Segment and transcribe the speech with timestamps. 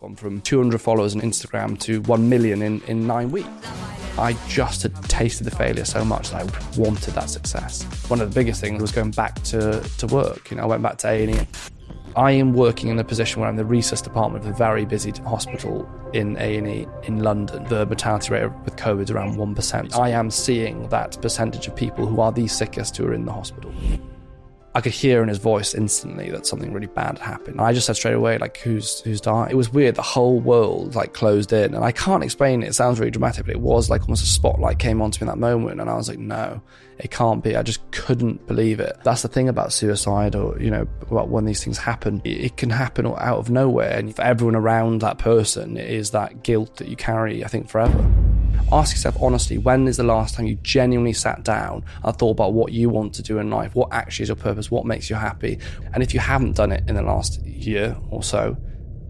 [0.00, 3.48] gone from 200 followers on Instagram to 1 million in, in nine weeks.
[4.18, 7.82] I just had tasted the failure so much that I wanted that success.
[8.08, 10.50] One of the biggest things was going back to, to work.
[10.50, 11.46] You know, I went back to A&E.
[12.16, 15.10] I am working in a position where I'm the resus department of a very busy
[15.10, 17.64] hospital in A&E in London.
[17.64, 19.96] The mortality rate with COVID is around 1%.
[19.96, 23.32] I am seeing that percentage of people who are the sickest who are in the
[23.32, 23.70] hospital.
[24.74, 27.56] I could hear in his voice instantly that something really bad had happened.
[27.56, 29.50] And I just said straight away, like, who's who's died?
[29.50, 29.96] It was weird.
[29.96, 32.68] The whole world like closed in, and I can't explain it.
[32.68, 35.38] It sounds really dramatic, but it was like almost a spotlight came onto me in
[35.38, 36.62] that moment, and I was like, no,
[36.98, 37.56] it can't be.
[37.56, 38.96] I just couldn't believe it.
[39.02, 42.22] That's the thing about suicide, or you know, about when these things happen.
[42.24, 46.44] It can happen out of nowhere, and for everyone around that person, it is that
[46.44, 48.29] guilt that you carry, I think, forever
[48.72, 52.52] ask yourself honestly when is the last time you genuinely sat down and thought about
[52.52, 55.16] what you want to do in life what actually is your purpose what makes you
[55.16, 55.58] happy
[55.92, 58.56] and if you haven't done it in the last year or so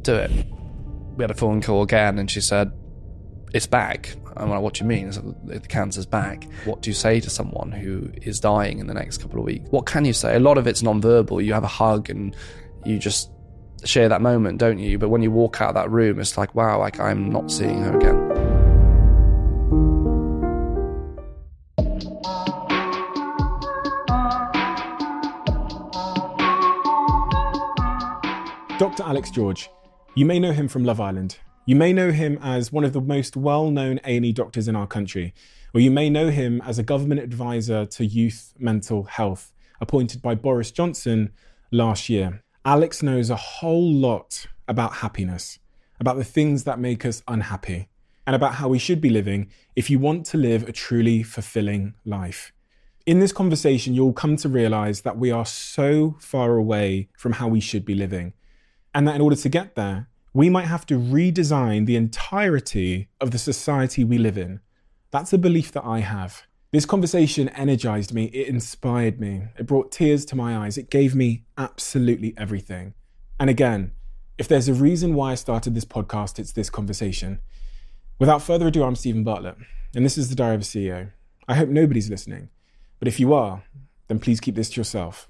[0.02, 0.30] do it
[1.16, 2.72] we had a phone call again and she said
[3.52, 5.10] it's back I'm like, what do you mean?
[5.44, 6.48] the cancer's back.
[6.64, 9.68] What do you say to someone who is dying in the next couple of weeks?
[9.70, 10.36] What can you say?
[10.36, 11.40] A lot of it's non-verbal.
[11.40, 12.34] You have a hug and
[12.84, 13.30] you just
[13.84, 14.98] share that moment, don't you?
[14.98, 17.82] But when you walk out of that room, it's like, wow, like I'm not seeing
[17.82, 18.49] her again.
[28.80, 29.02] Dr.
[29.02, 29.68] Alex George.
[30.14, 31.36] You may know him from Love Island.
[31.66, 35.34] You may know him as one of the most well-known A&E doctors in our country,
[35.74, 40.34] or you may know him as a government advisor to youth mental health, appointed by
[40.34, 41.30] Boris Johnson
[41.70, 42.42] last year.
[42.64, 45.58] Alex knows a whole lot about happiness,
[46.00, 47.90] about the things that make us unhappy,
[48.26, 51.92] and about how we should be living if you want to live a truly fulfilling
[52.06, 52.50] life.
[53.04, 57.46] In this conversation, you'll come to realize that we are so far away from how
[57.46, 58.32] we should be living
[58.94, 63.30] and that in order to get there, we might have to redesign the entirety of
[63.30, 64.60] the society we live in.
[65.10, 66.44] That's a belief that I have.
[66.72, 71.16] This conversation energized me, it inspired me, it brought tears to my eyes, it gave
[71.16, 72.94] me absolutely everything.
[73.40, 73.90] And again,
[74.38, 77.40] if there's a reason why I started this podcast, it's this conversation.
[78.20, 79.56] Without further ado, I'm Stephen Bartlett,
[79.96, 81.10] and this is the Diary of a CEO.
[81.48, 82.50] I hope nobody's listening,
[83.00, 83.64] but if you are,
[84.06, 85.26] then please keep this to yourself.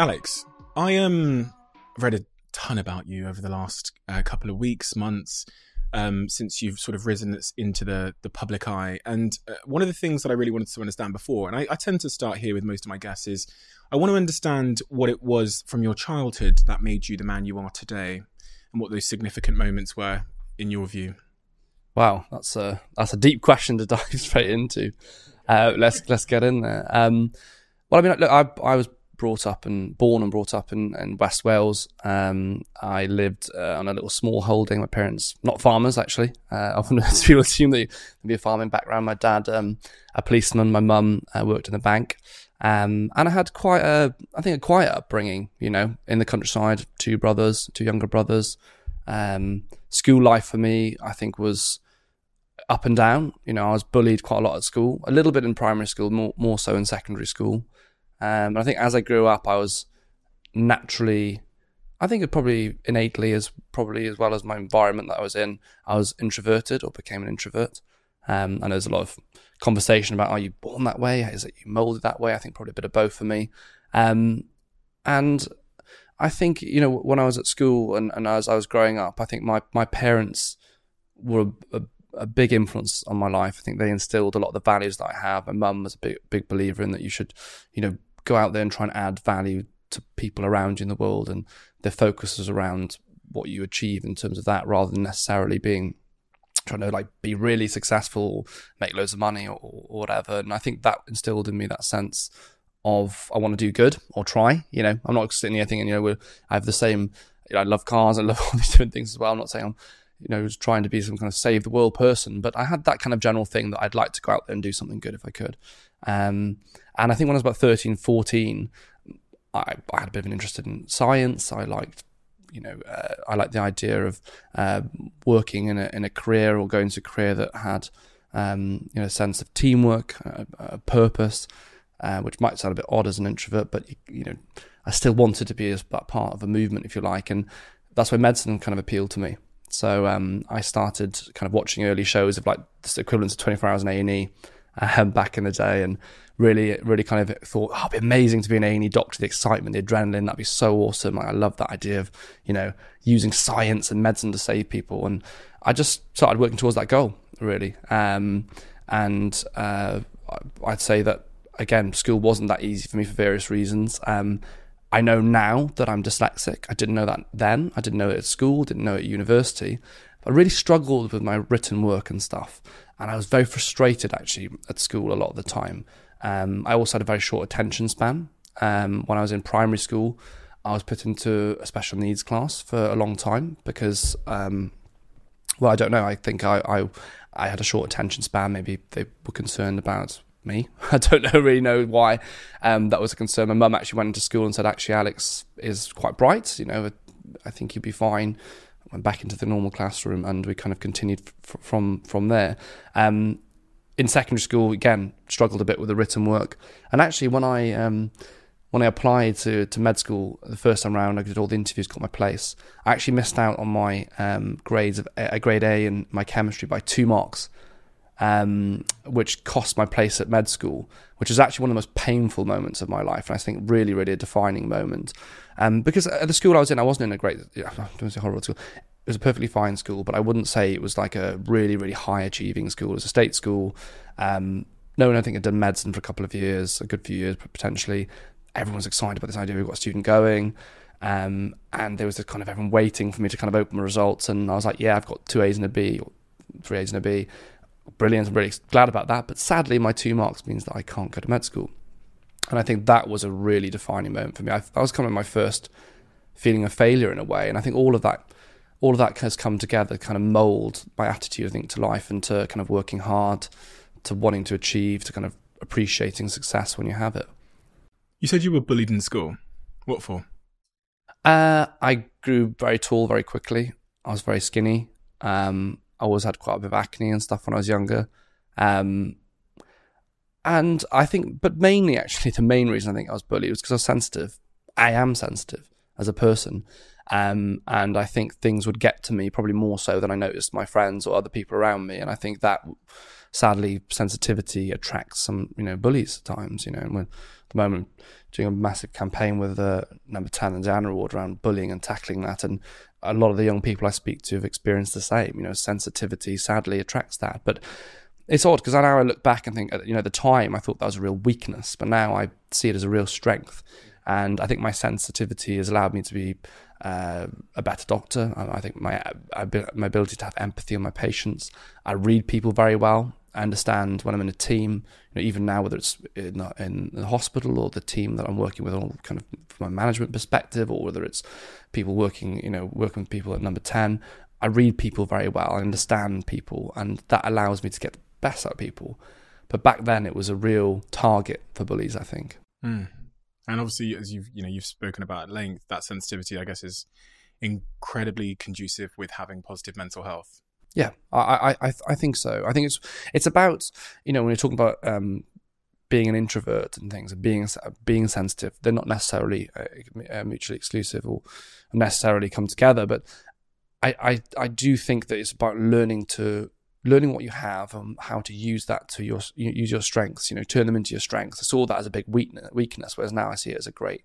[0.00, 0.44] Alex,
[0.76, 1.52] I um
[1.98, 5.44] read a ton about you over the last uh, couple of weeks, months,
[5.92, 9.00] um, since you've sort of risen into the the public eye.
[9.04, 11.66] And uh, one of the things that I really wanted to understand before, and I,
[11.68, 13.48] I, tend to start here with most of my guests, is
[13.90, 17.44] I want to understand what it was from your childhood that made you the man
[17.44, 18.22] you are today,
[18.72, 20.26] and what those significant moments were
[20.58, 21.16] in your view.
[21.96, 24.92] Wow, that's a that's a deep question to dive straight into.
[25.48, 26.86] Uh, let's let's get in there.
[26.88, 27.32] Um,
[27.90, 30.94] well, I mean, look, I I was brought up and born and brought up in,
[30.98, 31.88] in West Wales.
[32.04, 34.80] Um, I lived uh, on a little small holding.
[34.80, 36.32] My parents, not farmers actually.
[36.50, 37.88] Uh, often people assume that
[38.24, 39.04] be a farming background.
[39.04, 39.78] My dad, um,
[40.14, 40.72] a policeman.
[40.72, 42.16] My mum uh, worked in the bank.
[42.60, 45.50] Um, and I had quite a, I think, a quiet upbringing.
[45.58, 48.56] You know, in the countryside, two brothers, two younger brothers.
[49.06, 51.80] Um, school life for me, I think, was
[52.68, 53.32] up and down.
[53.44, 55.86] You know, I was bullied quite a lot at school, a little bit in primary
[55.86, 57.64] school, more more so in secondary school.
[58.20, 59.86] Um, I think as I grew up, I was
[60.54, 61.40] naturally,
[62.00, 65.36] I think it probably innately as probably as well as my environment that I was
[65.36, 67.80] in, I was introverted or became an introvert.
[68.26, 69.18] Um, and there's a lot of
[69.60, 71.22] conversation about are you born that way?
[71.22, 72.34] Is it you molded that way?
[72.34, 73.50] I think probably a bit of both for me.
[73.94, 74.44] Um,
[75.06, 75.46] and
[76.18, 78.98] I think you know when I was at school and, and as I was growing
[78.98, 80.56] up, I think my my parents
[81.16, 81.82] were a,
[82.14, 83.56] a big influence on my life.
[83.58, 85.46] I think they instilled a lot of the values that I have.
[85.46, 87.32] My mum was a big big believer in that you should,
[87.72, 87.96] you know,
[88.28, 91.28] go out there and try and add value to people around you in the world,
[91.28, 91.46] and
[91.82, 92.98] their focus is around
[93.32, 95.94] what you achieve in terms of that, rather than necessarily being
[96.66, 98.46] trying to like be really successful,
[98.80, 100.38] make loads of money, or, or whatever.
[100.38, 102.30] And I think that instilled in me that sense
[102.84, 104.64] of I want to do good or try.
[104.70, 106.16] You know, I'm not sitting here thinking, you know,
[106.50, 107.10] I have the same.
[107.50, 108.18] You know, I love cars.
[108.18, 109.32] I love all these different things as well.
[109.32, 109.76] I'm not saying I'm,
[110.20, 112.84] you know, trying to be some kind of save the world person, but I had
[112.84, 115.00] that kind of general thing that I'd like to go out there and do something
[115.00, 115.56] good if I could.
[116.06, 116.58] Um,
[116.96, 118.70] and I think when I was about 13, 14,
[119.54, 121.52] I, I had a bit of an interest in science.
[121.52, 122.04] I liked,
[122.52, 124.20] you know, uh, I liked the idea of
[124.54, 124.82] uh,
[125.24, 127.88] working in a, in a career or going to a career that had,
[128.34, 131.46] um, you know, a sense of teamwork, a, a purpose,
[132.00, 134.36] uh, which might sound a bit odd as an introvert, but, you know,
[134.86, 135.76] I still wanted to be
[136.06, 137.30] part of a movement, if you like.
[137.30, 137.46] And
[137.94, 139.36] that's why medicine kind of appealed to me.
[139.72, 143.68] So um, I started kind of watching early shows of like the equivalent of 24
[143.68, 144.28] hours in A&E
[144.80, 145.98] um, back in the day, and
[146.36, 149.18] really, really kind of thought, oh, it'd be amazing to be an A&E doctor.
[149.18, 151.16] The excitement, the adrenaline, that'd be so awesome.
[151.16, 152.10] Like, I love that idea of
[152.44, 152.72] you know
[153.02, 155.22] using science and medicine to save people, and
[155.62, 157.76] I just started working towards that goal really.
[157.90, 158.46] Um,
[158.88, 160.00] and uh,
[160.64, 161.26] I'd say that
[161.58, 164.00] again, school wasn't that easy for me for various reasons.
[164.06, 164.40] Um,
[164.90, 166.64] I know now that I'm dyslexic.
[166.68, 167.72] I didn't know that then.
[167.76, 168.64] I didn't know it at school.
[168.64, 169.78] Didn't know it at university.
[170.26, 172.60] I really struggled with my written work and stuff,
[172.98, 175.84] and I was very frustrated actually at school a lot of the time.
[176.22, 178.28] Um, I also had a very short attention span.
[178.60, 180.18] Um, when I was in primary school,
[180.64, 184.72] I was put into a special needs class for a long time because, um,
[185.60, 186.04] well, I don't know.
[186.04, 186.88] I think I, I,
[187.32, 188.52] I had a short attention span.
[188.52, 190.68] Maybe they were concerned about me.
[190.92, 192.18] I don't know, really know why
[192.62, 193.48] um, that was a concern.
[193.48, 196.58] My mum actually went into school and said, actually, Alex is quite bright.
[196.58, 196.90] You know,
[197.44, 198.36] I think he'd be fine.
[198.92, 202.56] went back into the normal classroom, and we kind of continued f- from from there.
[202.94, 203.40] Um,
[203.96, 206.56] in secondary school, again, struggled a bit with the written work.
[206.92, 208.10] And actually, when I um,
[208.70, 211.54] when I applied to, to med school the first time around, I did all the
[211.54, 212.54] interviews, got my place.
[212.84, 216.66] I actually missed out on my um, grades of a grade A in my chemistry
[216.66, 217.48] by two marks
[218.20, 221.94] um, which cost my place at med school, which is actually one of the most
[221.94, 225.12] painful moments of my life, and I think really, really a defining moment.
[225.58, 228.10] Um, because at the school I was in, I wasn't in a great, yeah, don't
[228.10, 228.56] say horrible school.
[228.76, 231.76] It was a perfectly fine school, but I wouldn't say it was like a really,
[231.76, 232.90] really high achieving school.
[232.90, 233.74] It was a state school.
[234.18, 234.66] Um,
[234.96, 237.16] no one, I think, had done medicine for a couple of years, a good few
[237.16, 238.08] years potentially.
[238.54, 239.56] Everyone was excited about this idea.
[239.56, 240.54] We've got a student going.
[241.00, 243.76] Um, and there was a kind of everyone waiting for me to kind of open
[243.76, 244.28] the results.
[244.28, 246.10] And I was like, yeah, I've got two A's and a B, or
[246.62, 247.28] three A's and a B
[247.96, 248.28] brilliant.
[248.28, 249.26] I'm really glad about that.
[249.26, 251.70] But sadly, my two marks means that I can't go to med school.
[252.50, 254.52] And I think that was a really defining moment for me.
[254.52, 255.68] I, I was kind of my first
[256.34, 257.48] feeling of failure in a way.
[257.48, 258.24] And I think all of that,
[258.80, 262.10] all of that has come together, kind of mold my attitude, I think, to life
[262.10, 263.48] and to kind of working hard,
[264.04, 267.28] to wanting to achieve, to kind of appreciating success when you have it.
[268.20, 269.36] You said you were bullied in school.
[269.84, 270.26] What for?
[271.24, 273.72] Uh, I grew very tall very quickly.
[274.04, 274.88] I was very skinny.
[275.20, 278.08] Um, I always had quite a bit of acne and stuff when I was younger.
[278.56, 279.16] Um,
[280.44, 283.60] and I think, but mainly actually, the main reason I think I was bullied was
[283.60, 284.38] because I was sensitive.
[284.76, 286.64] I am sensitive as a person.
[287.10, 290.52] Um, and I think things would get to me probably more so than I noticed
[290.52, 291.96] my friends or other people around me.
[291.96, 292.60] And I think that,
[293.32, 296.66] sadly, sensitivity attracts some, you know, bullies at times.
[296.66, 297.88] You know, and when at the moment
[298.30, 301.82] doing a massive campaign with the uh, number ten and Diana Award around bullying and
[301.82, 302.60] tackling that, and
[303.02, 305.34] a lot of the young people I speak to have experienced the same.
[305.36, 307.60] You know, sensitivity sadly attracts that, but
[308.28, 310.58] it's odd because now I look back and think, you know, at the time I
[310.58, 313.62] thought that was a real weakness, but now I see it as a real strength.
[314.06, 316.36] And I think my sensitivity has allowed me to be
[316.80, 318.32] uh, a better doctor.
[318.36, 319.02] I, think my
[319.74, 321.50] my ability to have empathy on my patients.
[321.84, 323.14] I read people very well.
[323.38, 324.82] I understand when I'm in a team,
[325.12, 328.36] you know, even now, whether it's in, in the hospital or the team that I'm
[328.36, 331.22] working with, all kind of from a management perspective, or whether it's
[331.70, 334.00] people working, you know, working with people at number 10,
[334.42, 335.52] I read people very well.
[335.52, 338.98] I understand people, and that allows me to get the best out of people.
[339.48, 342.38] But back then, it was a real target for bullies, I think.
[342.64, 342.88] Mm.
[343.46, 346.64] And obviously, as you've you know you've spoken about at length, that sensitivity, I guess,
[346.64, 346.86] is
[347.40, 350.40] incredibly conducive with having positive mental health.
[350.78, 352.44] Yeah, I, I, I think so.
[352.46, 352.78] I think it's
[353.12, 353.68] it's about
[354.04, 355.24] you know when you're talking about um,
[355.88, 357.48] being an introvert and things and being
[357.84, 359.64] being sensitive, they're not necessarily uh,
[360.08, 361.22] uh, mutually exclusive or
[361.72, 362.86] necessarily come together.
[362.86, 363.02] But
[363.82, 366.52] I, I I do think that it's about learning to
[366.84, 370.30] learning what you have and how to use that to your use your strengths.
[370.30, 371.40] You know, turn them into your strengths.
[371.40, 373.72] I saw that as a big weakness, weakness whereas now I see it as a
[373.72, 374.04] great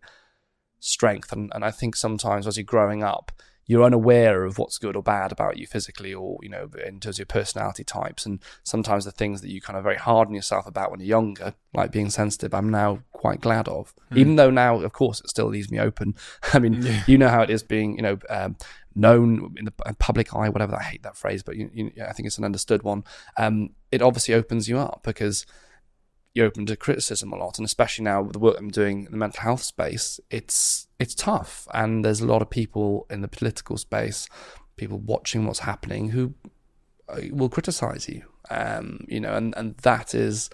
[0.79, 1.31] strength.
[1.31, 3.31] And and I think sometimes as you're growing up
[3.65, 7.15] you're unaware of what's good or bad about you physically or you know in terms
[7.15, 8.25] of your personality types.
[8.25, 11.07] And sometimes the things that you kind of very hard on yourself about when you're
[11.07, 13.93] younger like being sensitive i'm now quite glad of.
[14.11, 14.17] Mm.
[14.17, 16.15] even though now of course it still leaves me open.
[16.53, 17.03] I mean yeah.
[17.07, 18.57] you know how it is being you know um,
[18.95, 22.27] known in the public eye whatever i hate that phrase but you, you, i think
[22.27, 23.03] it's an understood one.
[23.37, 25.45] Um, it obviously opens you up because
[26.33, 29.11] you're open to criticism a lot, and especially now with the work I'm doing in
[29.11, 33.27] the mental health space, it's it's tough, and there's a lot of people in the
[33.27, 34.27] political space,
[34.77, 36.33] people watching what's happening who
[37.09, 40.49] uh, will criticize you, um, you know, and and that is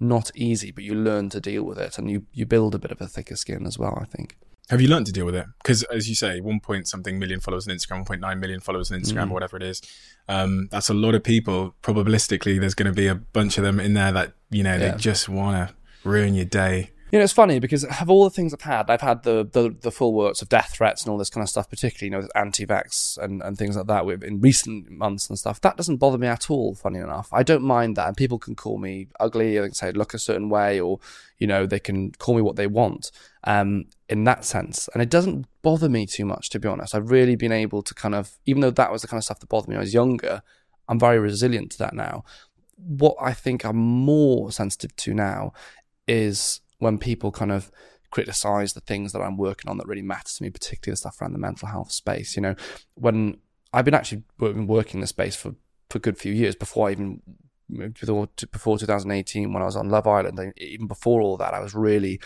[0.00, 2.92] not easy, but you learn to deal with it, and you you build a bit
[2.92, 3.98] of a thicker skin as well.
[4.00, 4.36] I think.
[4.70, 5.46] Have you learned to deal with it?
[5.62, 8.60] Because as you say, one point something million followers on Instagram, one point nine million
[8.60, 9.30] followers on Instagram, mm.
[9.30, 9.82] or whatever it is.
[10.28, 11.74] Um, that's a lot of people.
[11.82, 14.92] Probabilistically, there's going to be a bunch of them in there that you know yeah.
[14.92, 15.74] they just want to
[16.08, 16.90] ruin your day.
[17.10, 19.74] You know, it's funny because of all the things I've had, I've had the, the,
[19.80, 22.28] the full works of death threats and all this kind of stuff, particularly, you know,
[22.34, 25.58] anti-vax and, and things like that in recent months and stuff.
[25.62, 27.30] That doesn't bother me at all, funny enough.
[27.32, 28.08] I don't mind that.
[28.08, 31.00] And people can call me ugly, can say, look a certain way, or,
[31.38, 33.10] you know, they can call me what they want
[33.44, 34.90] um, in that sense.
[34.92, 36.94] And it doesn't bother me too much, to be honest.
[36.94, 39.40] I've really been able to kind of, even though that was the kind of stuff
[39.40, 40.42] that bothered me when I was younger,
[40.88, 42.24] I'm very resilient to that now.
[42.76, 45.54] What I think I'm more sensitive to now
[46.06, 47.70] is when people kind of
[48.10, 51.20] criticize the things that I'm working on that really matter to me, particularly the stuff
[51.20, 52.36] around the mental health space.
[52.36, 52.54] You know,
[52.94, 53.38] when
[53.72, 55.54] I've been actually working in the space for,
[55.90, 57.22] for a good few years before I even
[57.70, 61.74] before, before 2018 when I was on Love Island, even before all that, I was
[61.74, 62.20] really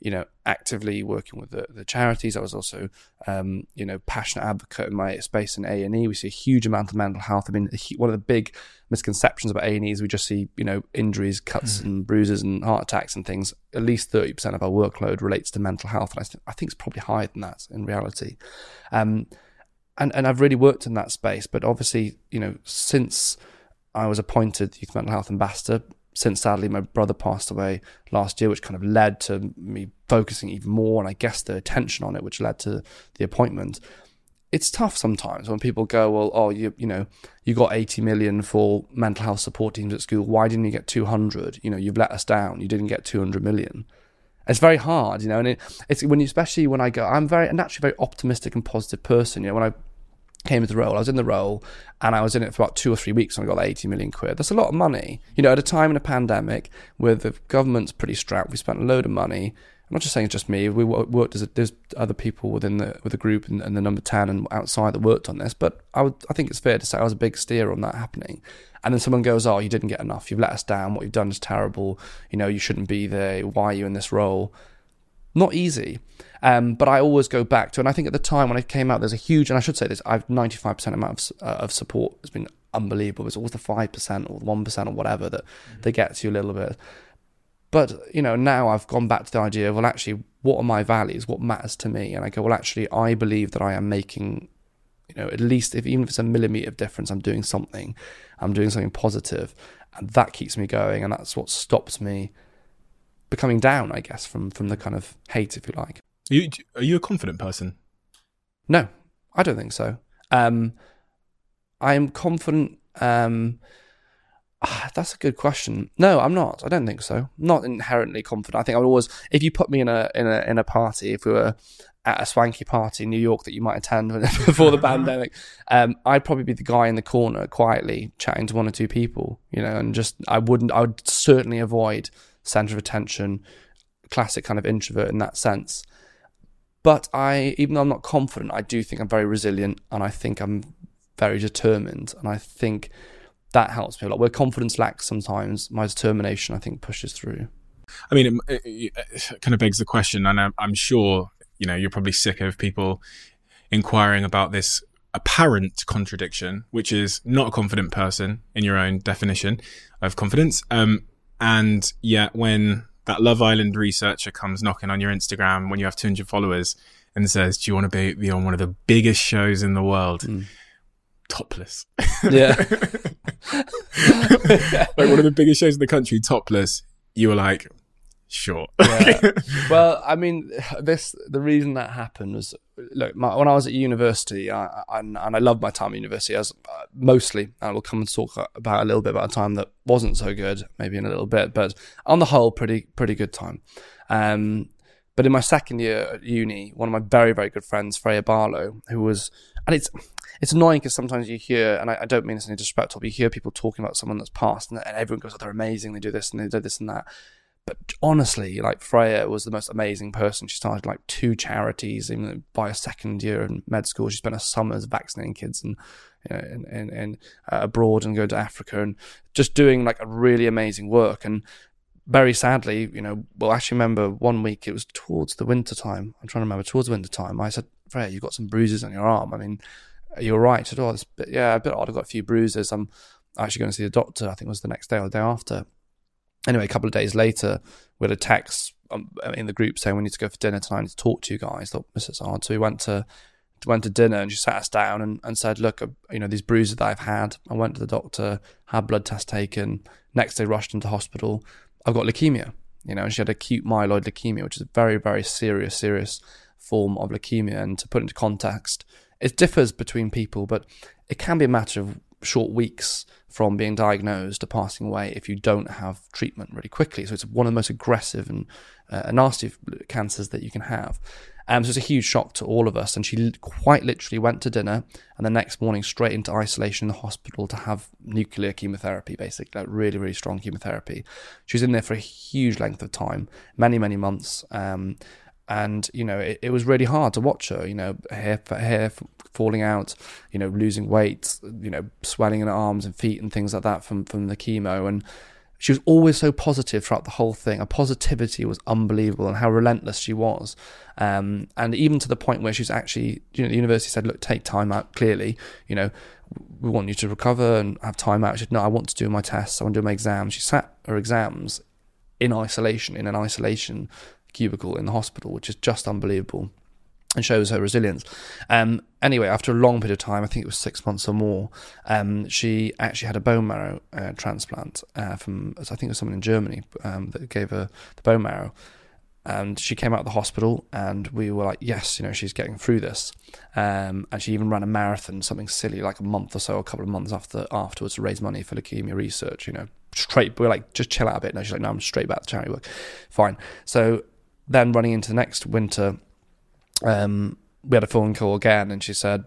[0.00, 2.36] you know, actively working with the, the charities.
[2.36, 2.88] I was also,
[3.26, 6.06] um, you know, passionate advocate in my space in A and E.
[6.06, 7.46] We see a huge amount of mental health.
[7.48, 8.54] I mean, one of the big
[8.90, 11.84] misconceptions about A and E is we just see, you know, injuries, cuts, mm.
[11.84, 13.54] and bruises, and heart attacks and things.
[13.74, 16.52] At least thirty percent of our workload relates to mental health, and I, th- I
[16.52, 18.36] think it's probably higher than that in reality.
[18.92, 19.26] Um,
[19.96, 23.36] and and I've really worked in that space, but obviously, you know, since
[23.94, 25.82] I was appointed youth mental health ambassador
[26.18, 30.48] since sadly my brother passed away last year, which kind of led to me focusing
[30.48, 32.82] even more and I guess the attention on it, which led to
[33.14, 33.78] the appointment.
[34.50, 37.06] It's tough sometimes when people go, well, oh, you you know,
[37.44, 40.24] you got 80 million for mental health support teams at school.
[40.24, 41.60] Why didn't you get 200?
[41.62, 42.60] You know, you've let us down.
[42.60, 43.86] You didn't get 200 million.
[44.48, 47.28] It's very hard, you know, and it, it's when you, especially when I go, I'm
[47.28, 49.44] very, naturally very optimistic and positive person.
[49.44, 49.72] You know, when I
[50.48, 50.96] came into the role.
[50.96, 51.62] I was in the role
[52.00, 53.86] and I was in it for about two or three weeks and I got 80
[53.86, 54.36] million quid.
[54.36, 55.20] That's a lot of money.
[55.36, 58.80] You know, at a time in a pandemic where the government's pretty strapped, we spent
[58.80, 59.54] a load of money.
[59.88, 60.68] I'm not just saying it's just me.
[60.68, 63.80] We worked as a, there's other people within the with the group and, and, the
[63.80, 65.54] number ten and outside that worked on this.
[65.54, 67.80] But I would I think it's fair to say I was a big steer on
[67.80, 68.42] that happening.
[68.84, 70.30] And then someone goes, "Oh, you didn't get enough.
[70.30, 70.94] You've let us down.
[70.94, 71.98] What you've done is terrible.
[72.30, 73.46] You know, you shouldn't be there.
[73.46, 74.52] Why are you in this role?"
[75.38, 76.00] Not easy.
[76.42, 78.68] Um, but I always go back to, and I think at the time when it
[78.68, 81.62] came out, there's a huge, and I should say this, I've 95% amount of, uh,
[81.62, 83.26] of support has been unbelievable.
[83.26, 85.80] It's always the 5% or the 1% or whatever that, mm-hmm.
[85.82, 86.76] that gets you a little bit.
[87.70, 90.64] But, you know, now I've gone back to the idea of, well, actually, what are
[90.64, 91.28] my values?
[91.28, 92.14] What matters to me?
[92.14, 94.48] And I go, well, actually, I believe that I am making,
[95.08, 97.94] you know, at least if even if it's a millimeter of difference, I'm doing something.
[98.40, 99.54] I'm doing something positive,
[99.96, 102.30] and that keeps me going, and that's what stops me
[103.30, 106.00] becoming down, I guess, from from the kind of hate, if you like.
[106.30, 107.76] Are you, are you a confident person?
[108.68, 108.88] No,
[109.34, 109.96] I don't think so.
[110.30, 110.74] Um,
[111.80, 112.78] I am confident.
[113.00, 113.60] Um,
[114.62, 115.90] ah, that's a good question.
[115.96, 116.62] No, I'm not.
[116.64, 117.28] I don't think so.
[117.38, 118.60] Not inherently confident.
[118.60, 120.64] I think I would always, if you put me in a in a in a
[120.64, 121.54] party, if we were
[122.04, 124.12] at a swanky party in New York that you might attend
[124.46, 125.32] before the pandemic,
[125.70, 128.88] um, I'd probably be the guy in the corner quietly chatting to one or two
[128.88, 130.72] people, you know, and just I wouldn't.
[130.72, 132.10] I would certainly avoid
[132.42, 133.40] center of attention,
[134.10, 135.82] classic kind of introvert in that sense.
[136.82, 140.08] But I, even though I'm not confident, I do think I'm very resilient and I
[140.08, 140.62] think I'm
[141.18, 142.14] very determined.
[142.18, 142.90] And I think
[143.52, 144.18] that helps me a lot.
[144.18, 147.48] Where confidence lacks sometimes, my determination, I think, pushes through.
[148.10, 151.66] I mean, it, it, it kind of begs the question, and I'm, I'm sure, you
[151.66, 153.02] know, you're probably sick of people
[153.70, 154.82] inquiring about this
[155.14, 159.60] apparent contradiction, which is not a confident person in your own definition
[160.02, 160.62] of confidence.
[160.70, 161.07] Um,
[161.40, 165.96] and yet, when that Love Island researcher comes knocking on your Instagram when you have
[165.96, 166.76] 200 followers
[167.14, 169.82] and says, "Do you want to be, on one of the biggest shows in the
[169.82, 170.44] world?" Mm.
[171.28, 171.84] Topless.
[172.30, 172.54] Yeah.
[173.52, 176.82] like one of the biggest shows in the country, topless.
[177.14, 177.66] You were like,
[178.28, 178.66] sure.
[178.80, 179.32] yeah.
[179.70, 182.54] Well, I mean, this the reason that happened was
[182.92, 185.96] look my, when I was at university, I, I, and I loved my time at
[185.96, 186.34] university.
[186.34, 189.54] As uh, mostly, I will come and talk about a little bit about a time
[189.54, 191.74] that wasn't so good, maybe in a little bit, but
[192.06, 193.62] on the whole, pretty pretty good time.
[194.08, 194.70] Um,
[195.16, 198.22] but in my second year at uni, one of my very very good friends, Freya
[198.22, 199.30] Barlow, who was,
[199.66, 199.90] and it's
[200.40, 203.00] it's annoying because sometimes you hear, and I, I, don't mean this in a disrespectful,
[203.00, 205.50] but you hear people talking about someone that's passed, and, and everyone goes, "Oh, they're
[205.50, 205.92] amazing.
[205.92, 207.06] They do this and they do this and that."
[207.68, 210.48] But honestly, like Freya was the most amazing person.
[210.48, 212.10] She started like two charities.
[212.10, 215.76] Even by a second year in med school, she spent her summers vaccinating kids and
[216.30, 217.18] and, and, and
[217.52, 218.96] uh, abroad and going to Africa and
[219.34, 221.24] just doing like a really amazing work.
[221.26, 221.42] And
[222.06, 225.74] very sadly, you know, well, I actually remember one week it was towards the winter
[225.74, 226.14] time.
[226.20, 227.38] I'm trying to remember towards the winter time.
[227.38, 229.34] I said, Freya, you've got some bruises on your arm.
[229.34, 229.60] I mean,
[230.18, 230.60] you're right.
[230.60, 231.88] I said, oh, bit, yeah, a bit odd.
[231.88, 232.72] I've got a few bruises.
[232.72, 232.88] I'm
[233.36, 234.24] actually going to see the doctor.
[234.24, 235.66] I think it was the next day or the day after
[236.46, 237.60] anyway, a couple of days later,
[237.98, 240.60] we had a text um, in the group saying we need to go for dinner
[240.60, 240.88] tonight.
[240.88, 241.70] To talk to you guys.
[241.70, 242.44] Thought this is hard.
[242.44, 243.06] So we went to
[243.66, 246.28] went to dinner and she sat us down and, and said, look, uh, you know,
[246.28, 247.36] these bruises that I've had.
[247.50, 249.82] I went to the doctor, had blood test taken.
[250.14, 251.44] Next day, rushed into hospital.
[251.84, 252.52] I've got leukemia.
[252.84, 256.20] you know, and she had acute myeloid leukemia, which is a very, very serious, serious
[256.56, 257.60] form of leukemia.
[257.60, 258.84] And to put into context,
[259.20, 260.64] it differs between people, but
[261.08, 265.28] it can be a matter of short weeks from being diagnosed to passing away if
[265.28, 267.06] you don't have treatment really quickly.
[267.06, 268.46] So it's one of the most aggressive and
[268.90, 269.52] uh, nasty
[269.88, 270.98] cancers that you can have.
[271.46, 272.94] Um, so it's a huge shock to all of us.
[272.94, 274.84] And she quite literally went to dinner
[275.16, 279.60] and the next morning straight into isolation in the hospital to have nuclear chemotherapy, basically,
[279.60, 281.04] like really, really strong chemotherapy.
[281.46, 284.44] She was in there for a huge length of time, many, many months.
[284.50, 284.96] Um,
[285.48, 288.92] and you know it, it, was really hard to watch her you know hair hair
[289.32, 289.94] falling out
[290.32, 293.62] you know losing weight you know swelling in her arms and feet and things like
[293.62, 295.04] that from from the chemo and
[295.58, 297.58] she was always so positive throughout the whole thing.
[297.58, 300.54] Her positivity was unbelievable, and how relentless she was.
[300.96, 304.20] Um, and even to the point where she's actually, you know, the university said, "Look,
[304.20, 304.94] take time out.
[304.94, 305.90] Clearly, you know,
[306.60, 308.94] we want you to recover and have time out." She said, "No, I want to
[308.94, 309.60] do my tests.
[309.60, 311.60] I want to do my exams." She sat her exams
[312.20, 313.88] in isolation, in an isolation
[314.32, 316.50] cubicle in the hospital, which is just unbelievable
[317.18, 318.04] and shows her resilience.
[318.48, 321.12] Um, anyway, after a long period of time, I think it was six months or
[321.14, 321.50] more,
[321.86, 325.98] um, she actually had a bone marrow uh, transplant uh, from, I think it was
[325.98, 328.54] someone in Germany um, that gave her the bone marrow.
[329.26, 332.32] And she came out of the hospital, and we were like, "Yes, you know, she's
[332.32, 333.12] getting through this."
[333.54, 336.64] Um, and she even ran a marathon, something silly, like a month or so, a
[336.64, 339.46] couple of months after afterwards, to raise money for leukemia research.
[339.46, 340.38] You know, straight.
[340.40, 342.22] We are like, "Just chill out a bit." No, she's like, "No, I'm straight back
[342.22, 342.66] to charity work."
[343.10, 343.36] Fine.
[343.66, 344.04] So
[344.48, 345.98] then running into the next winter,
[346.84, 349.24] um, we had a phone call again, and she said,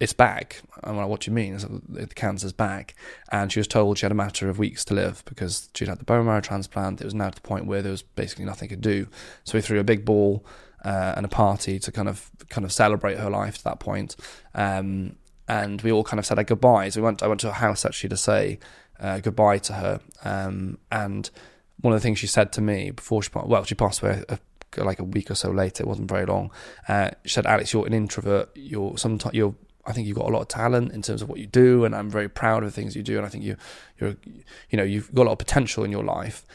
[0.00, 2.94] "It's back." I'm like, "What do you mean?" The cancer's back,
[3.30, 5.98] and she was told she had a matter of weeks to live because she'd had
[5.98, 7.00] the bone marrow transplant.
[7.00, 9.06] It was now to the point where there was basically nothing to do.
[9.44, 10.44] So we threw a big ball
[10.84, 14.16] uh, and a party to kind of kind of celebrate her life to that point.
[14.54, 15.16] Um,
[15.48, 16.96] and we all kind of said our goodbyes.
[16.96, 17.22] We went.
[17.22, 18.58] I went to her house actually to say
[19.00, 21.28] uh, goodbye to her, um, and
[21.80, 24.22] one of the things she said to me before she well she passed away
[24.78, 26.50] like a week or so later it wasn't very long
[26.88, 30.32] uh, she said alex you're an introvert you're sometimes you're I think you've got a
[30.32, 32.72] lot of talent in terms of what you do, and I'm very proud of the
[32.72, 33.16] things you do.
[33.16, 33.56] And I think you,
[33.98, 34.14] you're,
[34.70, 36.46] you know, you've got a lot of potential in your life,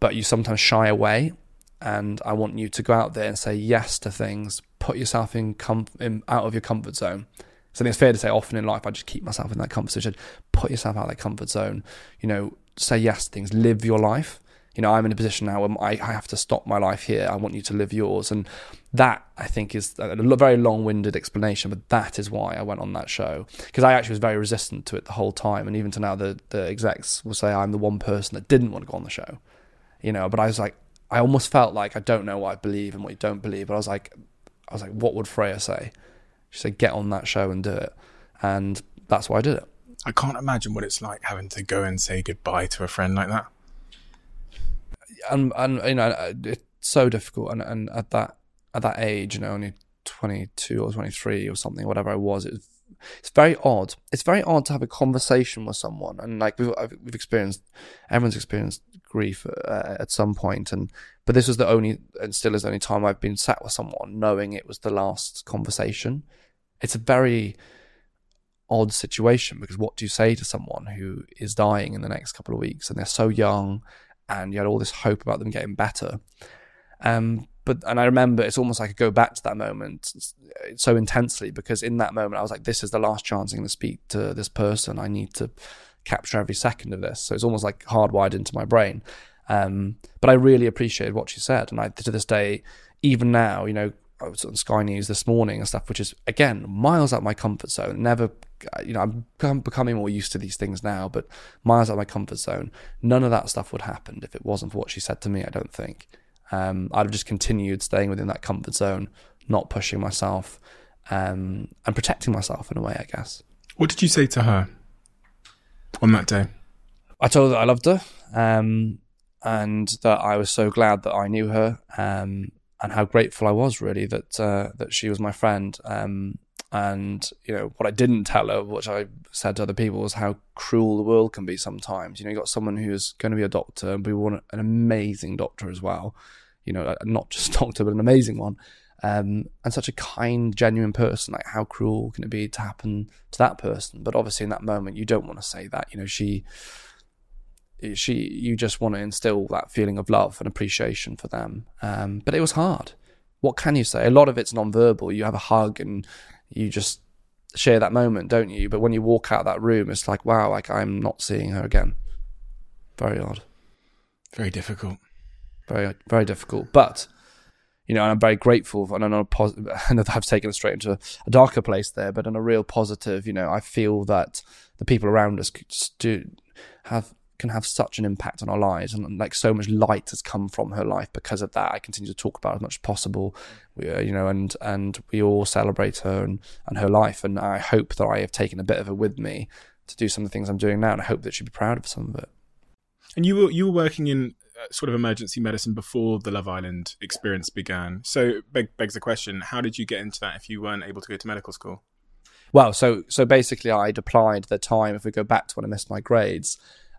[0.00, 1.32] but you sometimes shy away.
[1.80, 5.34] And I want you to go out there and say yes to things, put yourself
[5.34, 7.26] in, com- in out of your comfort zone.
[7.72, 9.58] So I think it's fair to say often in life I just keep myself in
[9.58, 10.14] that comfort zone.
[10.52, 11.82] Put yourself out of that comfort zone.
[12.20, 14.40] You know, say yes to things, live your life
[14.74, 17.28] you know, I'm in a position now where I, have to stop my life here.
[17.30, 18.30] I want you to live yours.
[18.30, 18.48] And
[18.94, 22.80] that, I think, is a very long winded explanation, but that is why I went
[22.80, 23.46] on that show.
[23.66, 25.66] Because I actually was very resistant to it the whole time.
[25.66, 28.72] And even to now, the, the execs will say I'm the one person that didn't
[28.72, 29.38] want to go on the show.
[30.00, 30.74] You know, but I was like,
[31.10, 33.66] I almost felt like I don't know what I believe and what you don't believe.
[33.66, 34.14] But I was like,
[34.70, 35.92] I was like, what would Freya say?
[36.48, 37.92] She said, get on that show and do it.
[38.40, 39.64] And that's why I did it.
[40.06, 43.14] I can't imagine what it's like having to go and say goodbye to a friend
[43.14, 43.46] like that
[45.30, 48.36] and and you know it's so difficult and and at that
[48.74, 49.72] at that age you know only
[50.04, 52.60] 22 or 23 or something whatever I was it,
[53.18, 53.94] it's very odd.
[54.12, 57.62] It's very odd to have a conversation with someone and like we've we've experienced
[58.10, 60.90] everyone's experienced grief uh, at some point and
[61.26, 63.72] but this was the only and still is the only time I've been sat with
[63.72, 66.24] someone knowing it was the last conversation.
[66.80, 67.56] It's a very
[68.70, 72.32] odd situation because what do you say to someone who is dying in the next
[72.32, 73.82] couple of weeks and they're so young
[74.28, 76.20] and you had all this hope about them getting better.
[77.00, 80.12] Um, but and I remember it's almost like I go back to that moment
[80.76, 83.58] so intensely because in that moment I was like, this is the last chance I'm
[83.58, 84.98] going to speak to this person.
[84.98, 85.50] I need to
[86.04, 87.20] capture every second of this.
[87.20, 89.02] So it's almost like hardwired into my brain.
[89.48, 92.62] Um, but I really appreciated what she said, and I to this day,
[93.02, 96.14] even now, you know, I was on Sky News this morning and stuff, which is
[96.26, 98.02] again miles out my comfort zone.
[98.02, 98.30] Never,
[98.84, 101.26] you know, I'm becoming more used to these things now, but
[101.64, 102.70] miles out my comfort zone.
[103.02, 105.44] None of that stuff would happen if it wasn't for what she said to me.
[105.44, 106.08] I don't think.
[106.50, 109.08] Um, I'd have just continued staying within that comfort zone,
[109.48, 110.60] not pushing myself,
[111.10, 112.96] um, and protecting myself in a way.
[112.98, 113.42] I guess.
[113.76, 114.68] What did you say to her
[116.00, 116.46] on that day?
[117.20, 118.00] I told her that I loved her,
[118.34, 118.98] um,
[119.42, 121.78] and that I was so glad that I knew her.
[121.96, 122.52] Um,
[122.82, 125.78] and how grateful I was really that uh, that she was my friend.
[125.84, 126.38] Um,
[126.72, 130.14] and you know what I didn't tell her, which I said to other people, was
[130.14, 132.18] how cruel the world can be sometimes.
[132.18, 134.58] You know, you got someone who's going to be a doctor, and we want an
[134.58, 136.14] amazing doctor as well.
[136.64, 138.56] You know, not just doctor, but an amazing one.
[139.04, 141.32] Um, and such a kind, genuine person.
[141.32, 144.02] Like, how cruel can it be to happen to that person?
[144.02, 145.88] But obviously, in that moment, you don't want to say that.
[145.92, 146.44] You know, she
[147.94, 151.66] she you just want to instill that feeling of love and appreciation for them.
[151.80, 152.92] Um, but it was hard.
[153.40, 154.06] What can you say?
[154.06, 155.12] A lot of it's non-verbal.
[155.12, 156.06] You have a hug and
[156.48, 157.00] you just
[157.54, 158.68] share that moment, don't you?
[158.68, 161.64] But when you walk out that room, it's like, wow, like I'm not seeing her
[161.64, 161.94] again.
[162.98, 163.42] Very odd.
[164.34, 164.98] Very difficult.
[165.68, 166.72] very very difficult.
[166.72, 167.06] But
[167.86, 169.68] you know, I'm very grateful, and on a positive.
[169.90, 172.42] I know that I've taken it straight into a darker place there, but in a
[172.42, 174.42] real positive, you know, I feel that
[174.78, 175.50] the people around us
[175.98, 176.30] do
[176.84, 180.22] have can have such an impact on our lives, and like so much light has
[180.22, 181.72] come from her life because of that.
[181.72, 183.34] I continue to talk about as much as possible,
[183.76, 187.38] we, uh, you know, and and we all celebrate her and and her life, and
[187.38, 189.48] I hope that I have taken a bit of her with me
[189.86, 191.50] to do some of the things I'm doing now, and I hope that she'd be
[191.50, 192.28] proud of some of it.
[193.16, 196.48] And you were you were working in uh, sort of emergency medicine before the Love
[196.48, 198.00] Island experience began.
[198.04, 201.00] So beg, begs the question: How did you get into that if you weren't able
[201.00, 201.82] to go to medical school?
[202.52, 204.94] Well, so so basically, I'd applied the time.
[204.94, 206.58] If we go back to when I missed my grades,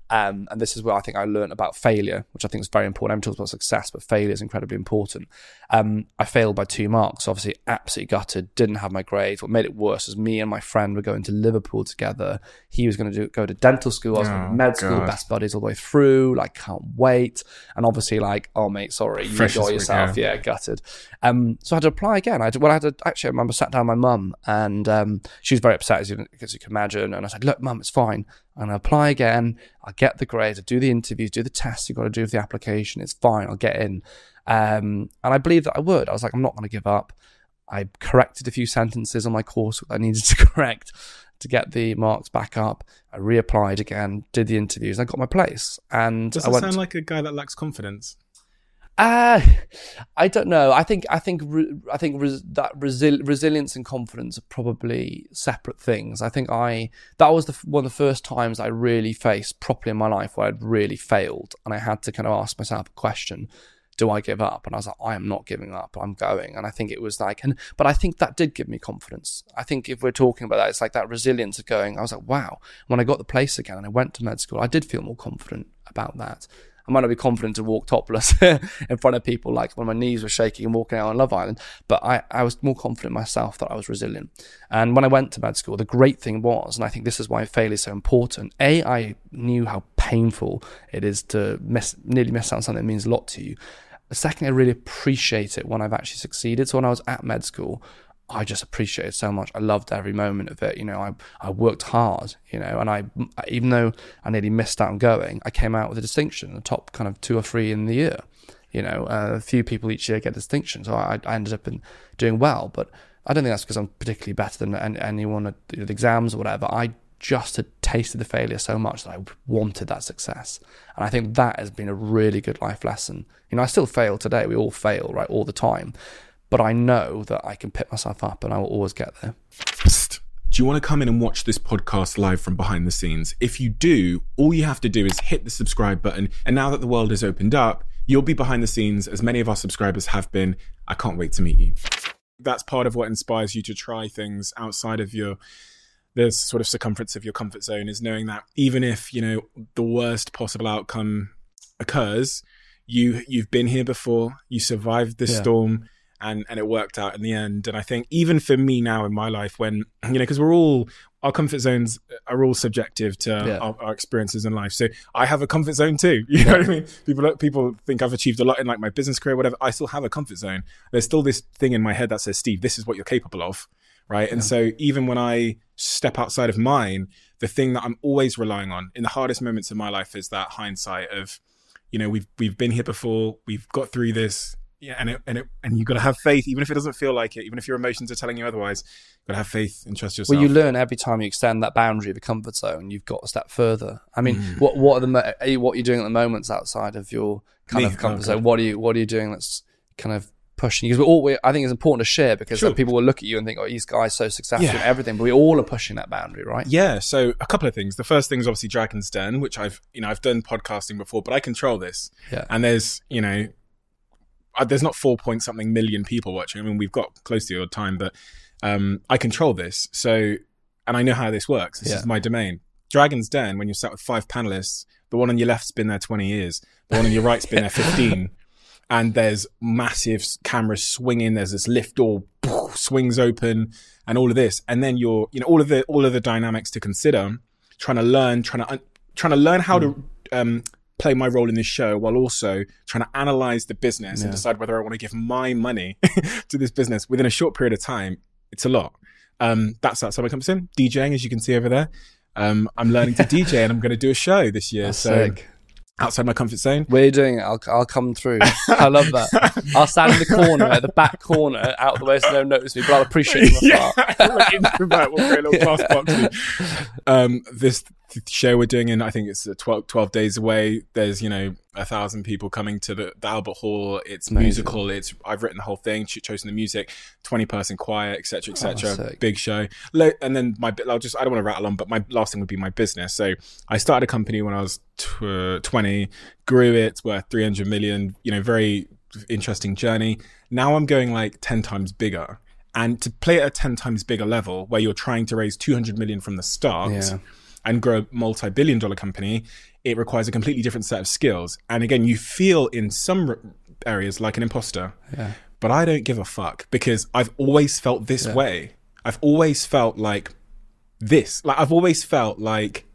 [0.10, 2.68] um, and this is where I think I learned about failure, which I think is
[2.68, 3.16] very important.
[3.16, 5.28] I'm talking about success, but failure is incredibly important.
[5.70, 9.42] Um, I failed by two marks, obviously absolutely gutted, didn't have my grades.
[9.42, 12.39] What made it worse was me and my friend were going to Liverpool together.
[12.70, 14.78] He was going to do, go to dental school, I was oh, going to med
[14.78, 15.08] school, God.
[15.08, 17.44] best buddies all the way through, like can't wait.
[17.76, 20.16] And obviously like, oh mate, sorry, you enjoy yourself.
[20.18, 20.34] yeah.
[20.34, 20.82] yeah, gutted.
[21.22, 22.42] Um, so I had to apply again.
[22.42, 24.88] I had, well, I had to, actually, I remember sat down with my mum and
[24.88, 27.13] um, she was very upset as you, as you can imagine.
[27.13, 28.26] And I said, look, mum, it's fine.
[28.56, 29.58] I'm going to apply again.
[29.84, 32.26] I'll get the grades, I'll do the interviews, do the tests you've got to do
[32.26, 33.02] for the application.
[33.02, 33.48] It's fine.
[33.48, 34.04] I'll get in.
[34.46, 36.10] Um, and I believe that I would.
[36.10, 37.13] I was like, I'm not going to give up.
[37.70, 40.92] I corrected a few sentences on my course that I needed to correct
[41.39, 42.84] to get the marks back up.
[43.12, 45.80] I reapplied again, did the interviews, I got my place.
[45.92, 48.18] And does it sound like a guy that lacks confidence?
[48.95, 49.41] Uh,
[50.15, 50.71] I don't know.
[50.71, 55.25] I think I think re, I think res, that resi- resilience and confidence are probably
[55.32, 56.21] separate things.
[56.21, 59.91] I think I that was the one of the first times I really faced properly
[59.91, 62.88] in my life where I'd really failed, and I had to kind of ask myself
[62.88, 63.49] a question:
[63.97, 64.67] Do I give up?
[64.67, 65.97] And I was like, I am not giving up.
[65.99, 66.56] I'm going.
[66.56, 69.43] And I think it was like, and but I think that did give me confidence.
[69.58, 71.97] I think if we're talking about that, it's like that resilience of going.
[71.97, 72.60] I was like, wow.
[72.86, 75.01] When I got the place again and I went to med school, I did feel
[75.01, 76.47] more confident about that.
[76.88, 79.93] I might not be confident to walk topless in front of people like when my
[79.93, 83.13] knees were shaking and walking out on Love Island, but I, I was more confident
[83.13, 84.30] myself that I was resilient.
[84.69, 87.19] And when I went to med school, the great thing was, and I think this
[87.19, 91.96] is why failure is so important, A, I knew how painful it is to miss,
[92.04, 93.56] nearly miss out on something that means a lot to you.
[94.12, 96.69] Secondly, I really appreciate it when I've actually succeeded.
[96.69, 97.82] So when I was at med school,
[98.34, 99.52] I just appreciate it so much.
[99.54, 100.78] I loved every moment of it.
[100.78, 102.36] You know, I I worked hard.
[102.50, 103.04] You know, and I
[103.48, 103.93] even though
[104.24, 107.08] I nearly missed out on going, I came out with a distinction, the top kind
[107.08, 108.19] of two or three in the year.
[108.72, 111.67] You know, uh, a few people each year get distinction, so I, I ended up
[111.67, 111.82] in
[112.17, 112.72] doing well.
[112.74, 112.89] But
[113.26, 116.65] I don't think that's because I'm particularly better than anyone at the exams or whatever.
[116.65, 120.60] I just had tasted the failure so much that I wanted that success.
[120.98, 123.26] And I think that has been a really good life lesson.
[123.50, 124.46] You know, I still fail today.
[124.46, 125.93] We all fail, right, all the time
[126.54, 129.34] but I know that I can pick myself up and I will always get there.
[130.52, 133.34] Do you want to come in and watch this podcast live from behind the scenes?
[133.39, 136.30] If you do, all you have to do is hit the subscribe button.
[136.46, 139.39] And now that the world has opened up, you'll be behind the scenes as many
[139.39, 140.56] of our subscribers have been.
[140.88, 141.74] I can't wait to meet you.
[142.38, 145.38] That's part of what inspires you to try things outside of your
[146.13, 149.42] the sort of circumference of your comfort zone is knowing that even if, you know,
[149.74, 151.32] the worst possible outcome
[151.80, 152.44] occurs,
[152.86, 155.42] you you've been here before, you survived the yeah.
[155.42, 155.89] storm,
[156.23, 157.67] and and it worked out in the end.
[157.67, 160.53] And I think even for me now in my life, when you know, because we're
[160.53, 160.89] all
[161.21, 163.57] our comfort zones are all subjective to yeah.
[163.59, 164.73] our, our, experiences in life.
[164.73, 166.25] So I have a comfort zone too.
[166.33, 166.86] You know what I mean?
[167.05, 169.55] People people think I've achieved a lot in like my business career, whatever.
[169.62, 170.63] I still have a comfort zone.
[170.91, 173.41] There's still this thing in my head that says, Steve, this is what you're capable
[173.41, 173.67] of,
[174.09, 174.27] right?
[174.27, 174.33] Yeah.
[174.33, 177.07] And so even when I step outside of mine,
[177.39, 180.29] the thing that I'm always relying on in the hardest moments of my life is
[180.29, 181.39] that hindsight of,
[181.91, 185.38] you know, we've we've been here before, we've got through this yeah, and it, and
[185.38, 187.58] it, and you got to have faith, even if it doesn't feel like it, even
[187.58, 188.84] if your emotions are telling you otherwise.
[189.26, 190.36] Got to have faith and trust yourself.
[190.36, 192.91] Well, you learn every time you extend that boundary of the comfort zone.
[192.91, 194.02] You've got a step further.
[194.13, 194.60] I mean, mm.
[194.60, 197.41] what what are the are you, what you're doing at the moments outside of your
[197.67, 197.89] kind Me?
[197.89, 198.43] of comfort oh, zone?
[198.43, 199.63] What are you what are you doing that's
[199.98, 200.89] kind of pushing?
[200.89, 202.74] Because we're all we, I think it's important to share because sure.
[202.74, 204.74] people will look at you and think, oh, these guys so successful yeah.
[204.74, 206.67] and everything, but we all are pushing that boundary, right?
[206.67, 207.00] Yeah.
[207.00, 207.96] So a couple of things.
[207.96, 211.22] The first thing is obviously Dragons' Den, which I've you know I've done podcasting before,
[211.22, 212.12] but I control this.
[212.30, 212.43] Yeah.
[212.50, 213.48] And there's you know
[214.66, 216.62] there's not four point something million people watching.
[216.62, 218.13] I mean, we've got close to your time, but
[218.62, 219.88] um, I control this.
[219.92, 220.36] So,
[220.88, 221.80] and I know how this works.
[221.80, 222.00] This yeah.
[222.00, 222.60] is my domain.
[222.89, 226.00] Dragons' Den, when you're sat with five panelists, the one on your left's been there
[226.00, 228.30] 20 years, the one on your right's been there 15.
[228.89, 231.34] and there's massive cameras swinging.
[231.34, 232.24] There's this lift door
[232.76, 233.72] swings open,
[234.08, 236.22] and all of this, and then you're, you know, all of the all of the
[236.22, 237.38] dynamics to consider.
[237.80, 238.82] Trying to learn, trying to
[239.16, 240.04] trying to learn how mm.
[240.30, 240.63] to um,
[241.04, 244.26] play my role in this show while also trying to analyze the business yeah.
[244.26, 245.98] and decide whether I want to give my money
[246.48, 248.18] to this business within a short period of time.
[248.54, 248.94] It's a lot.
[249.42, 250.70] Um, that's outside my comfort zone.
[250.80, 251.89] DJing, as you can see over there.
[252.38, 254.86] Um, I'm learning to DJ and I'm going to do a show this year.
[254.86, 255.46] That's so sick.
[255.99, 256.86] Outside my comfort zone.
[256.89, 257.41] We're doing it.
[257.41, 258.39] I'll, I'll come through.
[258.67, 259.63] I love that.
[259.75, 262.39] I'll stand in the corner, at the back corner, out of the way so they
[262.39, 265.84] don't notice me, but I'll appreciate it yeah, like introvert, we'll create a little class
[265.89, 266.97] box.
[267.06, 267.84] Um, this
[268.27, 270.84] show we're doing in, I think it's uh, 12, 12 days away.
[270.93, 274.01] There's, you know, a thousand people coming to the, the Albert Hall.
[274.05, 274.43] It's Amazing.
[274.45, 274.89] musical.
[274.89, 276.91] It's, I've written the whole thing, ch- chosen the music,
[277.23, 278.95] 20 person choir, etc., etc.
[278.99, 279.09] Oh.
[279.19, 279.67] Big show.
[280.21, 282.33] And then my, bit- I'll just, I don't want to rattle on, but my last
[282.33, 283.13] thing would be my business.
[283.13, 283.33] So
[283.69, 286.09] I started a company when I was tw- 20,
[286.45, 288.88] grew it, it's worth 300 million, you know, very
[289.29, 290.19] interesting journey.
[290.51, 292.39] Now I'm going like 10 times bigger.
[292.75, 295.97] And to play at a 10 times bigger level where you're trying to raise 200
[295.97, 297.17] million from the start Yeah.
[297.63, 299.43] and grow a multi billion dollar company,
[299.84, 301.58] it requires a completely different set of skills.
[301.69, 303.54] And again, you feel in some
[303.86, 305.32] areas like an imposter, Yeah.
[305.60, 308.72] but I don't give a fuck because I've always felt this way.
[309.06, 310.32] I've always felt like
[311.00, 311.43] this.
[311.43, 312.86] Like, I've always felt like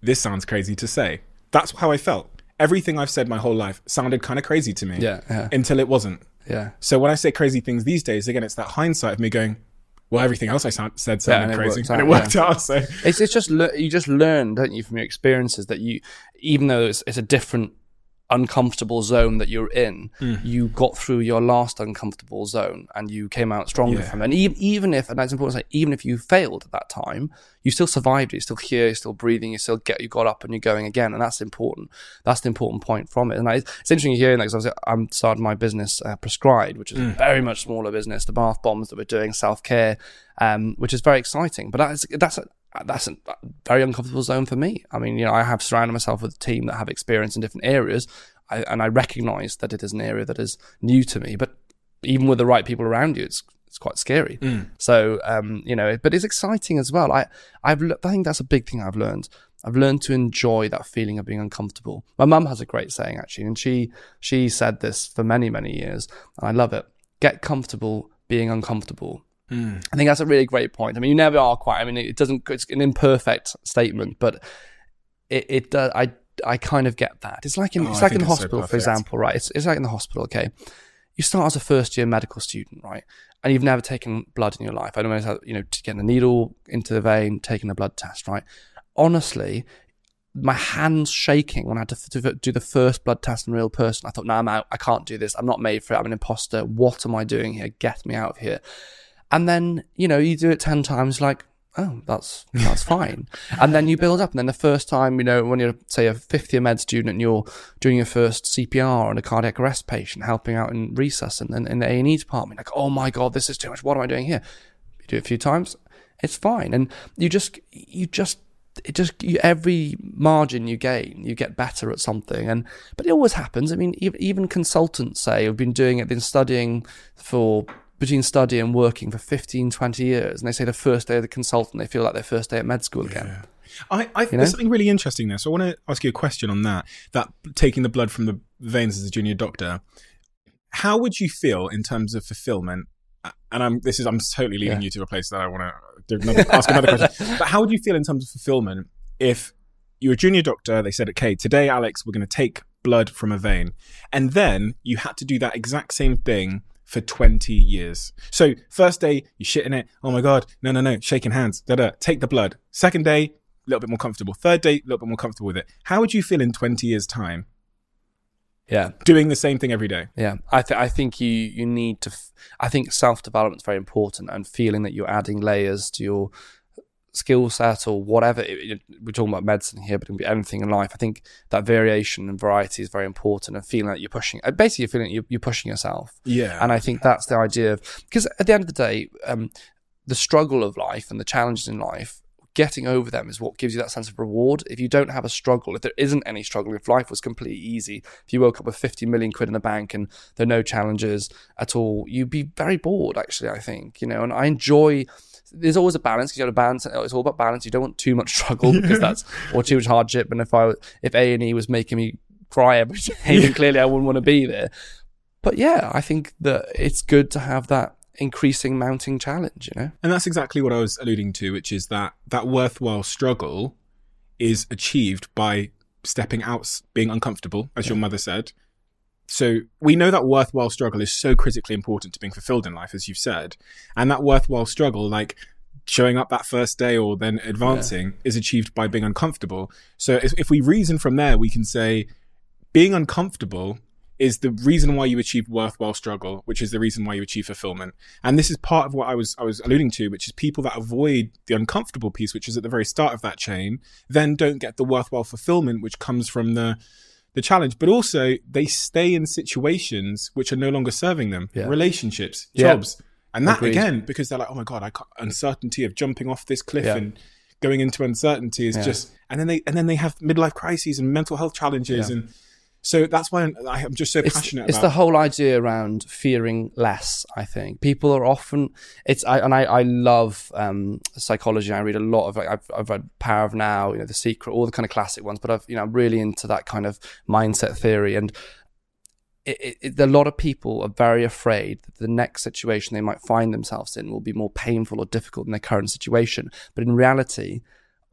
[0.00, 1.20] this sounds crazy to say.
[1.50, 2.30] That's how I felt.
[2.58, 5.20] Everything I've said my whole life sounded kind of crazy to me Yeah.
[5.28, 5.48] Yeah.
[5.52, 6.22] until it wasn't.
[6.48, 6.70] Yeah.
[6.80, 9.56] So when I say crazy things these days, again, it's that hindsight of me going,
[10.10, 12.36] well, everything else I said Yeah, sounded and it crazy, worked and it out, worked
[12.36, 12.62] out.
[12.62, 16.00] So It's it's just you just learn, don't you, from your experiences that you,
[16.40, 17.72] even though it's it's a different
[18.30, 20.34] uncomfortable zone that you're in, Hmm.
[20.42, 24.10] you got through your last uncomfortable zone and you came out stronger Yeah.
[24.10, 24.26] from it.
[24.26, 26.88] And even even if, and that's important to say, even if you failed at that
[26.88, 27.30] time,
[27.62, 28.32] you still survived.
[28.32, 28.36] it.
[28.36, 28.86] You're still here.
[28.86, 29.52] You're still breathing.
[29.52, 31.90] You still get you got up and you're going again, and that's important.
[32.24, 33.38] That's the important point from it.
[33.38, 36.98] And I, it's interesting hearing that because I'm starting my business, uh, Prescribed, which is
[36.98, 37.10] Hmm.
[37.10, 38.24] a very much smaller business.
[38.24, 39.96] The bath bombs that we're doing, self care,
[40.40, 41.70] um, which is very exciting.
[41.70, 42.46] But that's that's a,
[42.84, 43.16] that's a
[43.66, 44.84] very uncomfortable zone for me.
[44.90, 47.40] I mean, you know, I have surrounded myself with a team that have experience in
[47.40, 48.08] different areas,
[48.50, 51.36] I, and I recognise that it is an area that is new to me.
[51.36, 51.56] But
[52.02, 54.38] even with the right people around you, it's it's quite scary.
[54.78, 57.10] So, um, you know, but it's exciting as well.
[57.12, 57.26] I
[57.62, 59.28] I've I think that's a big thing I've learned.
[59.64, 62.04] I've learned to enjoy that feeling of being uncomfortable.
[62.18, 65.76] My mum has a great saying actually, and she she said this for many many
[65.76, 66.06] years,
[66.38, 66.86] and I love it.
[67.20, 69.24] Get comfortable being uncomfortable.
[69.50, 69.86] Mm.
[69.92, 70.96] I think that's a really great point.
[70.96, 71.80] I mean, you never are quite.
[71.80, 72.48] I mean, it doesn't.
[72.48, 74.42] It's an imperfect statement, but
[75.28, 75.92] it it does.
[75.94, 76.12] I
[76.44, 77.40] I kind of get that.
[77.44, 79.34] It's like in Oh, it's I like in the it's so hospital, for example, right?
[79.36, 80.22] It's it's like in the hospital.
[80.24, 80.48] Okay,
[81.14, 83.04] you start as a first year medical student, right?
[83.42, 84.92] And you've never taken blood in your life.
[84.96, 87.74] I don't know, how- you know, to get a needle into the vein, taking a
[87.74, 88.42] blood test, right?
[88.96, 89.66] Honestly,
[90.34, 93.56] my hands shaking when I had to f- do the first blood test in a
[93.56, 94.08] real person.
[94.08, 94.66] I thought, no, I'm out.
[94.72, 95.34] I can't do this.
[95.36, 95.98] I'm not made for it.
[95.98, 96.64] I'm an imposter.
[96.64, 97.68] What am I doing here?
[97.68, 98.60] Get me out of here.
[99.34, 101.44] And then, you know, you do it 10 times, like,
[101.76, 103.26] oh, that's, that's fine.
[103.60, 104.30] And then you build up.
[104.30, 107.10] And then the first time, you know, when you're, say, a fifth year med student
[107.10, 107.44] and you're
[107.80, 111.66] doing your first CPR on a cardiac arrest patient, helping out in resus and then
[111.66, 113.82] in the A&E department, like, oh my God, this is too much.
[113.82, 114.40] What am I doing here?
[115.00, 115.74] You do it a few times,
[116.22, 116.72] it's fine.
[116.72, 118.38] And you just, you just,
[118.84, 122.48] it just you, every margin you gain, you get better at something.
[122.48, 122.66] And
[122.96, 123.72] but it always happens.
[123.72, 127.66] I mean, even, even consultants say have been doing it, been studying for
[128.04, 131.22] between study and working for 15, 20 years, and they say the first day of
[131.22, 133.42] the consultant, they feel like their first day at med school again.
[133.90, 134.30] I, I know?
[134.38, 135.38] there's something really interesting there.
[135.38, 136.84] So I want to ask you a question on that.
[137.12, 139.80] That taking the blood from the veins as a junior doctor.
[140.70, 142.86] How would you feel in terms of fulfillment?
[143.50, 144.84] And I'm this is I'm totally leading Yeah.
[144.84, 145.62] you to a place that I want
[146.08, 147.26] to another, ask another question.
[147.38, 148.88] But how would you feel in terms of fulfillment
[149.18, 149.52] if
[150.00, 150.82] you were a junior doctor?
[150.82, 153.70] They said, "Okay, today, Alex, we're going to take blood from a vein,"
[154.12, 156.62] and then you had to do that exact same thing
[156.94, 158.12] for 20 years.
[158.30, 159.88] So first day, you're shitting it.
[160.02, 160.46] Oh my God.
[160.62, 160.98] No, no, no.
[161.00, 161.60] Shaking hands.
[161.60, 161.90] Da, da.
[162.00, 162.56] Take the blood.
[162.70, 163.30] Second day, a
[163.66, 164.32] little bit more comfortable.
[164.32, 165.66] Third day, a little bit more comfortable with it.
[165.84, 167.46] How would you feel in 20 years time
[168.68, 168.92] Yeah.
[169.04, 170.08] doing the same thing every day?
[170.16, 172.10] Yeah, I th- I think you you need to.
[172.10, 176.02] F- I think self development is very important, and feeling that you're adding layers to
[176.04, 176.30] your
[177.14, 178.42] skill set or whatever.
[178.42, 180.90] It- we're talking about medicine here, but it can be anything in life.
[180.92, 184.40] I think that variation and variety is very important, and feeling that you're pushing.
[184.44, 186.20] uh, Basically, feeling that you're, you're pushing yourself.
[186.24, 186.58] Yeah.
[186.62, 189.50] And I think that's the idea of because at the end of the day, um,
[190.06, 192.20] the struggle of life and the challenges in life,
[192.54, 194.62] getting over them is what gives you that sense of reward.
[194.70, 197.56] If you don't have a struggle, if there isn't any struggle, if life was completely
[197.58, 200.46] easy, if you woke up with 50 million quid in the bank and there are
[200.46, 204.46] no challenges at all, you'd be very bored, actually, I think, you know, and I
[204.46, 205.04] enjoy.
[205.52, 206.86] There's always a balance because you got to balance.
[206.86, 207.64] It's all about balance.
[207.64, 210.30] You don't want too much struggle because that's or too much hardship.
[210.30, 212.18] And if I if A and E was making me
[212.50, 214.70] cry every day, then clearly I wouldn't want to be there
[215.44, 219.90] but yeah, I think that it's good to have that increasing mounting challenge, you know?
[220.02, 223.76] And that's exactly what I was alluding to, which is that that worthwhile struggle
[224.38, 225.70] is achieved by
[226.02, 228.52] stepping out, being uncomfortable, as your mother said.
[229.26, 232.94] So we know that worthwhile struggle is so critically important to being fulfilled in life,
[232.94, 233.56] as you've said.
[233.96, 235.36] And that worthwhile struggle, like
[235.86, 238.18] showing up that first day or then advancing yeah.
[238.24, 239.70] is achieved by being uncomfortable.
[239.96, 242.06] So if, if we reason from there, we can say
[242.72, 243.78] being uncomfortable
[244.18, 247.46] is the reason why you achieve worthwhile struggle, which is the reason why you achieve
[247.46, 247.94] fulfillment.
[248.22, 250.62] And this is part of what I was I was alluding to, which is people
[250.64, 254.36] that avoid the uncomfortable piece, which is at the very start of that chain, then
[254.36, 256.76] don't get the worthwhile fulfillment, which comes from the
[257.34, 257.78] the challenge.
[257.78, 261.66] But also they stay in situations which are no longer serving them, yeah.
[261.66, 262.96] relationships, jobs.
[262.98, 263.06] Yeah.
[263.34, 263.70] And that Agreed.
[263.70, 266.84] again, because they're like, oh my god, I can't, uncertainty of jumping off this cliff
[266.84, 266.96] yeah.
[266.96, 267.18] and
[267.60, 271.12] going into uncertainty is just, and then they and then they have midlife crises and
[271.12, 272.28] mental health challenges and
[272.84, 274.68] so that's why I'm, I'm just so it's, passionate.
[274.68, 274.88] It's about.
[274.88, 277.24] the whole idea around fearing less.
[277.34, 278.68] I think people are often
[279.06, 281.72] it's I, and I I love um, psychology.
[281.72, 284.12] I read a lot of like I've I've read Power of Now, you know, The
[284.12, 285.38] Secret, all the kind of classic ones.
[285.38, 288.30] But I've you know I'm really into that kind of mindset theory and.
[289.46, 293.02] It, it, it, a lot of people are very afraid that the next situation they
[293.02, 296.50] might find themselves in will be more painful or difficult than their current situation.
[296.74, 297.60] But in reality,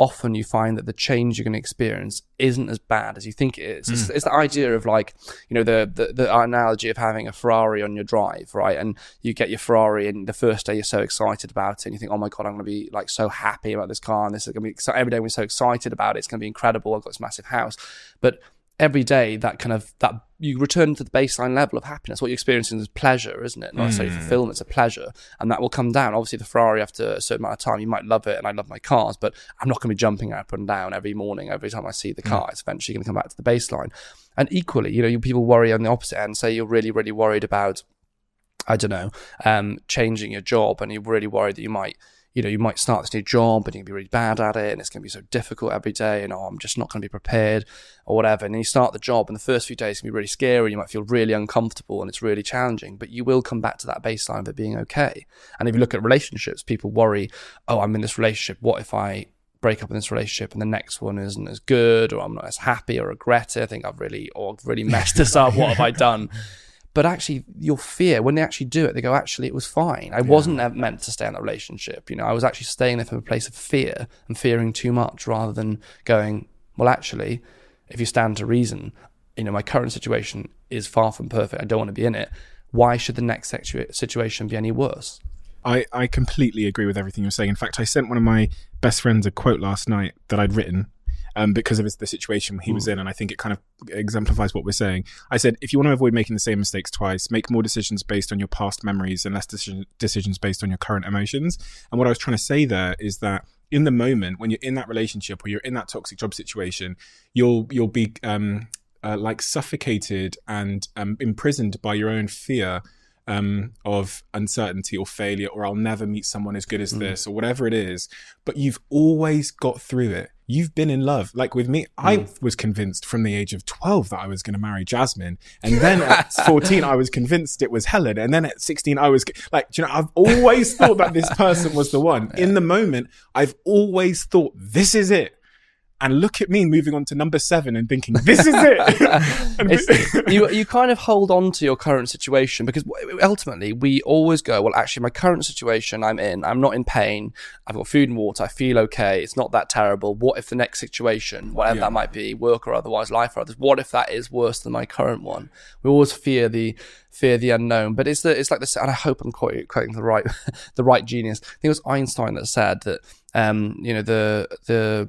[0.01, 3.31] often you find that the change you're going to experience isn't as bad as you
[3.31, 3.87] think it is.
[3.87, 3.93] Mm.
[3.93, 5.13] It's, it's, the idea of like,
[5.47, 8.79] you know, the, the, the analogy of having a Ferrari on your drive, right?
[8.79, 11.93] And you get your Ferrari, and the first day you're so excited about it, and
[11.93, 14.25] you think, oh my god, I'm going to be like so happy about this car,
[14.25, 16.19] and this is going to be so every day we're so excited about it.
[16.19, 16.95] It's going to be incredible.
[16.95, 17.77] I've got this massive house,
[18.21, 18.39] but
[18.81, 22.19] every day that kind of that you return to the baseline level of happiness.
[22.19, 23.75] What you're experiencing is pleasure, isn't it?
[23.75, 24.19] Not necessarily mm.
[24.19, 25.13] fulfillment, it's a pleasure.
[25.39, 26.15] And that will come down.
[26.15, 28.51] Obviously the Ferrari after a certain amount of time, you might love it and I
[28.51, 31.69] love my cars, but I'm not gonna be jumping up and down every morning, every
[31.69, 32.29] time I see the mm.
[32.29, 32.47] car.
[32.47, 32.51] Mm.
[32.53, 33.91] It's eventually gonna come back to the baseline.
[34.35, 37.43] And equally, you know, people worry on the opposite end, say you're really, really worried
[37.43, 37.83] about
[38.67, 39.09] I don't know,
[39.43, 41.97] um, changing your job and you're really worried that you might
[42.33, 44.71] you know, you might start this new job and you'll be really bad at it
[44.71, 47.01] and it's going to be so difficult every day and, oh, I'm just not going
[47.01, 47.65] to be prepared
[48.05, 48.45] or whatever.
[48.45, 50.71] And you start the job and the first few days can be really scary.
[50.71, 53.87] You might feel really uncomfortable and it's really challenging, but you will come back to
[53.87, 55.25] that baseline of it being okay.
[55.59, 57.29] And if you look at relationships, people worry,
[57.67, 58.61] oh, I'm in this relationship.
[58.61, 59.27] What if I
[59.59, 62.45] break up in this relationship and the next one isn't as good or I'm not
[62.45, 63.63] as happy or regret it?
[63.63, 65.55] I think I've really, or I've really messed this up.
[65.55, 66.29] What have I done?
[66.93, 70.11] But actually, your fear, when they actually do it, they go, actually, it was fine.
[70.13, 70.23] I yeah.
[70.23, 72.09] wasn't meant to stay in that relationship.
[72.09, 74.91] You know, I was actually staying there from a place of fear and fearing too
[74.91, 77.41] much rather than going, well, actually,
[77.87, 78.91] if you stand to reason,
[79.37, 81.61] you know, my current situation is far from perfect.
[81.61, 82.29] I don't want to be in it.
[82.71, 85.19] Why should the next situa- situation be any worse?
[85.63, 87.49] I, I completely agree with everything you're saying.
[87.49, 88.49] In fact, I sent one of my
[88.81, 90.87] best friends a quote last night that I'd written
[91.35, 92.91] um, because of the situation he was hmm.
[92.91, 92.99] in.
[92.99, 95.05] And I think it kind of exemplifies what we're saying.
[95.29, 98.03] I said, if you want to avoid making the same mistakes twice, make more decisions
[98.03, 101.57] based on your past memories and less decision, decisions based on your current emotions.
[101.91, 104.59] And what I was trying to say there is that in the moment when you're
[104.61, 106.97] in that relationship or you're in that toxic job situation,
[107.33, 108.67] you'll you'll be um,
[109.03, 112.81] uh, like suffocated and um, imprisoned by your own fear
[113.31, 116.99] um, of uncertainty or failure, or I'll never meet someone as good as mm.
[116.99, 118.09] this, or whatever it is.
[118.43, 120.31] But you've always got through it.
[120.47, 121.31] You've been in love.
[121.33, 121.87] Like with me, mm.
[121.97, 125.37] I was convinced from the age of 12 that I was going to marry Jasmine.
[125.63, 128.17] And then at 14, I was convinced it was Helen.
[128.17, 131.73] And then at 16, I was like, you know, I've always thought that this person
[131.73, 132.11] was the one.
[132.35, 132.45] Yeah.
[132.45, 135.35] In the moment, I've always thought this is it
[136.01, 140.27] and look at me moving on to number seven and thinking this is it.
[140.31, 142.83] you you kind of hold on to your current situation because
[143.21, 144.75] ultimately we always go well.
[144.75, 147.33] Actually, my current situation I'm in, I'm not in pain.
[147.67, 148.43] I've got food and water.
[148.43, 149.21] I feel okay.
[149.21, 150.15] It's not that terrible.
[150.15, 151.81] What if the next situation, whatever yeah.
[151.81, 154.71] that might be, work or otherwise, life or others, what if that is worse than
[154.71, 155.49] my current one?
[155.83, 156.75] We always fear the
[157.11, 157.93] fear the unknown.
[157.93, 160.25] But it's the it's like this, and I hope I'm quoting, quoting the right
[160.75, 161.41] the right genius.
[161.43, 163.01] I think it was Einstein that said that
[163.33, 165.07] um, you know the the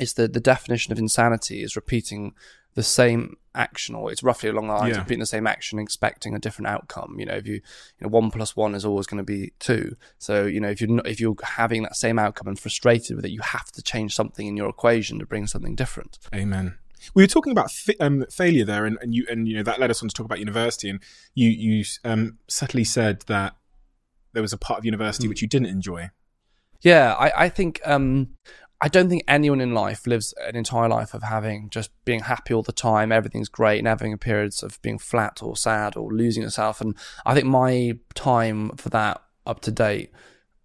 [0.00, 2.34] is that the definition of insanity is repeating
[2.74, 4.94] the same action, or it's roughly along the lines yeah.
[4.94, 7.16] of repeating the same action, expecting a different outcome.
[7.18, 7.62] You know, if you, you
[8.02, 9.96] know, one plus one is always going to be two.
[10.18, 13.24] So, you know, if you're not, if you're having that same outcome and frustrated with
[13.24, 16.18] it, you have to change something in your equation to bring something different.
[16.34, 16.76] Amen.
[17.14, 19.80] We were talking about fi- um, failure there, and, and you and you know that
[19.80, 21.00] led us on to talk about university, and
[21.34, 23.56] you you um, subtly said that
[24.32, 25.30] there was a part of university mm.
[25.30, 26.10] which you didn't enjoy.
[26.82, 28.36] Yeah, I, I think um,
[28.82, 32.54] I don't think anyone in life lives an entire life of having just being happy
[32.54, 36.42] all the time, everything's great, and having periods of being flat or sad or losing
[36.42, 36.80] yourself.
[36.80, 40.10] And I think my time for that up to date,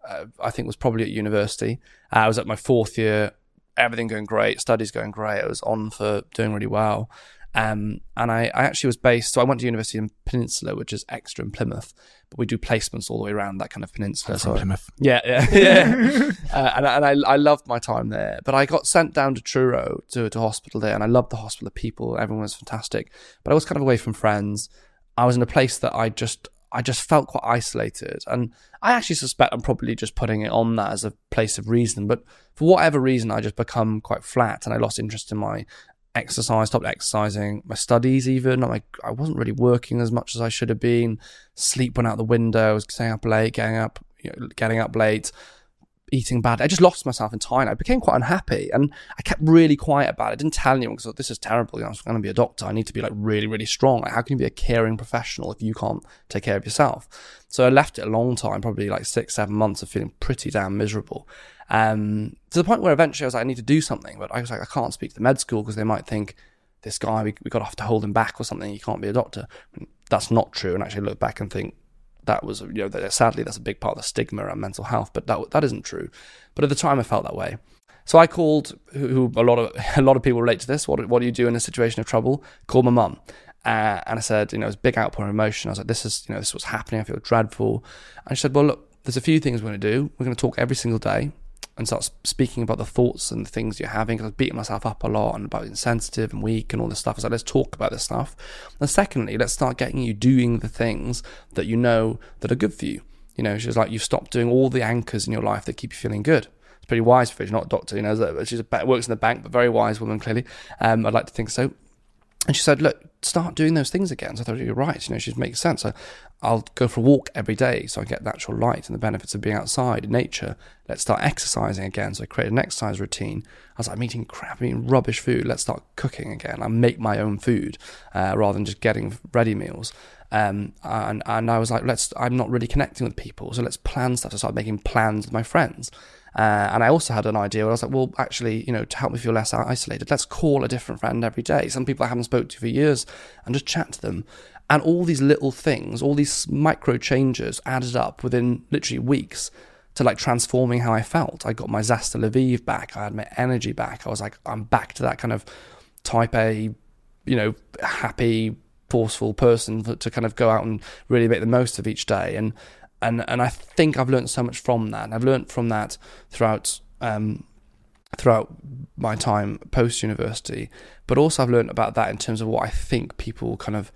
[0.08, 1.80] uh, I think was probably at university.
[2.12, 3.32] Uh, I was at my fourth year,
[3.76, 5.42] everything going great, studies going great.
[5.42, 7.10] I was on for doing really well.
[7.56, 10.92] Um, and I, I, actually was based, so I went to university in Peninsula, which
[10.92, 11.94] is Exeter in Plymouth,
[12.30, 14.38] but we do placements all the way around that kind of peninsula.
[14.38, 14.90] so Plymouth.
[15.00, 16.32] Yeah, yeah, yeah.
[16.54, 18.42] uh, and and I, I loved my time there.
[18.44, 21.38] But I got sent down to Truro to, to hospital there, and I loved the
[21.38, 23.14] hospital, the people, everyone was fantastic.
[23.46, 24.70] But I was kind of away from friends.
[25.18, 28.22] I was in a place that I just, I just felt quite isolated.
[28.28, 28.52] And
[28.82, 32.06] I actually suspect I'm probably just putting it on that as a place of reason.
[32.06, 35.66] But for whatever reason, I just become quite flat and I lost interest in my
[36.16, 38.62] exercise, stopped exercising, my studies even.
[38.62, 41.20] Like I wasn't really working as much as I should have been.
[41.54, 42.72] Sleep went out the window.
[42.72, 45.32] I was staying up late, getting up, you know, getting up late
[46.12, 46.62] eating bad.
[46.62, 47.72] I just lost myself entirely.
[47.72, 50.34] I became quite unhappy and I kept really quiet about it.
[50.34, 51.80] I didn't tell anyone because this is terrible.
[51.80, 52.66] You know, I was going to be a doctor.
[52.66, 54.02] I need to be like really, really strong.
[54.02, 57.08] Like, how can you be a caring professional if you can't take care of yourself?
[57.48, 60.52] So I left it a long time, probably like six, seven months of feeling pretty
[60.52, 61.28] damn miserable.
[61.70, 64.34] Um, to the point where eventually I was like, I need to do something, but
[64.34, 66.36] I was like, I can't speak to the med school because they might think
[66.84, 68.72] this guy, we, we got have to hold him back or something.
[68.72, 69.48] He can't be a doctor.
[70.10, 70.76] That's not true.
[70.76, 71.76] And actually look back and think,
[72.26, 74.86] that was you know that sadly that's a big part of the stigma around mental
[74.86, 76.10] health but that that isn't true
[76.54, 77.58] but at the time I felt that way
[78.06, 80.88] so I called who, who a lot of a lot of people relate to this
[80.88, 83.20] what what do you do in a situation of trouble called my mum
[83.66, 85.80] uh, and I said you know it was a big outpouring of emotion I was
[85.80, 87.84] like this is you know this is what's happening I feel dreadful
[88.26, 90.36] and she said well look there's a few things we're going to do we're going
[90.36, 91.32] to talk every single day
[91.78, 94.18] and start speaking about the thoughts and the things you're having.
[94.18, 96.82] Because I was beating myself up a lot and about being sensitive and weak and
[96.82, 97.22] all this stuff.
[97.22, 98.36] Like, let's talk about this stuff.
[98.80, 101.22] And secondly, let's start getting you doing the things
[101.54, 103.02] that you know that are good for you.
[103.36, 105.92] You know, she's like, you've stopped doing all the anchors in your life that keep
[105.92, 106.48] you feeling good.
[106.78, 107.48] It's pretty wise for her.
[107.48, 110.00] She's not a doctor, you know, she's a, works in the bank, but very wise
[110.00, 110.46] woman, clearly.
[110.80, 111.74] Um, I'd like to think so.
[112.48, 114.38] And she said, look, start doing those things again.
[114.38, 115.08] So I thought, you're right.
[115.08, 115.82] You know, she makes sense.
[115.82, 115.94] So
[116.42, 119.34] I'll go for a walk every day so I get natural light and the benefits
[119.34, 120.56] of being outside in nature.
[120.88, 122.14] Let's start exercising again.
[122.14, 123.44] So I created an exercise routine.
[123.48, 125.46] I was like, I'm eating crap, I'm eating rubbish food.
[125.46, 126.62] Let's start cooking again.
[126.62, 127.80] I make my own food
[128.14, 129.92] uh, rather than just getting ready meals.
[130.32, 133.54] Um, and, and I was like, let's, I'm not really connecting with people.
[133.54, 134.34] So let's plan stuff.
[134.34, 135.90] So I started making plans with my friends.
[136.36, 138.84] Uh, and I also had an idea where I was like, well, actually, you know,
[138.84, 141.70] to help me feel less isolated, let's call a different friend every day.
[141.70, 143.06] Some people I haven't spoken to for years
[143.46, 144.26] and just chat to them.
[144.70, 149.50] And all these little things, all these micro changes added up within literally weeks
[149.94, 151.46] to like transforming how I felt.
[151.46, 152.98] I got my zest to life back.
[152.98, 154.06] I had my energy back.
[154.06, 155.46] I was like, I'm back to that kind of
[156.04, 156.74] type A,
[157.26, 158.58] you know, happy,
[158.90, 162.36] forceful person to kind of go out and really make the most of each day.
[162.36, 162.54] And
[163.02, 165.14] and and I think I've learned so much from that.
[165.14, 165.98] I've learned from that
[166.30, 167.46] throughout um,
[168.18, 168.56] throughout
[168.98, 170.70] my time post university,
[171.08, 173.92] but also I've learned about that in terms of what I think people kind of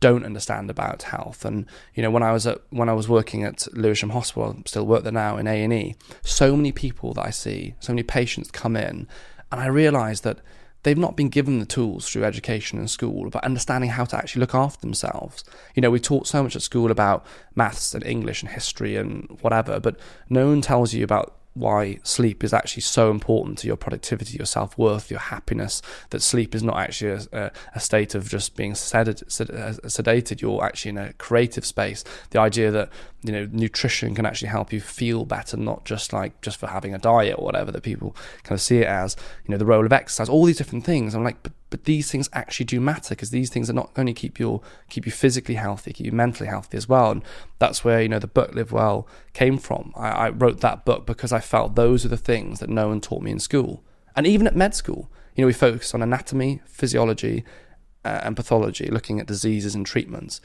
[0.00, 1.44] don't understand about health.
[1.44, 4.62] And you know, when I was at when I was working at Lewisham Hospital, I
[4.66, 5.94] still work there now in A and E.
[6.22, 9.08] So many people that I see, so many patients come in,
[9.50, 10.40] and I realise that
[10.84, 14.40] they've not been given the tools through education and school about understanding how to actually
[14.40, 15.42] look after themselves.
[15.74, 19.38] You know, we taught so much at school about maths and English and history and
[19.40, 19.98] whatever, but
[20.30, 24.46] no one tells you about why sleep is actually so important to your productivity, your
[24.46, 25.80] self worth, your happiness.
[26.10, 30.40] That sleep is not actually a, a state of just being sedated, uh, sedated.
[30.40, 32.04] You're actually in a creative space.
[32.30, 32.90] The idea that
[33.24, 36.94] you know nutrition can actually help you feel better, not just like just for having
[36.94, 39.16] a diet or whatever that people kind of see it as.
[39.46, 41.14] You know the role of exercise, all these different things.
[41.14, 44.12] I'm like, but but these things actually do matter because these things are not only
[44.12, 44.60] keep you
[44.90, 47.10] keep you physically healthy, keep you mentally healthy as well.
[47.10, 47.24] And
[47.58, 49.92] that's where you know the book Live Well came from.
[49.96, 53.00] I, I wrote that book because I felt those are the things that no one
[53.00, 53.82] taught me in school,
[54.14, 55.10] and even at med school.
[55.34, 57.44] You know, we focused on anatomy, physiology,
[58.04, 60.40] uh, and pathology, looking at diseases and treatments,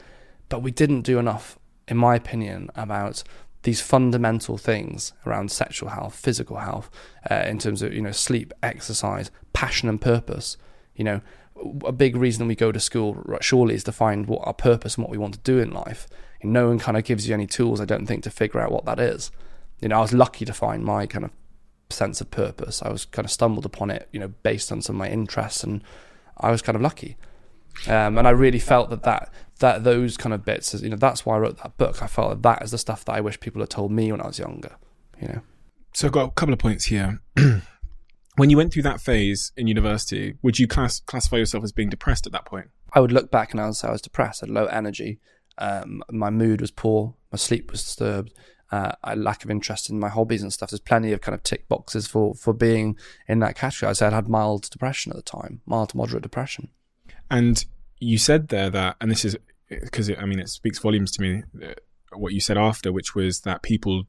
[0.48, 1.59] but we didn't do enough,
[1.90, 3.24] in my opinion, about
[3.64, 6.90] these fundamental things around sexual health, physical health,
[7.30, 10.56] uh, in terms of you know sleep, exercise, passion, and purpose.
[10.96, 11.22] You know,
[11.86, 15.04] a big reason we go to school, surely, is to find what our purpose and
[15.04, 16.08] what we want to do in life.
[16.42, 18.72] And no one kind of gives you any tools, I don't think, to figure out
[18.72, 19.32] what that is.
[19.82, 21.32] You know, I was lucky to find my kind of
[21.90, 22.82] sense of purpose.
[22.82, 25.64] I was kind of stumbled upon it, you know, based on some of my interests,
[25.64, 25.82] and
[26.38, 27.18] I was kind of lucky.
[27.88, 31.26] Um, and I really felt that, that that those kind of bits, you know, that's
[31.26, 32.02] why I wrote that book.
[32.02, 34.22] I felt that that is the stuff that I wish people had told me when
[34.22, 34.76] I was younger.
[35.22, 35.42] You know.
[35.94, 37.22] So I've got a couple of points here.
[38.36, 41.90] when you went through that phase in university, would you class, classify yourself as being
[41.90, 42.68] depressed at that point?
[42.94, 45.20] I would look back and I was, I was depressed, I had low energy.
[45.58, 48.34] Um, my mood was poor, my sleep was disturbed.
[48.72, 50.70] Uh, I lack of interest in my hobbies and stuff.
[50.70, 52.98] There's plenty of kind of tick boxes for for being
[53.28, 53.90] in that category.
[53.90, 56.70] I said I had mild depression at the time, mild to moderate depression.
[57.30, 57.64] And
[58.00, 59.38] you said there that, and this is
[59.70, 61.44] because I mean it speaks volumes to me.
[61.64, 61.74] Uh,
[62.14, 64.04] what you said after, which was that people,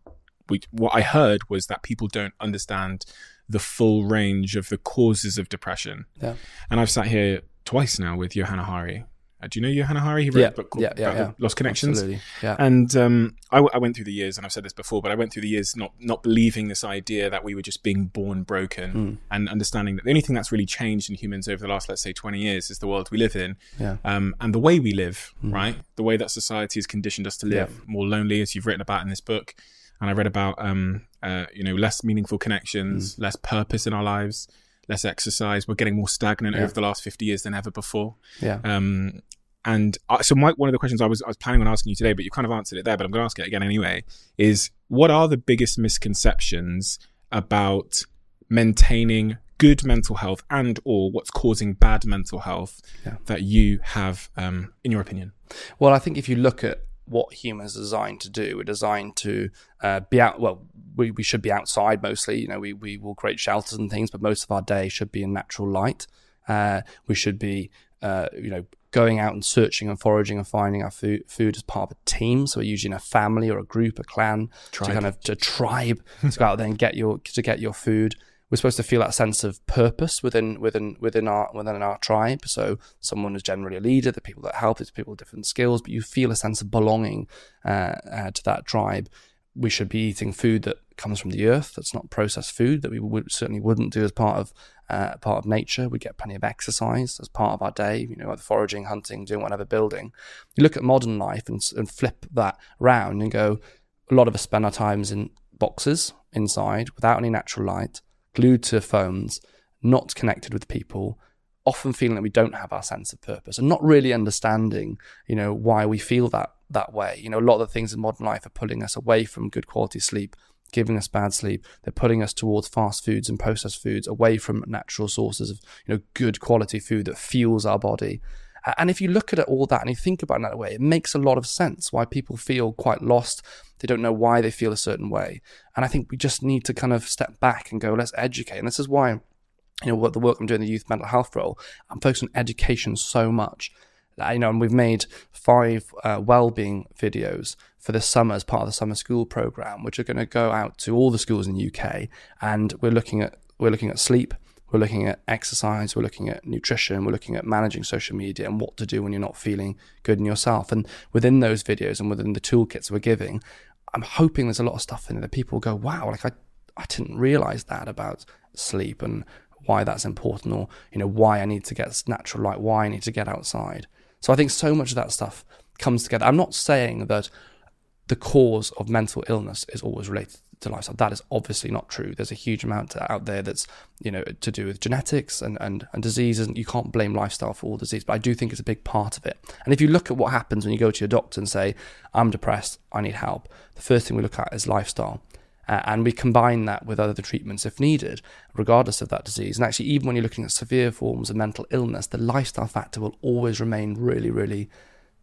[0.49, 3.05] we, what I heard was that people don't understand
[3.49, 6.07] the full range of the causes of depression.
[6.23, 6.37] Yeah.
[6.71, 9.05] And I've sat here twice now with Johann Hari,
[9.43, 10.25] Uh, do you know Johann Hari?
[10.25, 11.31] He wrote Yeah, a book called yeah, yeah, yeah.
[11.39, 11.99] Lost Connections.
[11.99, 12.21] Absolutely.
[12.43, 12.57] Yeah.
[12.59, 15.11] And um, I, w- I went through the years, and I've said this before, but
[15.11, 18.07] I went through the years not not believing this idea that we were just being
[18.07, 19.13] born broken, Hmm.
[19.31, 22.03] and understanding that the only thing that's really changed in humans over the last, let's
[22.03, 23.97] say, twenty years is the world we live in, Yeah.
[24.05, 25.77] um, and the way we live, right?
[25.97, 27.71] The way that society has conditioned us to live.
[27.71, 27.85] Yeah.
[27.87, 29.55] more lonely, as you've written about in this book,
[30.01, 33.23] and I read about um, uh, you know less meaningful connections, Hmm.
[33.23, 34.49] less purpose in our lives.
[34.91, 35.67] Less exercise.
[35.69, 36.65] We're getting more stagnant Yeah.
[36.65, 38.17] over the last fifty years than ever before.
[38.43, 38.59] Yeah.
[38.65, 39.21] Um,
[39.65, 41.91] and I, so, my, one of the questions I was I was planning on asking
[41.91, 42.97] you today, but you kind of answered it there.
[42.97, 44.05] But I'm going to ask it again anyway.
[44.37, 46.99] Is what are the biggest misconceptions
[47.33, 48.03] about
[48.49, 53.17] maintaining good mental health and or what's causing bad mental health Yeah.
[53.27, 55.33] that you have, um, in your opinion?
[55.79, 56.81] Well, I think if you look at
[57.11, 59.51] what humans are designed to do, we're designed to
[59.83, 60.41] uh, be out.
[60.41, 60.63] Well,
[60.97, 62.41] we, we should be outside mostly.
[62.41, 65.11] You know, we, we will create shelters and things, but most of our day should
[65.11, 66.07] be in natural light.
[66.49, 70.83] Uh, we should be, uh, you know, going out and searching and foraging and finding
[70.83, 72.47] our food, food as part of a team.
[72.47, 74.89] So we're usually in a family or a group, a clan, Tribe.
[74.89, 77.73] to kind of to tribe to go out there and get your to get your
[77.73, 78.15] food.
[78.51, 82.47] We're supposed to feel that sense of purpose within within within our within our tribe.
[82.47, 84.11] So someone is generally a leader.
[84.11, 86.71] The people that help, there's people with different skills, but you feel a sense of
[86.71, 87.29] belonging
[87.65, 89.09] uh, uh, to that tribe.
[89.55, 91.75] We should be eating food that comes from the earth.
[91.75, 94.53] That's not processed food that we would, certainly wouldn't do as part of
[94.89, 95.89] uh, part of nature.
[95.89, 98.07] We get plenty of exercise as part of our day.
[98.09, 100.13] You know, foraging, hunting, doing whatever, building.
[100.57, 103.61] You look at modern life and, and flip that round and go.
[104.11, 108.01] A lot of us spend our times in boxes inside without any natural light,
[108.35, 109.41] glued to phones,
[109.83, 111.19] not connected with people,
[111.65, 115.37] often feeling that we don't have our sense of purpose and not really understanding, you
[115.37, 117.21] know, why we feel that that way.
[117.23, 119.49] You know, a lot of the things in modern life are pulling us away from
[119.49, 120.37] good quality sleep,
[120.73, 121.67] giving us bad sleep.
[121.83, 125.95] They're putting us towards fast foods and processed foods, away from natural sources of, you
[125.95, 128.21] know, good quality food that fuels our body.
[128.77, 130.75] And if you look at all that and you think about it in that way,
[130.75, 133.43] it makes a lot of sense why people feel quite lost.
[133.79, 135.41] They don't know why they feel a certain way.
[135.75, 138.59] And I think we just need to kind of step back and go, let's educate.
[138.59, 139.21] And this is why, you
[139.87, 141.59] know, what the work I'm doing in the youth mental health role,
[141.89, 143.73] I'm focused on education so much.
[144.19, 148.69] You know, and we've made five uh, well-being videos for this summer as part of
[148.69, 151.55] the summer school program, which are going to go out to all the schools in
[151.55, 152.09] the UK,
[152.43, 154.35] and we're looking at we're looking at sleep,
[154.73, 158.61] we're looking at exercise, we're looking at nutrition, we're looking at managing social media and
[158.61, 160.73] what to do when you're not feeling good in yourself.
[160.73, 163.43] And within those videos and within the toolkits we're giving,
[163.95, 166.33] I'm hoping there's a lot of stuff in there that people go, wow, like I,
[166.77, 169.25] I didn't realize that about sleep and
[169.67, 172.89] why that's important or, you know, why I need to get natural light, why I
[172.89, 173.87] need to get outside.
[174.21, 175.45] So I think so much of that stuff
[175.79, 176.25] comes together.
[176.25, 177.31] I'm not saying that
[178.07, 180.97] the cause of mental illness is always related to lifestyle.
[180.97, 182.15] That is obviously not true.
[182.15, 183.67] There's a huge amount out there that's
[184.01, 187.55] you know to do with genetics and and, and diseases, and you can't blame lifestyle
[187.55, 188.05] for all disease.
[188.05, 189.39] But I do think it's a big part of it.
[189.65, 191.75] And if you look at what happens when you go to your doctor and say,
[192.15, 195.23] "I'm depressed, I need help," the first thing we look at is lifestyle.
[195.69, 198.21] Uh, and we combine that with other treatments if needed,
[198.55, 199.57] regardless of that disease.
[199.57, 203.01] And actually, even when you're looking at severe forms of mental illness, the lifestyle factor
[203.01, 204.69] will always remain really, really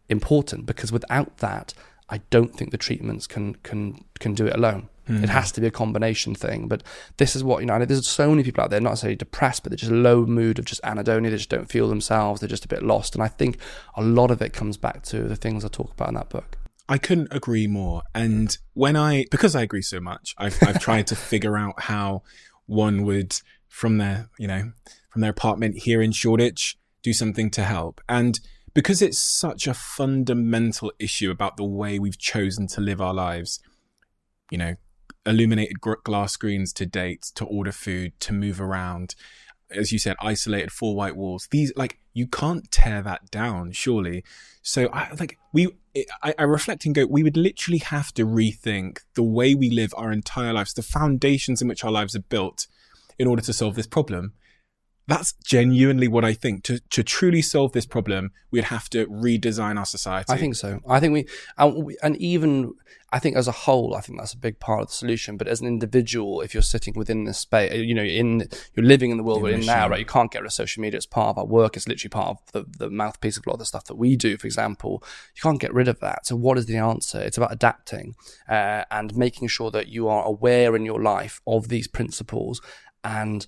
[0.08, 1.74] important because without that,
[2.08, 4.88] I don't think the treatments can can can do it alone.
[5.08, 5.24] It hmm.
[5.26, 6.68] has to be a combination thing.
[6.68, 6.82] But
[7.16, 9.70] this is what you know There's so many people out there not necessarily depressed, but
[9.70, 11.30] they're just low mood of just anhedonia.
[11.30, 12.40] They just don't feel themselves.
[12.40, 13.14] They're just a bit lost.
[13.14, 13.58] And I think
[13.94, 16.58] a lot of it comes back to the things I talk about in that book.
[16.88, 18.02] I couldn't agree more.
[18.14, 22.22] And when I, because I agree so much, I've, I've tried to figure out how
[22.66, 23.38] one would,
[23.68, 24.72] from their, you know,
[25.10, 28.00] from their apartment here in Shoreditch, do something to help.
[28.08, 28.40] And
[28.72, 33.60] because it's such a fundamental issue about the way we've chosen to live our lives,
[34.50, 34.76] you know,
[35.28, 39.14] illuminated glass screens to date, to order food, to move around,
[39.70, 41.46] as you said, isolated four white walls.
[41.50, 44.24] These, like, you can't tear that down, surely.
[44.62, 45.68] So, I like we.
[46.22, 47.06] I, I reflect and go.
[47.06, 51.60] We would literally have to rethink the way we live our entire lives, the foundations
[51.60, 52.66] in which our lives are built,
[53.18, 54.32] in order to solve this problem.
[55.08, 56.64] That's genuinely what I think.
[56.64, 60.30] To to truly solve this problem, we'd have to redesign our society.
[60.30, 60.80] I think so.
[60.86, 62.74] I think we, and, we, and even
[63.10, 65.38] I think as a whole, I think that's a big part of the solution.
[65.38, 69.10] But as an individual, if you're sitting within this space, you know, in you're living
[69.10, 69.98] in the world we're in now, right?
[69.98, 70.98] You can't get rid of social media.
[70.98, 71.74] It's part of our work.
[71.74, 74.14] It's literally part of the, the mouthpiece of a lot of the stuff that we
[74.14, 74.36] do.
[74.36, 75.02] For example,
[75.34, 76.26] you can't get rid of that.
[76.26, 77.18] So what is the answer?
[77.18, 78.14] It's about adapting
[78.46, 82.60] uh, and making sure that you are aware in your life of these principles
[83.02, 83.46] and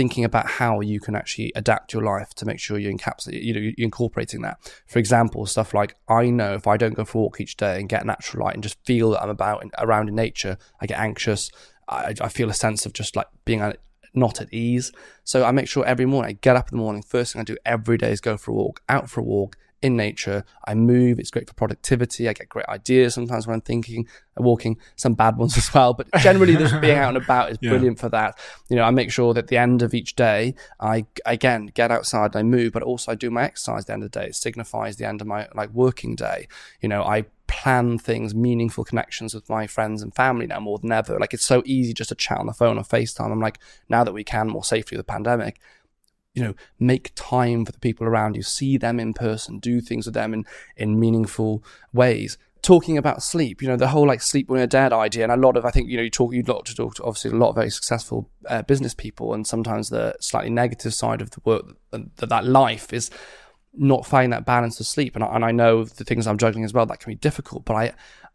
[0.00, 3.52] thinking about how you can actually adapt your life to make sure you encapsulate, you
[3.52, 4.56] know, you're incorporating that.
[4.86, 7.78] For example, stuff like I know if I don't go for a walk each day
[7.78, 10.86] and get natural light and just feel that I'm about in, around in nature, I
[10.86, 11.50] get anxious.
[11.86, 13.60] I, I feel a sense of just like being
[14.14, 14.90] not at ease.
[15.22, 17.02] So I make sure every morning I get up in the morning.
[17.02, 19.58] First thing I do every day is go for a walk, out for a walk
[19.82, 20.44] in nature.
[20.66, 21.18] I move.
[21.18, 22.28] It's great for productivity.
[22.28, 24.06] I get great ideas sometimes when I'm thinking,
[24.38, 25.94] uh, walking, some bad ones as well.
[25.94, 27.70] But generally, just being out and about is Yeah.
[27.70, 28.38] brilliant for that.
[28.68, 31.90] You know, I make sure that at the end of each day, I again get
[31.90, 34.20] outside and I move, but also I do my exercise at the end of the
[34.20, 34.26] day.
[34.26, 36.46] It signifies the end of my like working day.
[36.80, 40.92] You know, I plan things, meaningful connections with my friends and family now more than
[40.92, 41.18] ever.
[41.18, 43.32] Like it's so easy just to chat on the phone or FaceTime.
[43.32, 43.58] I'm like,
[43.88, 45.58] now that we can more safely with the pandemic,
[46.34, 50.06] you know, make time for the people around you, see them in person, do things
[50.06, 50.44] with them in,
[50.76, 52.38] in meaningful ways.
[52.62, 55.36] Talking about sleep, you know, the whole like sleep when you're dead idea, and a
[55.36, 57.34] lot of, I think, you know, you talk, you lot to talk to obviously a
[57.34, 61.40] lot of very successful uh, business people, and sometimes the slightly negative side of the
[61.44, 63.10] work, that, that life is
[63.72, 65.14] not finding that balance of sleep.
[65.14, 67.64] And I, and I know the things I'm juggling as well, that can be difficult,
[67.64, 67.92] but I,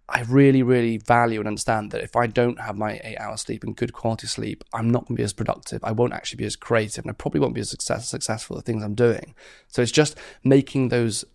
[0.07, 3.63] I really, really value and understand that if I don't have my eight hours sleep
[3.63, 5.83] and good quality sleep, I'm not going to be as productive.
[5.83, 8.65] I won't actually be as creative and I probably won't be as success, successful at
[8.65, 9.33] the things I'm doing.
[9.67, 11.25] So it's just making those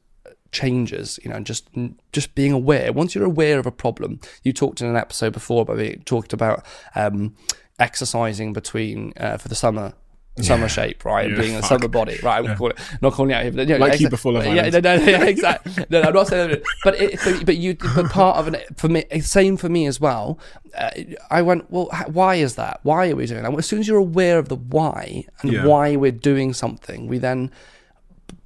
[0.53, 1.69] changes, you know, and just
[2.13, 2.93] just being aware.
[2.93, 6.33] Once you're aware of a problem, you talked in an episode before about being, talked
[6.33, 6.65] about
[6.95, 7.35] um,
[7.79, 9.95] exercising between uh, for the summer.
[10.41, 11.29] Summer shape, right?
[11.31, 12.39] Yeah, being a summer body, right?
[12.49, 14.33] I'm call it, not calling it out here, but you know, Like you exa- before
[14.33, 15.85] Love yeah, no, no, yeah, exactly.
[15.91, 16.63] No, no, I'm not saying that.
[16.83, 20.01] But, it, but but you but part of it for me, same for me as
[20.01, 20.39] well.
[20.75, 20.91] Uh,
[21.31, 22.81] I went, well, why is that?
[22.85, 23.51] Why are we doing that?
[23.51, 25.67] Well, as soon as you're aware of the why and Yeah.
[25.67, 27.51] why we're doing something, we then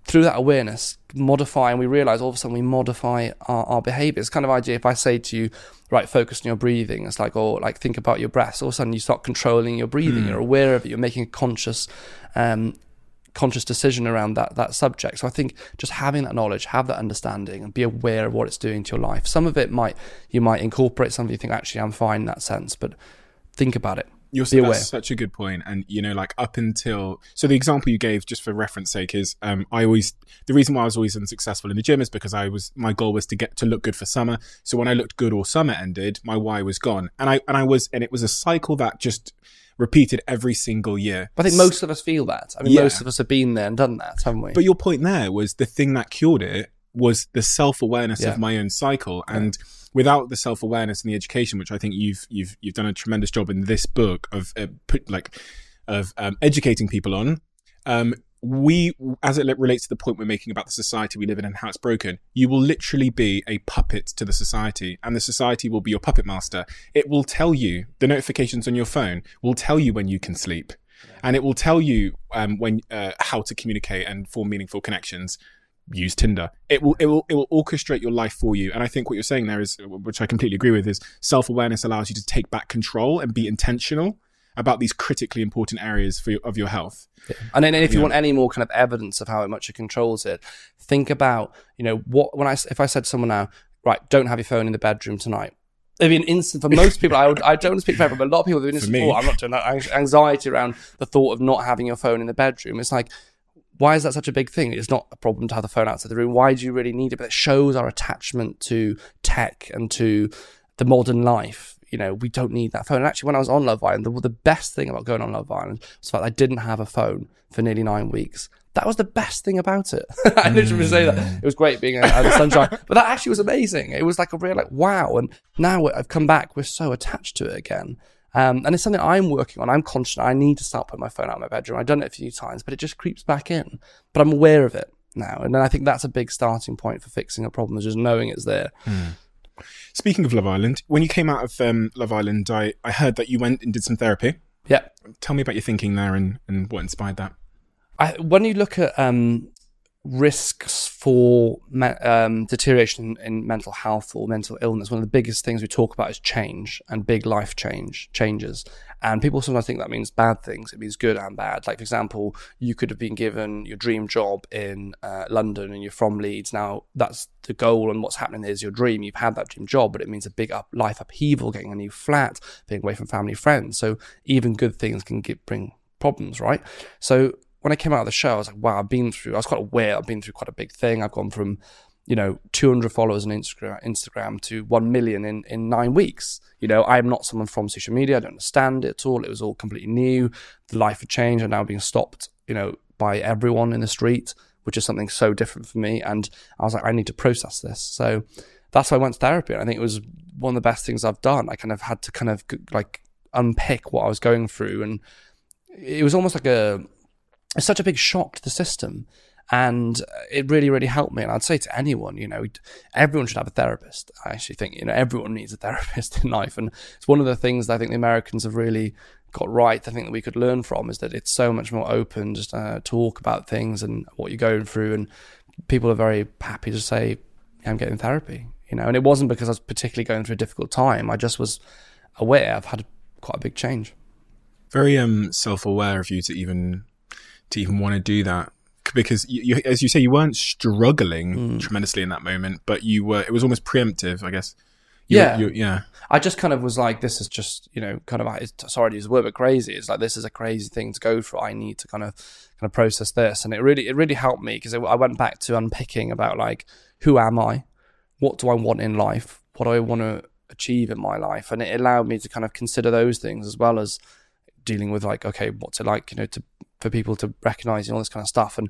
[0.04, 3.82] through that awareness modify and we realize all of a sudden we modify our, our
[3.82, 4.20] behavior.
[4.20, 5.50] It's kind of idea if i say to you
[5.90, 8.74] right focus on your breathing it's like or like think about your breath all of
[8.74, 11.86] a sudden you start controlling your breathing you're aware of it you're making a conscious
[12.34, 12.74] um
[13.34, 15.18] conscious decision around that that subject.
[15.18, 18.46] So i think just having that knowledge have that understanding and be aware of what
[18.46, 19.26] it's doing to your life.
[19.26, 19.96] Some of it might
[20.30, 22.94] you might incorporate some of you think actually i'm fine in that sense but
[23.52, 24.72] think about it You're aware.
[24.72, 27.98] that's such a good point, and you know, like up until so the example you
[27.98, 30.14] gave, just for reference sake, is um, I always
[30.46, 32.92] the reason why I was always unsuccessful in the gym is because I was my
[32.92, 34.38] goal was to get to look good for summer.
[34.64, 37.56] So when I looked good or summer ended, my why was gone, and I and
[37.56, 39.32] I was and it was a cycle that just
[39.78, 41.30] repeated every single year.
[41.36, 42.82] i think most of us feel that i mean Yeah.
[42.82, 45.32] most of us have been there and done that haven't we But your point there
[45.32, 48.30] was the thing that cured it was the self awareness Yeah.
[48.34, 49.58] of my own cycle, and
[49.94, 52.92] without the self awareness and the education, which I think you've you've you've done a
[52.92, 55.38] tremendous job in this book of uh, put like
[55.88, 57.40] of um, educating people on.
[57.86, 58.92] Um, we,
[59.22, 61.56] as it relates to the point we're making about the society we live in and
[61.56, 65.70] how it's broken, you will literally be a puppet to the society, and the society
[65.70, 66.66] will be your puppet master.
[66.92, 70.34] It will tell you the notifications on your phone will tell you when you can
[70.34, 70.74] sleep,
[71.22, 75.38] and it will tell you um, when uh, how to communicate and form meaningful connections.
[75.92, 76.50] Use Tinder.
[76.68, 78.72] It will it will it will orchestrate your life for you.
[78.72, 81.48] And I think what you're saying there is, which I completely agree with, is self
[81.50, 84.18] awareness allows you to take back control and be intentional
[84.56, 87.08] about these critically important areas for your, of your health.
[87.52, 88.02] And then if you Yeah.
[88.04, 90.40] want any more kind of evidence of how much it controls it,
[90.78, 93.48] think about, you know, what when I if I said to someone now,
[93.84, 95.52] right, don't have your phone in the bedroom tonight.
[96.00, 97.16] It'd be an instant for most people.
[97.16, 98.92] I would, I don't speak for everyone, but a lot of people have been instant.
[98.92, 99.02] me.
[99.08, 99.92] "Oh, I'm not doing that.
[99.92, 102.80] Anxiety around the thought of not having your phone in the bedroom.
[102.80, 103.10] It's like,
[103.78, 104.72] why is that such a big thing?
[104.72, 106.32] It's not a problem to have the phone outside the room.
[106.32, 107.16] Why do you really need it?
[107.16, 110.30] But it shows our attachment to tech and to
[110.76, 111.78] the modern life.
[111.90, 112.98] You know, we don't need that phone.
[112.98, 115.32] And actually, when I was on Love Island, the, the best thing about going on
[115.32, 118.48] Love Island was that I didn't have a phone for nearly nine weeks.
[118.74, 120.04] That was the best thing about it.
[120.36, 121.14] I literally say that.
[121.14, 121.38] Mm.
[121.38, 123.92] It was great being out in the sunshine, but that actually was amazing.
[123.92, 125.16] It was like a real like wow.
[125.16, 127.96] And now I've come back, we're so attached to it again.
[128.34, 129.70] Um, and it's something I'm working on.
[129.70, 130.18] I'm conscious.
[130.18, 131.78] I need to start putting my phone out of my bedroom.
[131.78, 133.78] I've done it a few times, but it just creeps back in.
[134.12, 137.02] But I'm aware of it now, and then I think that's a big starting point
[137.02, 137.78] for fixing a problem.
[137.78, 138.70] Is just knowing it's there.
[139.92, 143.14] Speaking of Love Island, when you came out of um, Love Island, I, I heard
[143.16, 144.34] that you went and did some therapy.
[144.66, 144.88] Yeah.
[145.20, 147.34] Tell me about your thinking there and, and what inspired that.
[147.98, 149.48] I, when you look at um,
[150.04, 151.58] risks for
[152.02, 155.68] um, deterioration in, in mental health or mental illness, one of the biggest things we
[155.68, 158.64] talk about is change and big life change changes.
[159.00, 160.72] And people sometimes think that means bad things.
[160.72, 161.66] It means good and bad.
[161.66, 165.82] Like for example, you could have been given your dream job in uh, London and
[165.82, 166.52] you're from Leeds.
[166.52, 169.02] Now that's the goal, and what's happening is your dream.
[169.02, 171.76] You've had that dream job, but it means a big up life upheaval, getting a
[171.76, 173.78] new flat, being away from family friends.
[173.78, 176.62] So even good things can get, bring problems, right?
[177.00, 177.32] So
[177.64, 179.36] when I came out of the show, I was like, wow, I've been through, I
[179.38, 181.02] was quite aware, I've been through quite a big thing.
[181.02, 181.56] I've gone from,
[182.04, 186.42] you know, 200 followers on Instagram, Instagram to 1 million in, in nine weeks.
[186.60, 188.18] You know, I'm not someone from social media.
[188.18, 189.24] I don't understand it at all.
[189.24, 190.30] It was all completely new.
[190.68, 191.42] The life had changed.
[191.42, 194.34] I'm now being stopped, you know, by everyone in the street,
[194.64, 196.02] which is something so different for me.
[196.02, 196.28] And
[196.60, 197.80] I was like, I need to process this.
[197.80, 198.24] So
[198.72, 199.54] that's why I went to therapy.
[199.54, 200.02] And I think it was
[200.38, 201.48] one of the best things I've done.
[201.48, 203.00] I kind of had to kind of like
[203.32, 204.82] unpick what I was going through.
[204.82, 205.00] And
[205.78, 206.84] it was almost like a,
[207.56, 209.06] it's such a big shock to the system.
[209.50, 210.00] and
[210.30, 212.44] it really really helped me and i'd say to anyone you know
[212.94, 216.30] everyone should have a therapist i actually think you know everyone needs a therapist in
[216.30, 218.94] life and it's one of the things that i think the americans have really
[219.32, 221.90] got right i think that we could learn from is that it's so much more
[221.92, 225.08] open just uh, talk about things and what you're going through and
[225.68, 227.18] people are very happy to say
[227.66, 230.44] i'm getting therapy you know and it wasn't because i was particularly going through a
[230.44, 231.60] difficult time i just was
[232.16, 232.86] aware i've had
[233.20, 233.92] quite a big change
[234.70, 236.84] very um self-aware of you to even
[237.54, 238.52] to even want to do that
[238.94, 241.60] because you, you, as you say, you weren't struggling mm.
[241.60, 243.22] tremendously in that moment, but you were.
[243.22, 244.54] It was almost preemptive, I guess.
[245.06, 245.80] You, yeah, you, yeah.
[246.10, 248.50] I just kind of was like, this is just you know, kind of.
[248.70, 249.74] Sorry to use the word, but crazy.
[249.74, 251.40] It's like this is a crazy thing to go through.
[251.40, 252.14] I need to kind of
[252.60, 255.38] kind of process this, and it really it really helped me because I went back
[255.40, 256.66] to unpicking about like
[257.00, 257.64] who am I,
[258.18, 261.50] what do I want in life, what do I want to achieve in my life,
[261.50, 263.98] and it allowed me to kind of consider those things as well as
[264.64, 266.42] dealing with like okay, what's it like you know to
[266.84, 268.68] for people to recognize and all this kind of stuff and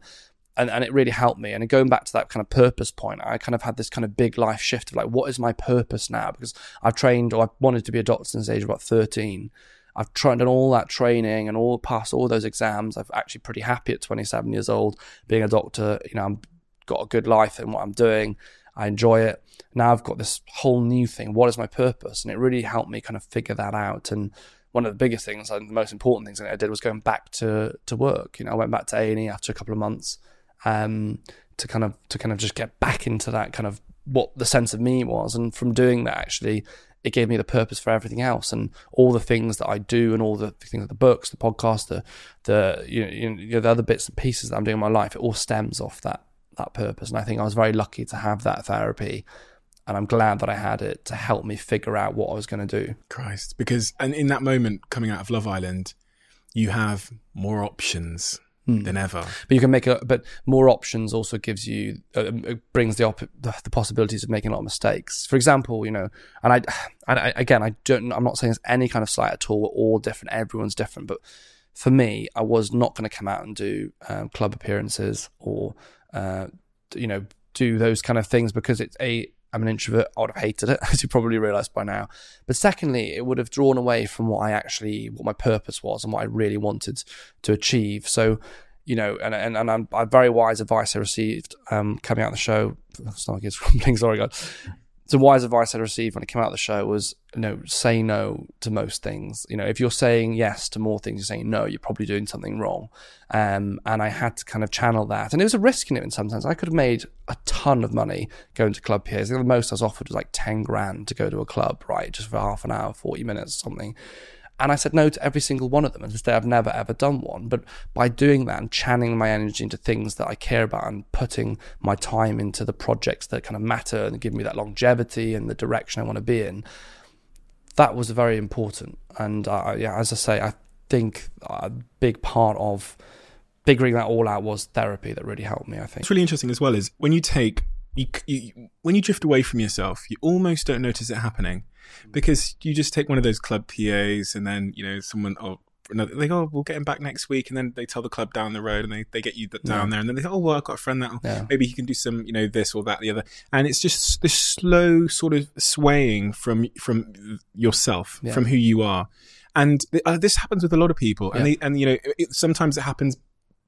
[0.57, 1.51] and, and it really helped me.
[1.51, 4.05] And going back to that kind of purpose point, I kind of had this kind
[4.05, 6.31] of big life shift of like, what is my purpose now?
[6.31, 9.51] Because I've trained or I wanted to be a doctor since age about 13.
[9.97, 12.97] I've tried done all that training and all passed all those exams.
[12.97, 14.97] I'm actually pretty happy at 27 years old
[15.27, 15.99] being a doctor.
[16.05, 16.39] You know, I've
[16.87, 18.37] got a good life in what I'm doing.
[18.77, 19.43] I enjoy it.
[19.75, 21.35] Now I've got this whole new thing.
[21.35, 22.25] What is my purpose?
[22.25, 24.13] And it really helped me kind of figure that out.
[24.13, 24.31] And
[24.75, 27.31] one of the biggest things and the most important things I did was going back
[27.33, 28.41] to to work.
[28.41, 30.19] You know, I went back to A and E after a couple of months
[30.65, 31.21] um,
[31.59, 34.45] to kind of to kind of just get back into that kind of what the
[34.45, 36.65] sense of me was, and from doing that, actually,
[37.05, 40.13] it gave me the purpose for everything else and all the things that I do
[40.13, 42.03] and all the things, the books, the podcast, the
[42.43, 44.89] the you know, you know the other bits and pieces that I'm doing in my
[44.89, 45.15] life.
[45.15, 46.25] It all stems off that
[46.57, 49.25] that purpose, and I think I was very lucky to have that therapy
[49.87, 52.47] and I'm glad that I had it to help me figure out what I was
[52.47, 52.95] going to do.
[53.09, 55.95] Christ, because and in that moment coming out of Love Island,
[56.55, 58.83] you have more options hmm.
[58.83, 59.21] than ever.
[59.21, 63.05] But you can make a but more options also gives you uh, um, brings the,
[63.05, 65.27] op- the, the possibilities of making a lot of mistakes.
[65.27, 66.09] For example, you know,
[66.43, 66.57] and I,
[67.09, 69.63] and I again I don't I'm not saying there's any kind of slight at all.
[69.63, 70.33] We're all different.
[70.33, 71.19] Everyone's different, but
[71.75, 75.75] for me, I was not going to come out and do um, club appearances or
[76.13, 76.47] uh,
[76.95, 80.09] you know do those kind of things because it's a I'm an introvert.
[80.17, 82.09] I would have hated it, as you probably realised by now.
[82.47, 86.05] But secondly, it would have drawn away from what I actually, what my purpose was
[86.05, 87.05] and what I really wanted
[87.43, 88.09] to achieve.
[88.09, 88.41] So,
[88.85, 92.29] you know, and and, and I'm, I'm very wise advice I received um, coming out
[92.29, 92.77] of the show.
[93.15, 93.97] Stomach is rumbling.
[93.97, 94.53] Sorry, guys
[95.09, 97.61] the wise advice I received when it came out of the show was, you know,
[97.67, 99.45] say no to most things.
[99.51, 102.27] You know, if you're saying yes to more things, you're saying no, you're probably doing
[102.27, 102.89] something wrong.
[103.31, 105.33] Um, and I had to kind of channel that.
[105.33, 106.47] And it was a risk in it in some sense.
[106.47, 109.29] I could have made a ton of money going to club PAs.
[109.29, 112.11] The most I was offered was like 10 grand to go to a club, right?
[112.11, 113.95] Just for half an hour, 40 minutes or something.
[114.61, 116.03] And I said no to every single one of them.
[116.03, 117.49] And to this day, I've never ever done one.
[117.49, 121.11] But by doing that and channeling my energy into things that I care about and
[121.13, 125.35] putting my time into the projects that kind of matter and give me that longevity
[125.35, 126.65] and the direction I want to be in,
[127.77, 128.99] that was very important.
[129.19, 130.55] And uh, yeah, as I say, I
[130.89, 132.97] think a big part of
[133.65, 135.79] figuring that all out was therapy that really helped me.
[135.79, 137.63] I think it's really interesting as well is when you take
[137.97, 141.65] you, you when you drift away from yourself, you almost don't notice it happening
[142.11, 145.61] because you just take one of those club PAs and then you know someone oh
[145.91, 148.33] they go oh, we'll get him back next week and then they tell the club
[148.33, 149.87] down the road and they, they get you down yeah.
[149.91, 151.45] there and then they say oh well I've got a friend that yeah.
[151.51, 154.23] maybe he can do some you know this or that the other and it's just
[154.23, 158.33] this slow sort of swaying from from yourself yeah.
[158.33, 159.09] from who you are
[159.55, 162.33] and uh, this happens with a lot of people and they and you know it,
[162.33, 163.19] sometimes it happens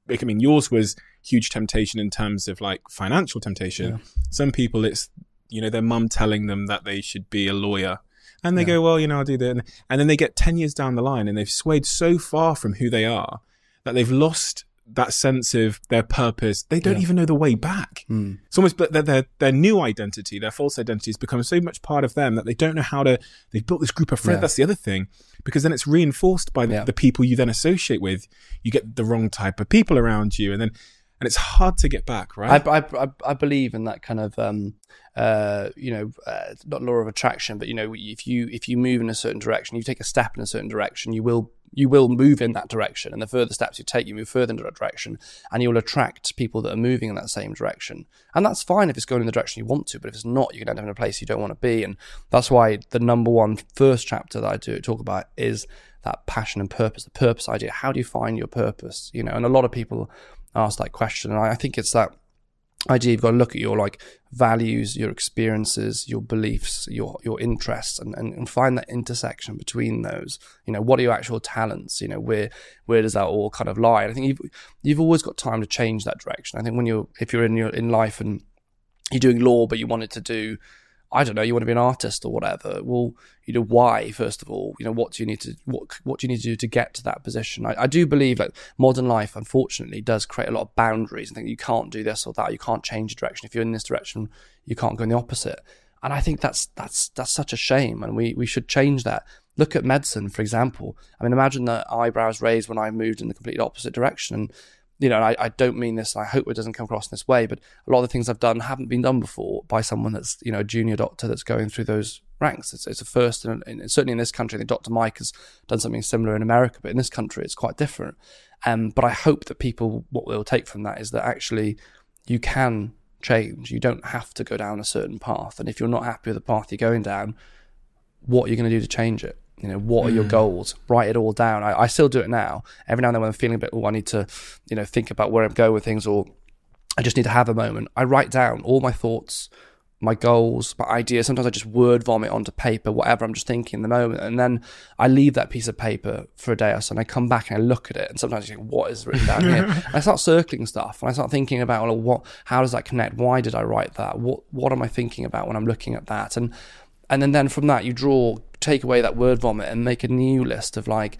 [0.09, 4.01] I mean, yours was huge temptation in terms of like financial temptation.
[4.29, 5.09] Some people, it's
[5.49, 7.99] you know their mum telling them that they should be a lawyer
[8.43, 8.67] and they yeah.
[8.67, 9.63] go, well, you know, I'll do that.
[9.89, 12.75] And then they get 10 years down the line and they've swayed so far from
[12.75, 13.41] who they are
[13.83, 16.63] that they've lost that sense of their purpose.
[16.63, 17.01] They don't yeah.
[17.01, 18.05] even know the way back.
[18.09, 18.39] Mm.
[18.45, 21.81] It's almost, but their, their, their new identity, their false identity has become so much
[21.81, 23.19] part of them that they don't know how to,
[23.51, 24.37] they've built this group of friends.
[24.37, 24.41] Yeah.
[24.41, 25.07] That's the other thing,
[25.43, 28.27] because then it's reinforced by the, the people you then associate with.
[28.63, 30.53] You get the wrong type of people around you.
[30.53, 30.71] And then,
[31.19, 32.65] and it's hard to get back, right?
[32.67, 34.75] I, I, I believe in that kind of, um,
[35.15, 38.77] uh, you know, uh, not law of attraction, but you know, if you if you
[38.77, 41.51] move in a certain direction, you take a step in a certain direction, you will
[41.73, 44.51] you will move in that direction, and the further steps you take, you move further
[44.51, 45.17] in that direction,
[45.51, 48.05] and you will attract people that are moving in that same direction,
[48.35, 50.25] and that's fine if it's going in the direction you want to, but if it's
[50.25, 51.97] not, you're going to end up in a place you don't want to be, and
[52.29, 55.67] that's why the number one first chapter that I do talk about is
[56.03, 57.71] that passion and purpose, the purpose idea.
[57.71, 59.11] How do you find your purpose?
[59.13, 60.09] You know, and a lot of people
[60.55, 61.31] ask that question.
[61.31, 62.11] And I, think it's that
[62.89, 67.39] idea you've got to look at your like values your experiences your beliefs your your
[67.39, 70.39] interests and, and, and find that intersection between those.
[70.65, 72.01] You know what are your actual talents?
[72.01, 72.49] You know where
[72.85, 74.03] where does that all kind of lie?
[74.03, 74.51] And i think you've
[74.83, 76.59] you've always got time to change that direction.
[76.59, 78.41] I think when you're if you're in your in life and
[79.11, 80.57] you're doing law but you wanted to do
[81.11, 82.81] I don't know, you want to be an artist or whatever.
[82.83, 83.13] Well,
[83.45, 84.75] you know, why first of all?
[84.77, 86.67] You know, what do you need to what what do you need to do to
[86.67, 87.65] get to that position?
[87.65, 91.31] I, I do believe that modern life, unfortunately, does create a lot of boundaries.
[91.31, 92.51] I think you can't do this or that.
[92.51, 93.45] You can't change direction.
[93.45, 94.29] If you're in this direction,
[94.65, 95.59] you can't go in the opposite.
[96.03, 99.23] And I think that's that's that's such a shame, and we we should change that.
[99.55, 100.95] Look at medicine, for example.
[101.19, 104.49] I mean, imagine the eyebrows raised when I moved in the complete opposite direction.
[104.99, 107.27] You know, I, I, don't mean this, I hope it doesn't come across in this
[107.27, 110.13] way, but a lot of the things I've done haven't been done before by someone
[110.13, 112.73] that's, you know, a junior doctor that's going through those ranks.
[112.73, 114.89] It's, it's a first, and, and certainly in this country, I think Dr.
[114.89, 115.33] Mike has
[115.67, 118.17] done something similar in America, but in this country, it's quite different.
[118.65, 121.77] Um, but I hope that people, what they'll take from that is that actually
[122.27, 123.71] you can change.
[123.71, 125.59] You don't have to go down a certain path.
[125.59, 127.35] And if you're not happy with the path you're going down,
[128.21, 129.39] what are you going to do to change it?
[129.61, 130.29] You know, what are your mm.
[130.29, 130.75] goals?
[130.87, 131.63] Write it all down.
[131.63, 132.63] I, I, still do it now.
[132.87, 134.27] Every now and then when I'm feeling a bit, oh, I need to,
[134.69, 136.25] you know, think about where I'm going with things or
[136.97, 137.87] I just need to have a moment.
[137.95, 139.49] I write down all my thoughts,
[139.99, 141.25] my goals, my ideas.
[141.25, 144.21] Sometimes I just word vomit onto paper, whatever I'm just thinking in the moment.
[144.21, 144.63] And then
[144.99, 147.49] I leave that piece of paper for a day or so and I come back
[147.49, 148.11] and I look at it.
[148.11, 149.83] And sometimes you think, what is written down here?
[149.93, 153.15] I start circling stuff and I start thinking about, well, what, how does that connect?
[153.15, 154.19] Why did I write that?
[154.19, 156.37] What, what am I thinking about when I'm looking at that?
[156.37, 156.53] And,
[157.09, 158.37] and then, then from that, you draw
[158.67, 161.17] take away that word vomit and make a new list of like,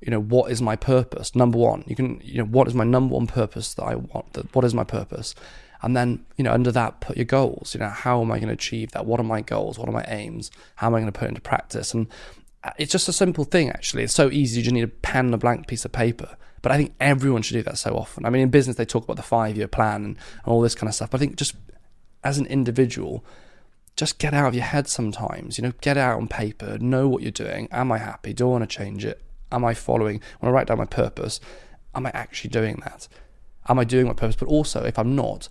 [0.00, 1.34] you know, what is my purpose?
[1.34, 4.32] Number one, you can, you know, what is my number one purpose that I want?
[4.32, 5.34] That what is my purpose?
[5.82, 7.74] And then, you know, under that, put your goals.
[7.74, 9.06] You know, how am I going to achieve that?
[9.06, 9.78] What are my goals?
[9.78, 10.50] What are my aims?
[10.76, 11.92] How am I going to put into practice?
[11.92, 12.08] And
[12.64, 14.02] uh, it's just a simple thing, actually.
[14.02, 14.58] It's so easy.
[14.58, 16.36] You just need a pen and a blank piece of paper.
[16.62, 18.24] But I think everyone should do that so often.
[18.24, 20.74] I mean, in business, they talk about the five year plan and, and all this
[20.74, 21.10] kind of stuff.
[21.10, 21.54] But I think just
[22.24, 23.24] as an individual,
[23.96, 25.58] just get out of your head sometimes.
[25.58, 27.68] You know, get out on paper, know what you're doing.
[27.72, 28.32] Am I happy?
[28.32, 29.22] Do I want to change it?
[29.50, 30.20] Am I following?
[30.40, 31.40] When I write down my purpose,
[31.94, 33.08] am I actually doing that?
[33.68, 34.36] Am I doing my purpose?
[34.36, 35.48] But also, if I'm not,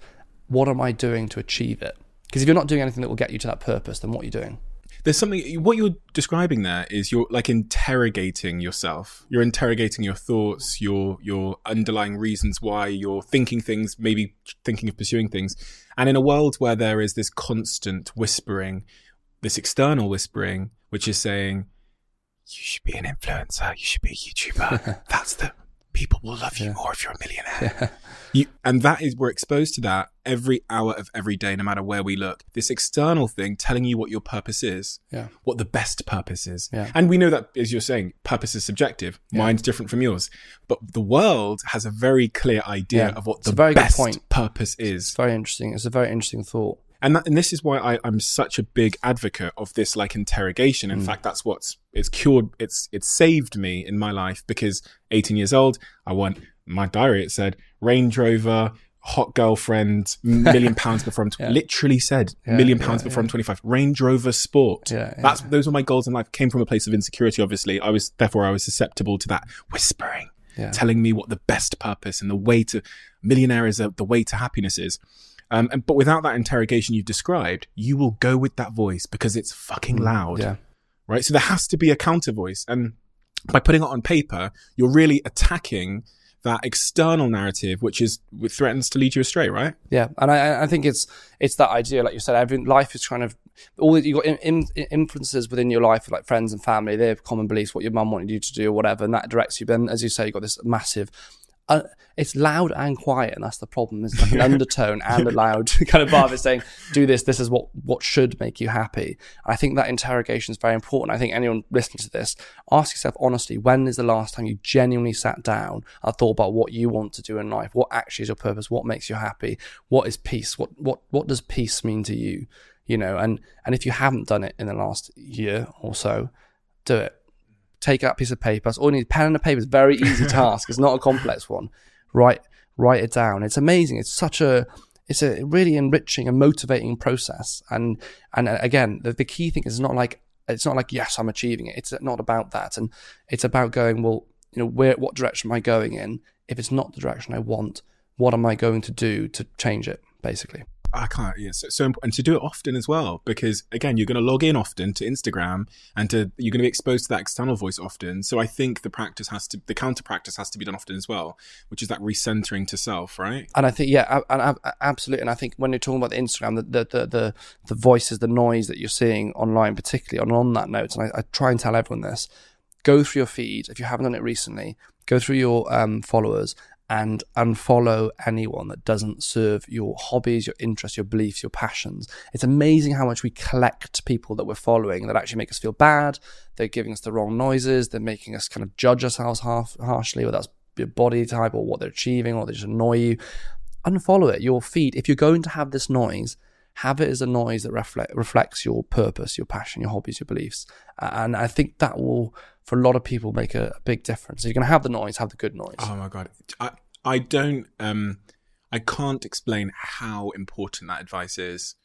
[0.48, 1.98] what am I doing to achieve it?
[2.28, 4.22] Because if you're not doing anything that will get you to that purpose, then what
[4.22, 4.60] are you doing?
[5.04, 9.26] There's something what you're describing there is you're like interrogating yourself.
[9.30, 14.98] You're interrogating your thoughts your your underlying reasons why you're thinking things maybe thinking of
[14.98, 15.56] pursuing things.
[15.98, 18.86] And in a world where there is this constant whispering
[19.42, 21.66] this external whispering which is saying
[22.48, 23.72] you should be an influencer.
[23.72, 25.02] You should be a youtuber.
[25.10, 25.52] That's the
[25.96, 26.74] people will love you yeah.
[26.74, 27.76] more if you're a millionaire.
[27.82, 27.90] Yeah.
[28.36, 31.82] You, and that is, we're exposed to that every hour of every day, no matter
[31.82, 32.44] where we look.
[32.52, 35.30] This external thing telling you what your purpose is, yeah.
[35.46, 36.70] what the best purpose is.
[36.74, 36.92] Yeah.
[36.94, 39.22] And we know that, as you're saying, purpose is subjective.
[39.32, 40.30] Mine's different from yours.
[40.68, 44.28] But the world has a very clear idea of what the very best point.
[44.28, 45.04] purpose is.
[45.04, 45.74] It's very interesting.
[45.74, 48.64] It's a very interesting thought and that, and this is why I, I'm such a
[48.64, 50.90] big advocate of this like interrogation.
[50.90, 51.06] In mm.
[51.06, 52.50] fact, that's what's it's cured.
[52.58, 54.82] It's it's saved me in my life because
[55.12, 55.78] 18 years old,
[56.08, 57.24] I want my diary.
[57.24, 61.50] It said Range Rover, hot girlfriend, million pounds before I'm t- yeah.
[61.50, 63.62] literally said yeah, million pounds yeah, before I'm 25.
[63.64, 64.90] Range Rover Sport.
[65.20, 66.32] That's those were my goals in life.
[66.32, 67.40] Came from a place of insecurity.
[67.40, 70.30] Obviously, I was therefore I was susceptible to that whispering.
[70.72, 72.82] Telling me what the best purpose and the way to
[73.22, 74.98] millionaire is, the way to happiness is.
[75.52, 79.36] Um, and, but without that interrogation you've described, you will go with that voice because
[79.36, 80.40] it's fucking mm, loud.
[80.40, 80.56] Yeah.
[81.08, 81.24] Right.
[81.24, 82.66] So there has to be a counter voice.
[82.68, 82.94] And
[83.52, 86.04] by putting it on paper, you're really attacking
[86.46, 89.74] that external narrative, which is which threatens to lead you astray, right?
[89.90, 91.08] Yeah, and I, I think it's
[91.40, 93.36] it's that idea, like you said, every life is kind of
[93.80, 96.96] all you got in, in, influences within your life, like friends and family.
[96.96, 99.28] They have common beliefs, what your mum wanted you to do, or whatever, and that
[99.28, 99.66] directs you.
[99.66, 101.10] Then, as you say, you've got this massive
[101.68, 101.82] uh,
[102.18, 104.06] it's loud and quiet, and that's the problem.
[104.06, 106.64] It's like an undertone and a loud kind of bar of saying,
[106.94, 107.24] "Do this.
[107.24, 111.16] This is what what should make you happy." I think that interrogation is very important.
[111.16, 112.36] I think anyone listening to this,
[112.72, 116.54] ask yourself honestly: When is the last time you genuinely sat down and thought about
[116.54, 117.72] what you want to do in life?
[117.74, 118.72] What actually is your purpose?
[118.72, 119.58] What makes you happy?
[119.90, 120.58] What is peace?
[120.58, 122.48] What what what does peace mean to you?
[122.86, 126.30] You know, and and if you haven't done it in the last year or so,
[126.86, 127.16] do it
[127.86, 128.70] take out a piece of paper.
[128.70, 129.10] That's all you need.
[129.10, 130.70] Pen and a paper is a very easy task.
[130.70, 131.70] It's not a complex one.
[132.14, 132.42] Write
[132.78, 133.44] write it down.
[133.44, 133.98] It's amazing.
[133.98, 134.66] It's such a
[135.08, 137.62] it's a really enriching and motivating process.
[137.70, 138.02] And
[138.34, 141.30] and uh, again, the, the key thing is not like it's not like yes, I'm
[141.30, 141.78] achieving it.
[141.78, 142.78] It's not about that.
[142.78, 142.92] And
[143.30, 144.26] it's about going well.
[144.54, 146.22] You know, where what direction am I going in?
[146.48, 147.82] If it's not the direction I want,
[148.16, 150.02] what am I going to do to change it?
[150.22, 150.64] Basically.
[150.96, 151.38] I can't.
[151.38, 154.22] Yeah, so, so important to do it often as well, because again, you're going to
[154.22, 157.56] log in often to Instagram, and to you're going to be exposed to that external
[157.56, 158.24] voice often.
[158.24, 160.96] So I think the practice has to, the counter practice has to be done often
[160.96, 161.38] as well,
[161.70, 163.50] which is that recentering to self, right?
[163.56, 165.22] And I think, yeah, and absolutely.
[165.22, 167.34] And I think when you're talking about the Instagram, the the the the,
[167.68, 171.20] the voices, the noise that you're seeing online, particularly on on that note, and I,
[171.20, 172.30] I try and tell everyone this:
[172.84, 174.78] go through your feed if you haven't done it recently.
[175.08, 176.56] Go through your um, followers
[176.90, 182.08] and unfollow anyone that doesn't serve your hobbies, your interests, your beliefs, your passions.
[182.34, 185.72] It's amazing how much we collect people that we're following that actually make us feel
[185.72, 186.20] bad.
[186.56, 187.90] They're giving us the wrong noises.
[187.90, 191.66] They're making us kind of judge ourselves half harshly, whether that's your body type or
[191.66, 193.18] what they're achieving or they just annoy you.
[193.86, 194.42] Unfollow it.
[194.42, 194.96] Your feed.
[194.96, 196.38] If you're going to have this noise,
[196.80, 200.26] have it as a noise that reflect, reflects your purpose, your passion, your hobbies, your
[200.26, 200.66] beliefs.
[201.00, 204.44] And I think that will, for a lot of people, make a, a big difference.
[204.44, 205.76] If you're going to have the noise, have the good noise.
[205.80, 206.30] Oh my God.
[206.60, 206.72] I,
[207.06, 208.18] I don't, um,
[208.74, 211.76] I can't explain how important that advice is.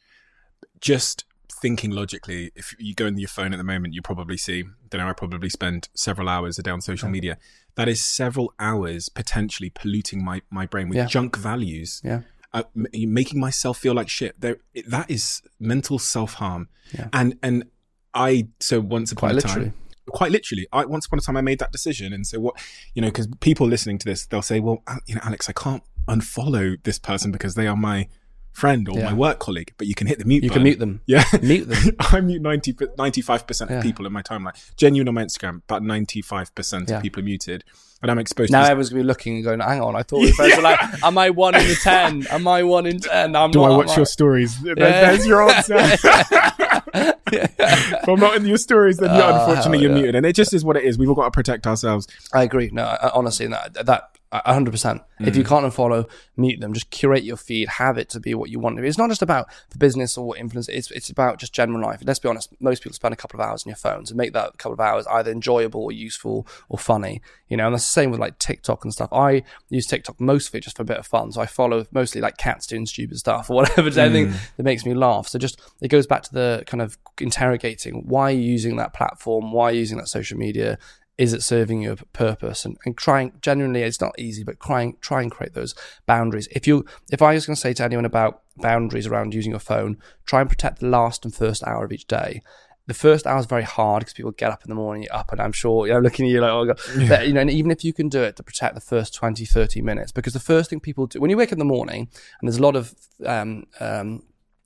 [0.81, 4.65] Just thinking logically, if you go into your phone at the moment, you probably see,
[4.89, 7.13] don't know, I probably spend several hours a day on social yeah.
[7.13, 7.37] media.
[7.75, 11.05] That is several hours potentially polluting my, my brain with yeah.
[11.05, 12.01] junk values.
[12.03, 12.23] Yeah
[12.53, 14.39] uh, making myself feel like shit.
[14.39, 16.67] There, that is mental self harm.
[16.93, 17.07] Yeah.
[17.13, 17.65] And and
[18.13, 19.65] I so once upon quite a literally.
[19.67, 19.73] time,
[20.09, 22.13] quite literally, I once upon a time I made that decision.
[22.13, 22.55] And so what,
[22.93, 25.83] you know, because people listening to this, they'll say, well, you know, Alex, I can't
[26.07, 28.07] unfollow this person because they are my
[28.51, 29.05] friend or yeah.
[29.05, 30.43] my work colleague, but you can hit the mute.
[30.43, 30.59] You button.
[30.59, 31.01] can mute them.
[31.05, 31.95] Yeah, mute them.
[31.99, 34.53] I mute 95 percent of people in my timeline.
[34.75, 37.63] Genuine on my Instagram, about ninety five percent of people are muted
[38.01, 38.51] and I'm exposed.
[38.51, 40.79] Now to everyone's gonna be looking and going, "Hang on, I thought we were like,
[41.03, 42.25] am I one in ten?
[42.27, 43.35] Am I one in ten?
[43.35, 44.57] I'm Do not, I watch your stories?
[44.63, 44.73] Yeah.
[44.75, 45.75] There's your answer.
[47.33, 49.97] if I'm not in your stories, then yeah, oh, unfortunately you're yeah.
[49.97, 50.97] muted, and it just is what it is.
[50.97, 52.07] We've all got to protect ourselves.
[52.33, 52.69] I agree.
[52.71, 55.01] No, I, honestly, that that hundred percent.
[55.19, 55.47] If you mm.
[55.47, 56.73] can't unfollow, mute them.
[56.73, 57.67] Just curate your feed.
[57.67, 58.87] Have it to be what you want to be.
[58.87, 60.69] It's not just about the business or influence.
[60.69, 62.01] It's it's about just general life.
[62.03, 62.53] Let's be honest.
[62.59, 64.79] Most people spend a couple of hours on your phone to make that couple of
[64.79, 67.21] hours either enjoyable or useful or funny.
[67.49, 69.11] You know, and that's the same with like TikTok and stuff.
[69.11, 71.31] I use TikTok mostly just for a bit of fun.
[71.31, 73.81] So I follow mostly like cats doing stupid stuff or whatever.
[73.91, 73.97] Mm.
[73.97, 75.27] Anything that makes me laugh.
[75.27, 78.93] So just it goes back to the kind of interrogating why are you using that
[78.93, 79.51] platform?
[79.51, 80.77] Why are you using that social media?
[81.21, 85.21] Is it serving your purpose and, and trying genuinely it's not easy but trying try
[85.21, 85.75] and create those
[86.07, 89.51] boundaries if you if i was going to say to anyone about boundaries around using
[89.51, 92.41] your phone try and protect the last and first hour of each day
[92.87, 95.31] the first hour is very hard because people get up in the morning, you're up,
[95.31, 96.79] and I'm sure, you know, looking at you like, oh, God.
[96.97, 97.07] Yeah.
[97.07, 99.45] But, you know, and even if you can do it to protect the first 20,
[99.45, 102.09] 30 minutes, because the first thing people do, when you wake up in the morning,
[102.41, 102.93] and there's a lot of
[103.25, 104.23] um, um,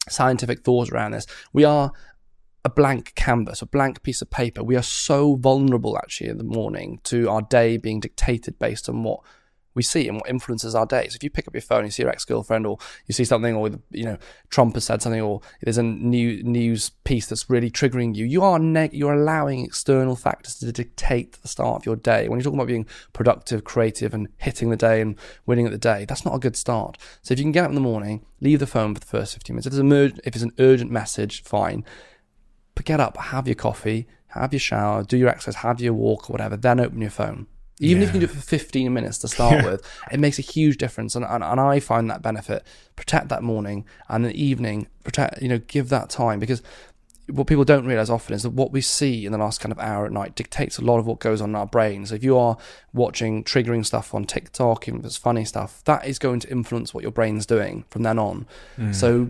[0.09, 1.91] scientific thoughts around this, we are
[2.65, 4.63] a blank canvas, a blank piece of paper.
[4.63, 9.03] We are so vulnerable actually in the morning to our day being dictated based on
[9.03, 9.19] what
[9.75, 11.07] we see and what influences our day.
[11.09, 13.53] So if you pick up your phone, you see your ex-girlfriend or you see something
[13.53, 14.17] or, you know,
[14.49, 18.41] Trump has said something or there's a new news piece that's really triggering you, you
[18.41, 22.27] are neg- you're allowing external factors to dictate the start of your day.
[22.27, 25.77] When you're talking about being productive, creative and hitting the day and winning at the
[25.77, 26.97] day, that's not a good start.
[27.21, 29.33] So if you can get up in the morning, leave the phone for the first
[29.33, 29.67] 15 minutes.
[29.67, 31.85] If it's, emer- if it's an urgent message, fine
[32.83, 36.33] get up, have your coffee, have your shower, do your exercise, have your walk or
[36.33, 37.47] whatever, then open your phone.
[37.79, 38.07] Even yeah.
[38.07, 39.65] if you can do it for 15 minutes to start yeah.
[39.65, 41.15] with, it makes a huge difference.
[41.15, 42.65] And, and, and I find that benefit.
[42.95, 46.61] Protect that morning and the evening, protect, you know, give that time because
[47.27, 49.79] what people don't realize often is that what we see in the last kind of
[49.79, 52.11] hour at night dictates a lot of what goes on in our brains.
[52.11, 52.55] If you are
[52.93, 56.93] watching triggering stuff on TikTok, even if it's funny stuff, that is going to influence
[56.93, 58.45] what your brain's doing from then on.
[58.77, 58.93] Mm.
[58.93, 59.29] So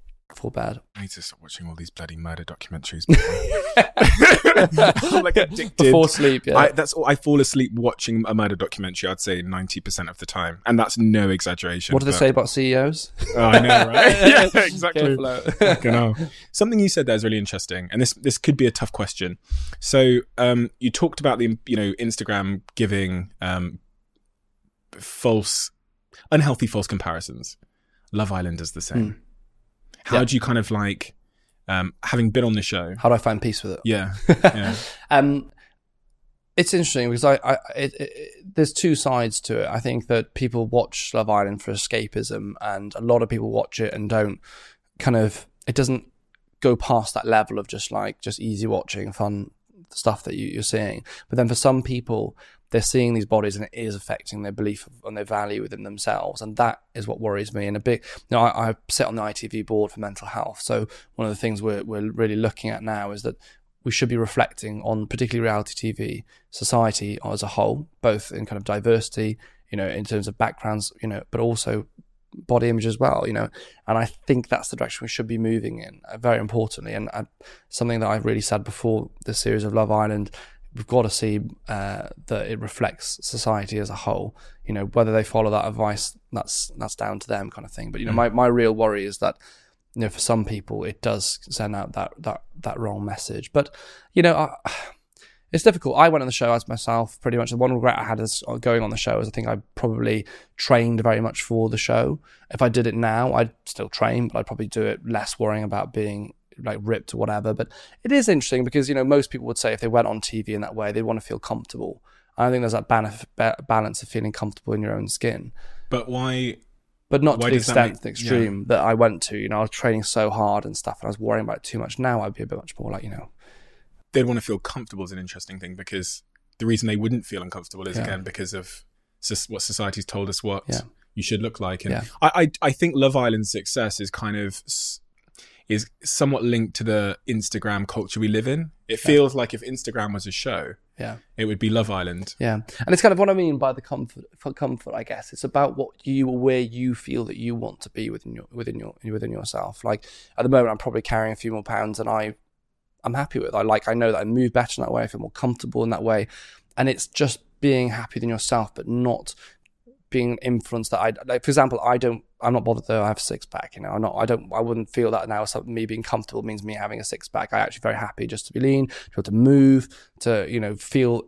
[0.35, 0.81] For bed.
[0.95, 3.05] I need to stop watching all these bloody murder documentaries.
[5.13, 5.77] I'm like addicted.
[5.77, 6.57] Before sleep, yeah.
[6.57, 7.05] I, that's all.
[7.05, 9.09] I fall asleep watching a murder documentary.
[9.09, 11.93] I'd say ninety percent of the time, and that's no exaggeration.
[11.93, 13.11] what do they but- say about CEOs?
[13.35, 14.17] Oh, I know, right?
[14.53, 15.17] yeah, exactly.
[15.89, 16.17] Out.
[16.51, 19.37] Something you said there is really interesting, and this this could be a tough question.
[19.79, 23.79] So, um, you talked about the you know Instagram giving um,
[24.93, 25.71] false,
[26.31, 27.57] unhealthy false comparisons.
[28.11, 29.21] Love Island does the same.
[30.05, 30.25] How Yeah.
[30.25, 31.13] do you kind of like,
[31.67, 32.95] um, having been on the show?
[32.97, 33.79] How do I find peace with it?
[33.85, 34.75] Yeah, yeah,
[35.09, 35.51] Um,
[36.57, 39.67] it's interesting because I, I it, it, there's two sides to it.
[39.67, 43.79] I think that people watch Love Island for escapism, and a lot of people watch
[43.79, 44.39] it and don't
[44.99, 45.47] kind of.
[45.67, 46.07] It doesn't
[46.59, 49.51] go past that level of just like just easy watching, fun
[49.91, 51.05] stuff that you, you're seeing.
[51.29, 52.35] But then for some people,
[52.71, 56.41] they're seeing these bodies and it is affecting their belief and their value within themselves,
[56.41, 57.67] and that is what worries me.
[57.67, 60.61] And a big, you know, I, I sit on the ITV board for mental health,
[60.61, 63.37] so one of the things we're we're really looking at now is that
[63.83, 68.57] we should be reflecting on particularly reality TV society as a whole, both in kind
[68.57, 69.37] of diversity,
[69.71, 71.87] you know, in terms of backgrounds, you know, but also
[72.33, 73.49] body image as well, you know.
[73.87, 76.93] And I think that's the direction we should be moving in, uh, very importantly.
[76.93, 77.23] And uh,
[77.69, 80.31] something that I've really said before the series of Love Island,
[80.75, 84.35] we've got to see uh, that it reflects society as a whole.
[84.65, 87.91] You know, whether they follow that advice, that's that's down to them, kind of thing.
[87.91, 89.37] But you know, my my real worry is that
[89.93, 93.51] you know, for some people, it does send out that that that wrong message.
[93.51, 93.75] But
[94.13, 94.71] you know, I,
[95.51, 95.97] it's difficult.
[95.97, 97.19] I went on the show as myself.
[97.19, 99.47] Pretty much the one regret I had as going on the show is I think
[99.47, 102.19] I probably trained very much for the show.
[102.49, 105.63] If I did it now, I'd still train, but I'd probably do it less worrying
[105.63, 106.33] about being
[106.63, 107.53] like ripped or whatever.
[107.53, 107.69] But
[108.03, 110.49] it is interesting because you know most people would say if they went on TV
[110.49, 112.01] in that way, they'd want to feel comfortable.
[112.37, 112.87] I think there's that
[113.67, 115.51] balance of feeling comfortable in your own skin
[115.89, 116.55] but why?
[117.09, 119.37] but not Why to the extent, make- the extreme that I went to.
[119.37, 121.63] You know, I was training so hard and stuff, and I was worrying about it
[121.63, 121.99] too much.
[121.99, 123.29] Now I'd be a bit much more like, you know,
[124.13, 126.23] They'd want to feel comfortable is an interesting thing because
[126.57, 128.03] the reason they wouldn't feel uncomfortable is Yeah.
[128.03, 128.83] again because of
[129.49, 130.81] what society's told us what Yeah.
[131.15, 131.83] you should look like.
[131.85, 132.03] And Yeah.
[132.21, 134.61] I, I, I think Love Island's success is kind of
[135.71, 138.71] is somewhat linked to the Instagram culture we live in.
[138.89, 142.35] It feels like if Instagram was a show, yeah, it would be Love Island.
[142.39, 142.55] yeah.
[142.55, 144.25] And it's kind of what I mean by the comfort.
[144.37, 147.79] For comfort, I guess it's about what you or where you feel that you want
[147.81, 149.85] to be within your within your within yourself.
[149.85, 150.03] Like
[150.37, 152.35] at the moment, I'm probably carrying a few more pounds than I.
[153.05, 153.55] I'm happy with.
[153.55, 153.87] I like.
[153.87, 155.03] I know that I move better in that way.
[155.03, 156.27] I feel more comfortable in that way,
[156.75, 159.35] and it's just being happy within yourself, but not
[160.09, 161.45] being influenced that I like.
[161.45, 162.23] For example, I don't.
[162.41, 163.03] I'm not bothered though.
[163.03, 163.75] I have a six pack.
[163.75, 164.15] You know, I'm not.
[164.15, 164.51] I don't.
[164.53, 165.45] I wouldn't feel that now.
[165.45, 167.53] Something me being comfortable means me having a six pack.
[167.53, 169.87] I actually very happy just to be lean, to be able to move,
[170.21, 171.23] to you know feel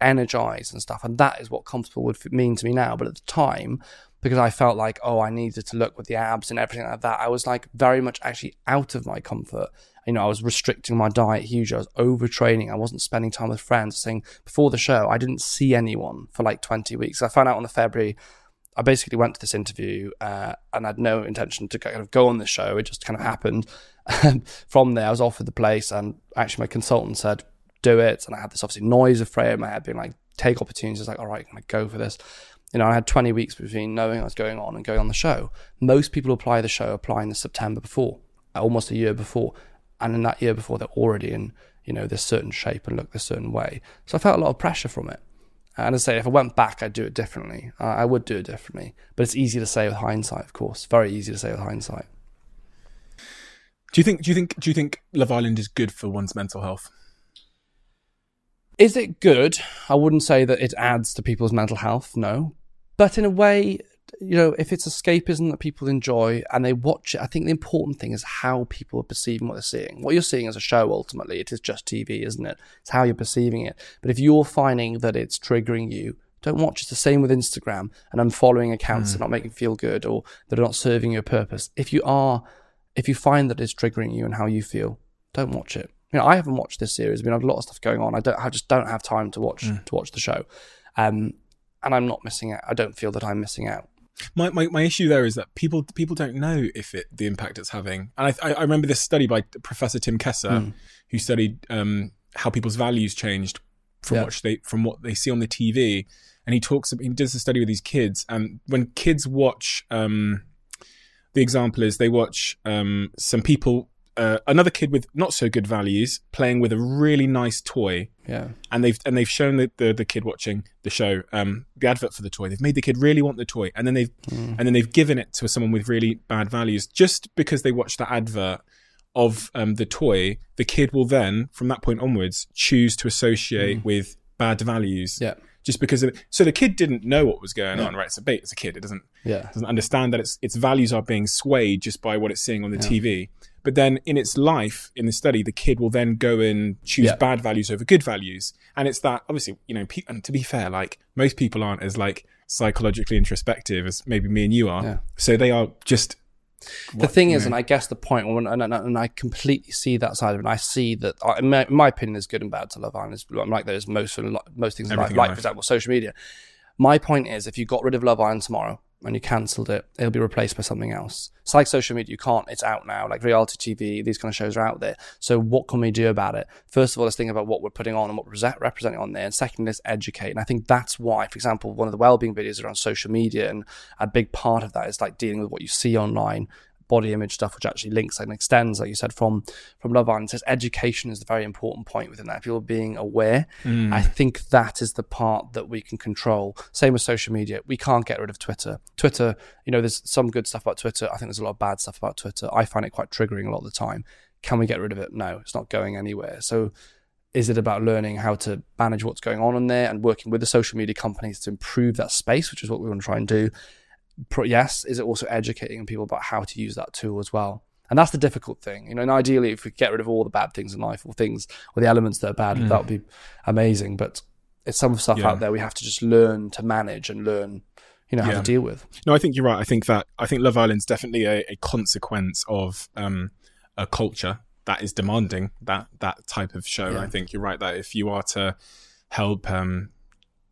[0.00, 1.04] energized and stuff.
[1.04, 2.96] And that is what comfortable would mean to me now.
[2.96, 3.82] But at the time,
[4.20, 7.00] because I felt like oh, I needed to look with the abs and everything like
[7.00, 9.68] that, I was like very much actually out of my comfort.
[10.06, 11.72] You know, I was restricting my diet huge.
[11.72, 12.70] I was overtraining.
[12.70, 13.96] I wasn't spending time with friends.
[13.96, 17.22] Saying before the show, I didn't see anyone for like 20 weeks.
[17.22, 18.16] I found out on the February
[18.76, 22.10] I basically went to this interview uh, and I had no intention to kind of
[22.10, 22.78] go on the show.
[22.78, 23.66] It just kind of happened.
[24.24, 27.44] Um, From there, I was offered the place, and actually, my consultant said,
[27.82, 30.14] "Do it." And I had this obviously noise of Freya in my head, being like,
[30.36, 32.18] "Take opportunities." Like, all right, can I go for this?
[32.72, 35.06] You know, I had 20 weeks between knowing I was going on and going on
[35.06, 35.52] the show.
[35.80, 38.18] Most people apply the show apply in the September before,
[38.56, 39.52] almost a year before,
[40.00, 41.52] and in that year before, they're already in
[41.84, 43.80] you know this certain shape and look this certain way.
[44.06, 45.20] So I felt a lot of pressure from it.
[45.76, 47.72] And as I say, if I went back, I'd do it differently.
[47.78, 48.94] I I would do it differently.
[49.16, 50.84] But it's easy to say with hindsight, of course.
[50.86, 52.06] Very easy to say with hindsight.
[53.92, 54.22] Do you think?
[54.22, 54.58] Do you think?
[54.58, 56.90] Do you think Love Island is good for one's mental health?
[58.78, 59.58] Is it good?
[59.88, 62.54] I wouldn't say that it adds to people's mental health, no.
[62.96, 63.78] But in a way,
[64.20, 67.50] you know, if it's escapism that people enjoy and they watch it, I think the
[67.50, 70.02] important thing is how people are perceiving what they're seeing.
[70.02, 72.58] What you're seeing as a show, ultimately, it is just TV, isn't it?
[72.80, 73.76] It's how you're perceiving it.
[74.00, 76.80] But if you're finding that it's triggering you, don't watch.
[76.80, 76.82] It.
[76.82, 80.04] It's the same with Instagram and unfollowing accounts that are not making you feel good
[80.04, 81.70] or that are not serving your purpose.
[81.76, 82.42] If you are,
[82.96, 84.98] if you find that it's triggering you and how you feel,
[85.32, 85.90] don't watch it.
[86.12, 87.20] You know, I haven't watched this series.
[87.20, 88.14] I mean, I've got a lot of stuff going on.
[88.14, 88.38] I don't.
[88.38, 90.44] I just don't have time to watch to watch the show,
[90.96, 91.32] um,
[91.82, 92.60] and I'm not missing out.
[92.68, 93.88] I don't feel that I'm missing out.
[94.34, 97.58] My, my, my issue there is that people people don't know if it the impact
[97.58, 98.10] it's having.
[98.16, 100.72] And I, I, I remember this study by Professor Tim Kasser,
[101.10, 103.60] who studied um, how people's values changed
[104.02, 104.24] from Yeah.
[104.24, 106.06] what they from what they see on the TV.
[106.46, 106.92] And he talks.
[107.00, 110.42] He does a study with these kids, and when kids watch, um,
[111.34, 115.66] the example is they watch um, some people uh, another kid with not so good
[115.66, 118.08] values playing with a really nice toy.
[118.28, 118.48] Yeah.
[118.70, 122.12] And they've and they've shown the, the, the kid watching the show um, the advert
[122.14, 122.48] for the toy.
[122.48, 124.56] They've made the kid really want the toy, and then they've Mm.
[124.58, 127.98] and then they've given it to someone with really bad values just because they watched
[127.98, 128.60] that advert
[129.14, 130.38] of um, the toy.
[130.56, 135.16] The kid will then, from that point onwards, choose to associate with bad values.
[135.16, 135.20] Mm.
[135.22, 135.34] Yeah.
[135.64, 136.24] Just because of it.
[136.28, 137.86] So the kid didn't know what was going Yeah.
[137.86, 138.06] on, right?
[138.06, 138.40] It's a bait.
[138.42, 138.76] It's a kid.
[138.76, 139.42] It doesn't Yeah.
[139.42, 142.70] doesn't understand that its its values are being swayed just by what it's seeing on
[142.72, 143.28] the TV.
[143.64, 147.06] But then in its life, in the study, the kid will then go and choose
[147.06, 147.16] Yeah.
[147.16, 149.86] bad values over good values, and it's that obviously you know.
[149.86, 154.28] Pe- and to be fair, like most people aren't as like psychologically introspective as maybe
[154.28, 154.82] me and you are.
[154.82, 154.96] Yeah.
[155.16, 156.16] So they are just.
[156.94, 157.46] the thing is, know.
[157.46, 160.38] and I guess the point, and, and, and I completely see that side of it.
[160.40, 162.78] And I see that, I- in my, in my opinion, there's good and bad to
[162.78, 163.14] Love Island.
[163.14, 164.18] It's like there's most
[164.54, 165.36] most things in life, Everything in like life.
[165.36, 166.12] for example, social media.
[166.78, 169.86] My point is, if you got rid of Love Island tomorrow and you cancelled it,
[169.98, 171.30] it'll be replaced by something else.
[171.42, 172.46] It's like social media; you can't.
[172.48, 173.08] It's out now.
[173.08, 174.96] Like reality TV, these kind of shows are out there.
[175.18, 176.46] So what can we do about it?
[176.66, 179.12] First of all, let's think about what we're putting on and what we're representing on
[179.12, 179.24] there.
[179.24, 180.30] And second, let's educate.
[180.30, 183.50] And I think that's why, for example, one of the well-being videos around social media,
[183.50, 183.64] and
[183.98, 186.48] a big part of that is like dealing with what you see online
[186.88, 189.44] body image stuff, which actually links and extends, like you said, from
[189.78, 190.28] from Love Island.
[190.28, 192.42] It says education is the very important point within that.
[192.42, 193.92] People being aware, Mm.
[193.92, 196.56] I think that is the part that we can control.
[196.72, 197.60] Same with social media.
[197.66, 198.78] We can't get rid of Twitter.
[198.96, 201.06] Twitter, you know, there's some good stuff about Twitter.
[201.06, 202.48] I think there's a lot of bad stuff about Twitter.
[202.52, 204.04] I find it quite triggering a lot of the time.
[204.42, 205.12] Can we get rid of it?
[205.12, 206.40] No, it's not going anywhere.
[206.40, 206.72] So
[207.34, 210.40] is it about learning how to manage what's going on in there and working with
[210.40, 213.16] the social media companies to improve that space, which is what we want to try
[213.16, 213.50] and do?
[214.28, 217.64] Pro- yes, is it also educating people about how to use that tool as well?
[217.90, 219.02] And that's the difficult thing, you know.
[219.02, 221.46] And ideally, if we get rid of all the bad things in life, or things,
[221.76, 223.00] or the elements that are bad, that would be
[223.46, 223.96] amazing.
[223.96, 224.22] But
[224.64, 225.28] it's some stuff Yeah.
[225.30, 227.62] out there we have to just learn to manage and learn,
[228.08, 228.36] you know, how Yeah.
[228.38, 228.86] to deal with.
[229.06, 229.58] No, I think you're right.
[229.58, 233.30] I think that I think Love Island's definitely a, a consequence of um,
[233.76, 236.90] a culture that is demanding that that type of show.
[236.90, 237.00] Yeah.
[237.00, 238.56] I think you're right that if you are to
[239.10, 239.90] help um,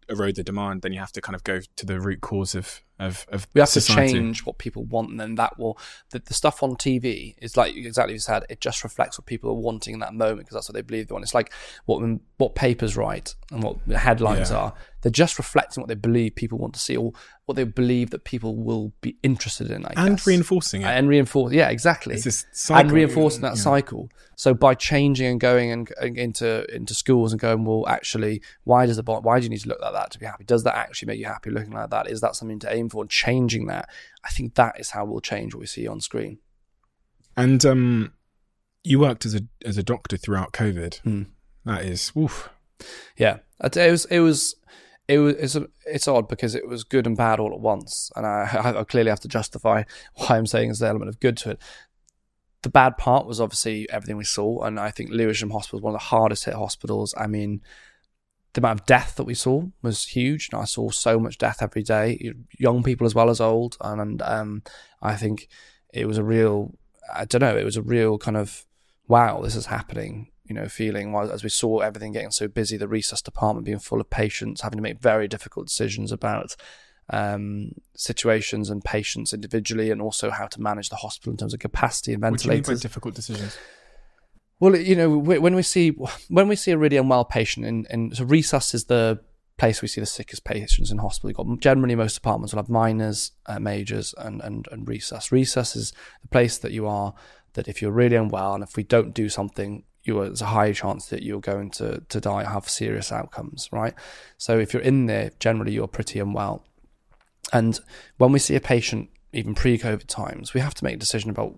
[0.08, 2.82] erode the demand, then you have to kind of go to the root cause of
[3.00, 4.12] of, of We have society.
[4.12, 5.78] to change what people want, and then that will
[6.10, 8.44] the, the stuff on TV is like exactly as you said.
[8.48, 11.08] It just reflects what people are wanting in that moment because that's what they believe
[11.08, 11.24] they want.
[11.24, 11.52] It's like
[11.86, 12.00] what
[12.36, 14.56] what papers write and what the headlines Yeah.
[14.58, 14.74] are.
[15.02, 17.12] They're just reflecting what they believe people want to see, or
[17.46, 19.86] what they believe that people will be interested in.
[19.86, 20.26] I and guess.
[20.26, 20.86] reinforcing it.
[20.86, 21.52] and reinforce.
[21.52, 22.14] Yeah, exactly.
[22.14, 22.80] It's this cycle.
[22.80, 23.62] and reinforcing that Yeah.
[23.62, 24.10] cycle.
[24.36, 28.86] So by changing and going and and into into schools and going, well, actually, why
[28.86, 30.44] does the why do you need to look like that to be happy?
[30.44, 32.10] Does that actually make you happy looking like that?
[32.10, 33.02] Is that something to aim for?
[33.02, 33.88] And changing that,
[34.24, 36.38] I think that is how we'll change what we see on screen.
[37.36, 38.12] And um,
[38.84, 40.98] you worked as a as a doctor throughout COVID.
[41.00, 41.22] Hmm.
[41.64, 42.12] That is.
[43.16, 44.54] Yeah, it was it was
[45.10, 48.24] it was it's, it's odd because it was good and bad all at once, and
[48.24, 49.82] I, I clearly have to justify
[50.14, 51.62] why I'm saying there's an element of good to it.
[52.62, 55.94] The bad part was obviously everything we saw, and I think Lewisham Hospital was one
[55.94, 57.14] of the hardest hit hospitals.
[57.16, 57.62] I mean,
[58.52, 61.62] the amount of death that we saw was huge, and I saw so much death
[61.62, 64.62] every day, young people as well as old, and um,
[65.02, 65.48] I think
[65.92, 66.74] it was a real,
[67.12, 68.64] I don't know, it was a real kind of
[69.08, 70.28] wow, this is happening.
[70.50, 73.78] You know, feeling while as we saw everything getting so busy, the resus department being
[73.78, 76.56] full of patients, having to make very difficult decisions about
[77.08, 81.60] um, situations and patients individually, and also how to manage the hospital in terms of
[81.60, 82.82] capacity and What do you mean by ventilators.
[82.82, 83.56] difficult decisions?
[84.58, 85.90] Well, you know, when we see
[86.28, 89.20] when we see a really unwell patient, in, in so resus is the
[89.56, 91.30] place we see the sickest patients in hospital.
[91.30, 95.30] You've got generally most departments will have minors, uh, majors, and and and resus.
[95.30, 97.14] Resus is the place that you are
[97.52, 100.72] that if you're really unwell and if we don't do something, you there's a high
[100.72, 103.94] chance that you're going to to die, have serious outcomes, right?
[104.38, 106.64] So if you're in there, generally you're pretty unwell.
[107.52, 107.78] And
[108.18, 111.54] when we see a patient, even pre-COVID times, we have to make a decision about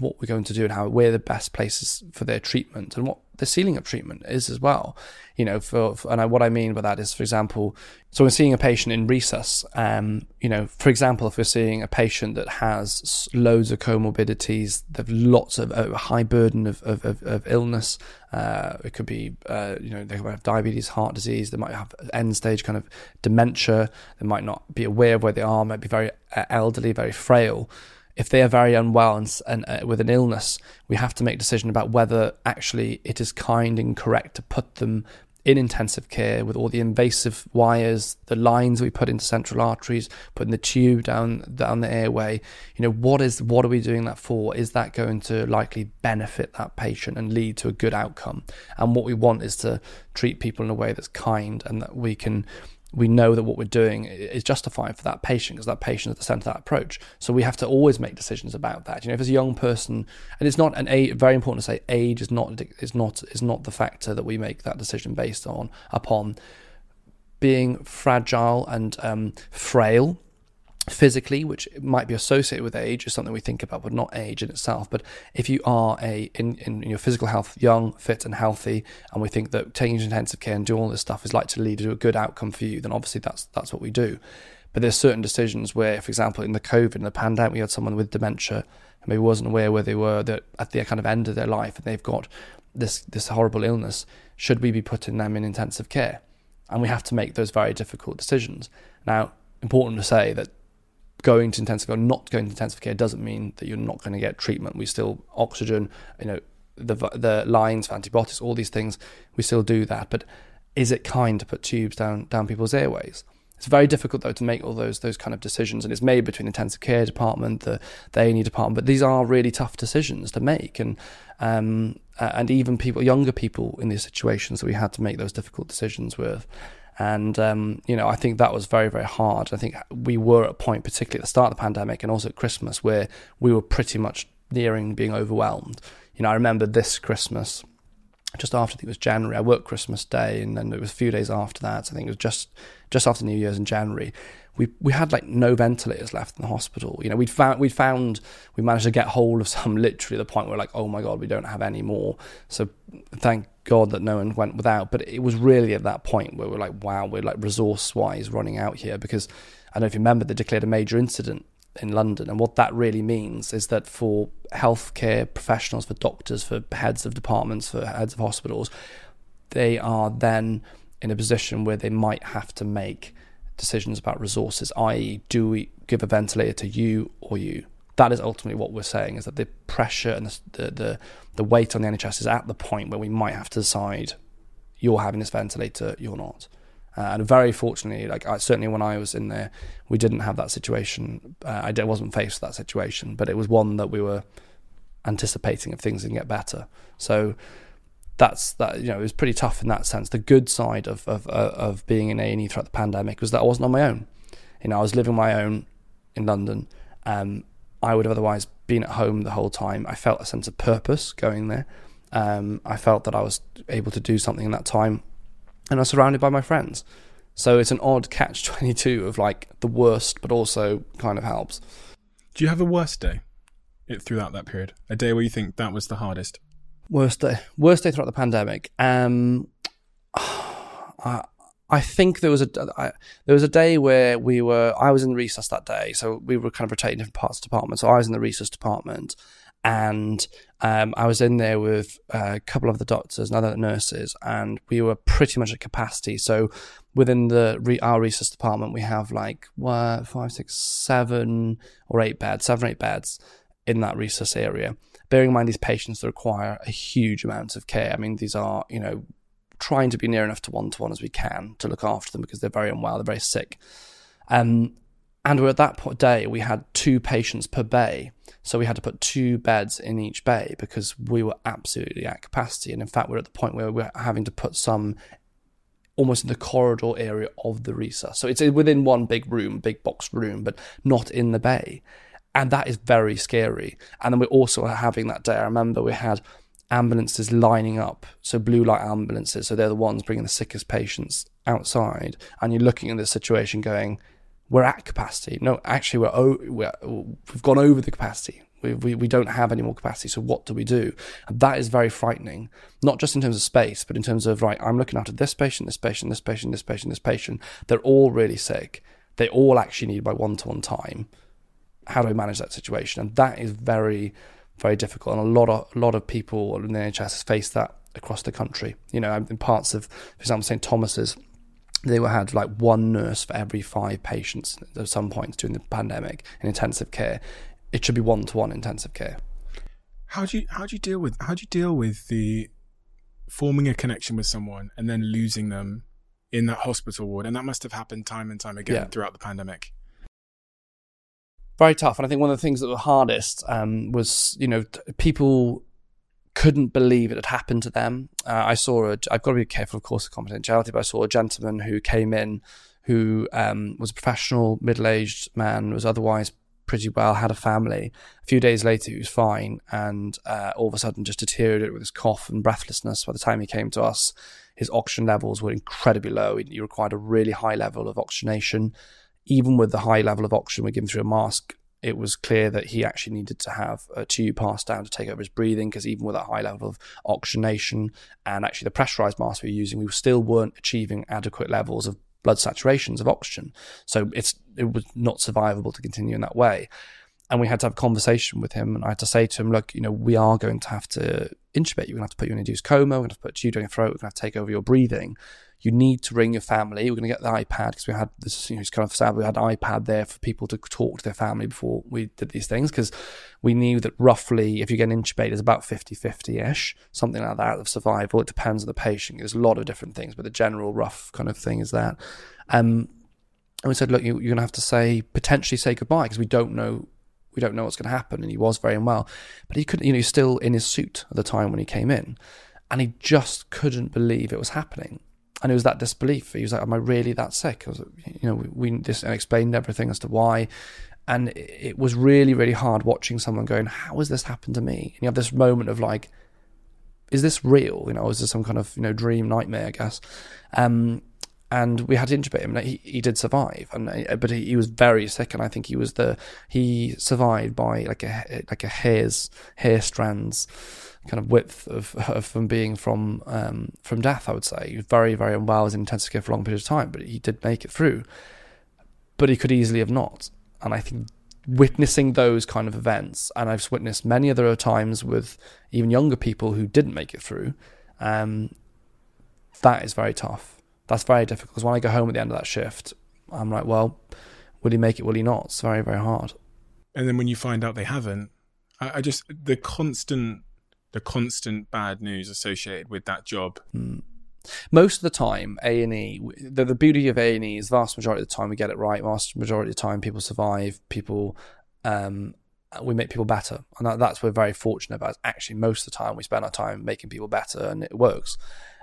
[0.00, 3.06] what we're going to do and how where the best places for their treatment and
[3.06, 4.96] what the ceiling of treatment is as well.
[5.36, 7.76] You know, for, for and I, what I mean by that is, for example,
[8.10, 9.64] so we're seeing a patient in resus.
[9.74, 14.82] Um, you know, for example, if we're seeing a patient that has loads of comorbidities,
[14.90, 17.98] they've lots of a high burden of of, of, of illness.
[18.32, 21.50] Uh, it could be, uh, you know, they might have diabetes, heart disease.
[21.50, 22.88] They might have end stage kind of
[23.22, 23.90] dementia.
[24.20, 25.64] They might not be aware of where they are.
[25.64, 27.70] Might be very uh, elderly, very frail
[28.18, 30.58] if they are very unwell and, and uh, with an illness,
[30.88, 34.42] we have to make a decision about whether actually it is kind and correct to
[34.42, 35.06] put them
[35.44, 40.10] in intensive care with all the invasive wires, the lines we put into central arteries,
[40.34, 42.40] putting the tube down down the airway.
[42.76, 44.54] You know, what is what are we doing that for?
[44.54, 48.42] Is that going to likely benefit that patient and lead to a good outcome?
[48.76, 49.80] And what we want is to
[50.12, 52.44] treat people in a way that's kind and that we can
[52.92, 56.18] we know that what we're doing is justified for that patient because that patient is
[56.18, 56.98] the center of that approach.
[57.18, 59.04] So we have to always make decisions about that.
[59.04, 60.06] You know, if it's a young person,
[60.40, 61.14] and it's not an age.
[61.14, 64.38] Very important to say, age is not is not is not the factor that we
[64.38, 66.36] make that decision based on upon
[67.40, 70.18] being fragile and um, frail
[70.88, 74.42] physically, which might be associated with age, is something we think about, but not age
[74.42, 74.88] in itself.
[74.88, 75.02] But
[75.34, 79.28] if you are a in, in your physical health, young, fit, and healthy, and we
[79.28, 81.90] think that taking intensive care and doing all this stuff is likely to lead to
[81.90, 84.18] a good outcome for you, then obviously that's that's what we do.
[84.72, 87.70] But there's certain decisions where, for example, in the COVID and the pandemic, we had
[87.70, 88.58] someone with dementia
[89.00, 91.46] and maybe wasn't aware where they were that at the kind of end of their
[91.46, 92.28] life, and they've got
[92.74, 94.06] this this horrible illness.
[94.36, 96.20] Should we be putting them in intensive care?
[96.70, 98.68] And we have to make those very difficult decisions.
[99.06, 99.32] Now,
[99.62, 100.48] important to say that
[101.22, 104.02] going to intensive care, or not going to intensive care, doesn't mean that you're not
[104.02, 104.76] going to get treatment.
[104.76, 105.90] We still oxygen,
[106.20, 106.40] you know,
[106.76, 108.98] the the lines for antibiotics, all these things.
[109.36, 110.24] We still do that, but
[110.76, 113.24] is it kind to put tubes down down people's airways?
[113.56, 116.24] It's very difficult though to make all those those kind of decisions, and it's made
[116.24, 117.80] between the intensive care department, the
[118.12, 118.76] the A&E department.
[118.76, 120.96] But these are really tough decisions to make, and
[121.40, 125.32] um, and even people, younger people in these situations, that we had to make those
[125.32, 126.46] difficult decisions with.
[126.98, 129.50] And um, you know, I think that was very, very hard.
[129.52, 132.10] I think we were at a point, particularly at the start of the pandemic, and
[132.10, 133.08] also at Christmas, where
[133.38, 135.80] we were pretty much nearing being overwhelmed.
[136.16, 137.62] You know, I remember this Christmas,
[138.36, 139.36] just after I think it was January.
[139.36, 141.88] I worked Christmas Day, and then it was a few days after that.
[141.90, 142.48] I think it was just
[142.90, 144.12] just after New Year's in January.
[144.56, 146.98] We we had like no ventilators left in the hospital.
[147.04, 148.18] You know, we'd found we found
[148.56, 151.00] we managed to get hold of some literally at the point where like, oh my
[151.00, 152.16] god, we don't have any more.
[152.48, 152.68] So
[153.12, 154.90] thank God that no one went without.
[154.90, 158.30] But it was really at that point where we're like, wow, we're like resource wise
[158.30, 159.28] running out here because
[159.68, 161.44] I don't know if you remember they declared a major incident
[161.80, 162.30] in London.
[162.30, 167.12] And what that really means is that for healthcare professionals, for doctors, for heads of
[167.12, 168.70] departments, for heads of hospitals,
[169.50, 170.62] they are then
[171.02, 173.14] in a position where they might have to make
[173.58, 177.66] decisions about resources, i.e., do we give a ventilator to you or you?
[177.98, 180.98] That is ultimately what we're saying is that the pressure and the, the,
[181.36, 184.14] the weight on the NHS is at the point where we might have to decide
[184.78, 186.48] you're having this ventilator, you're not.
[186.96, 189.52] Uh, and very fortunately, like I, certainly when I was in there,
[189.88, 191.36] we didn't have that situation.
[191.44, 194.24] Uh, I wasn't faced with that situation, but it was one that we were
[195.04, 196.66] anticipating if things didn't get better.
[196.96, 197.34] So
[198.16, 198.80] that's that.
[198.80, 200.08] You know, it was pretty tough in that sense.
[200.08, 203.30] The good side of of of being in A and E throughout the pandemic was
[203.30, 204.06] that I wasn't on my own.
[204.62, 205.66] You know, I was living my own
[206.16, 206.68] in London.
[207.06, 207.44] Um,
[207.82, 209.86] I would have otherwise been at home the whole time.
[209.88, 211.66] I felt a sense of purpose going there.
[212.12, 215.02] Um, I felt that I was able to do something in that time,
[215.70, 216.84] and I was surrounded by my friends.
[217.34, 221.24] So it's an odd catch twenty two of like the worst, but also kind of
[221.24, 221.60] helps.
[222.34, 223.20] Do you have a worst day
[223.86, 224.72] it throughout that period?
[224.88, 226.40] A day where you think that was the hardest?
[226.90, 228.70] Worst day, worst day throughout the pandemic.
[228.78, 229.48] Um,
[230.14, 231.24] I,
[231.70, 232.92] I think there was a I,
[233.26, 236.22] there was a day where we were I was in the resus that day, so
[236.24, 237.80] we were kind of rotating different parts of the department.
[237.80, 239.16] So I was in the resus department,
[239.62, 240.26] and
[240.60, 244.60] um, I was in there with a couple of the doctors and other nurses, and
[244.70, 246.16] we were pretty much at capacity.
[246.16, 246.50] So
[246.94, 251.58] within the re, our resus department, we have like what, five, six, seven
[251.88, 253.20] or eight beds, seven or eight beds
[253.66, 254.74] in that resus area.
[255.10, 257.92] Bearing in mind these patients require a huge amount of care.
[257.92, 259.04] I mean, these are you know
[259.58, 262.12] trying to be near enough to one to one as we can to look after
[262.12, 263.58] them because they're very unwell, they're very sick.
[264.28, 264.74] Um,
[265.24, 268.12] and we're at that point, day, we had two patients per bay.
[268.42, 272.22] So we had to put two beds in each bay because we were absolutely at
[272.22, 272.72] capacity.
[272.72, 274.96] And in fact, we're at the point where we're having to put some
[275.96, 278.16] almost in the corridor area of the resus.
[278.16, 281.82] So it's within one big room, big box room, but not in the bay.
[282.34, 283.76] And that is very scary.
[284.00, 286.20] And then we're also having that day, I remember we had
[286.70, 291.26] ambulances lining up, so blue light ambulances, so they're the ones bringing the sickest patients
[291.46, 293.98] outside, and you're looking at this situation going,
[294.50, 295.38] we're at capacity.
[295.40, 298.42] No, actually, we're, o- we're we've gone over the capacity.
[298.60, 300.08] We, we, we don't have any more capacity.
[300.08, 300.92] So what do we do?
[301.28, 302.50] And that is very frightening,
[302.82, 305.32] not just in terms of space, but in terms of, right, I'm looking after this
[305.32, 307.40] patient, this patient, this patient, this patient, this patient.
[307.68, 308.82] They're all really sick.
[309.14, 311.08] They all actually need my one-to-one time.
[311.86, 313.00] How do I manage that situation?
[313.00, 314.12] And that is very
[314.60, 317.54] very difficult, and a lot of a lot of people in the NHS has faced
[317.54, 318.76] that across the country.
[318.92, 321.16] You know, in parts of, for example, St Thomas's,
[321.84, 325.60] they were had like one nurse for every five patients at some points during the
[325.60, 327.20] pandemic in intensive care.
[327.72, 329.18] It should be one to one intensive care.
[330.06, 332.48] How do you how do you deal with how do you deal with the
[333.28, 335.84] forming a connection with someone and then losing them
[336.32, 337.26] in that hospital ward?
[337.26, 338.84] And that must have happened time and time again yeah.
[338.86, 339.72] throughout the pandemic
[341.58, 341.98] very tough.
[341.98, 344.64] And I think one of the things that were hardest um, was, you know,
[344.96, 345.64] people
[346.34, 348.08] couldn't believe it had happened to them.
[348.24, 350.82] Uh, I saw a, I've got to be careful, of course, of confidentiality, but I
[350.82, 352.42] saw a gentleman who came in
[352.84, 356.32] who um, was a professional middle-aged man, was otherwise
[356.64, 357.92] pretty well, had a family.
[358.22, 361.72] A few days later, he was fine, and uh, all of a sudden just deteriorated
[361.72, 363.04] with his cough and breathlessness.
[363.04, 364.14] By the time he came to us,
[364.54, 366.36] his oxygen levels were incredibly low.
[366.36, 368.74] He required a really high level of oxygenation.
[369.30, 372.16] Even with the high level of oxygen we give him through a mask, it was
[372.16, 375.28] clear that he actually needed to have a tube passed down to take over his
[375.28, 377.90] breathing because even with that high level of oxygenation
[378.26, 381.96] and actually the pressurized mask we were using, we still weren't achieving adequate levels of
[382.22, 383.52] blood saturations of oxygen.
[383.86, 386.68] So it's it was not survivable to continue in that way.
[387.30, 389.42] And we had to have a conversation with him, and I had to say to
[389.42, 391.94] him, "Look, you know, we are going to have to intubate you.
[391.94, 392.96] We're going to have to put you in induced coma.
[392.96, 393.88] We're going to, to put a tube down your throat.
[393.88, 395.16] We're going to have to take over your breathing."
[395.60, 396.88] You need to ring your family.
[396.88, 398.94] We're going to get the iPad because we had this, you know, it's kind of
[398.94, 399.16] sad.
[399.16, 402.30] We had an iPad there for people to talk to their family before we did
[402.30, 402.92] these things because
[403.42, 407.22] we knew that roughly if you get an intubated, it's about 50 50 ish, something
[407.22, 408.20] like that of survival.
[408.20, 409.18] It depends on the patient.
[409.18, 411.96] There's a lot of different things, but the general rough kind of thing is that.
[412.50, 412.88] Um,
[413.64, 416.18] and we said, look, you, you're going to have to say, potentially say goodbye because
[416.18, 416.86] we don't know
[417.34, 418.22] we don't know what's going to happen.
[418.22, 419.08] And he was very unwell,
[419.46, 421.64] but he couldn't, you know, he's still in his suit at the time when he
[421.64, 422.16] came in.
[422.68, 425.00] And he just couldn't believe it was happening
[425.42, 426.32] and it was that disbelief.
[426.32, 429.54] He was like, "Am I really that sick?" I was, you know, we, we explained
[429.54, 430.48] everything as to why,
[431.06, 434.94] and it was really, really hard watching someone going, "How has this happened to me?"
[434.94, 436.08] And you have this moment of like,
[437.10, 439.66] "Is this real?" You know, is this some kind of you know dream nightmare?
[439.66, 440.00] I guess.
[440.54, 441.02] Um,
[441.50, 442.56] and we had to intubate him.
[442.56, 445.66] He, he did survive, and uh, but he, he, was very sick, and I think
[445.66, 450.46] he was the he survived by like a like a hair's hair strands
[451.06, 454.28] kind of width of, of from being from um, from death.
[454.28, 456.44] I would say he was very very unwell, was in intensive care for a long
[456.44, 458.02] period of time, but he did make it through.
[459.16, 460.30] But he could easily have not,
[460.62, 461.08] and I think
[461.46, 465.38] witnessing those kind of events, and I've witnessed many other times with
[465.72, 467.54] even younger people who didn't make it through.
[468.00, 468.54] Um,
[469.62, 470.60] that is very tough.
[470.86, 472.92] That's very difficult because when I go home at the end of that shift,
[473.32, 473.98] I'm like, well,
[474.62, 475.04] will he make it?
[475.04, 475.46] Will he not?
[475.46, 476.34] It's very very hard.
[476.94, 478.30] And then when you find out they haven't,
[478.80, 480.42] I, I just the constant
[480.92, 483.60] the constant bad news associated with that job.
[483.74, 484.02] Mm.
[484.70, 486.20] Most of the time, A and E.
[486.40, 488.70] The, the beauty of A and E is vast majority of the time we get
[488.70, 489.02] it right.
[489.02, 490.80] Vast majority of the time, people survive.
[490.88, 491.36] People,
[491.84, 492.34] um,
[492.82, 495.16] we make people better, and that, that's we're very fortunate about.
[495.24, 498.38] Actually, most of the time, we spend our time making people better, and it works.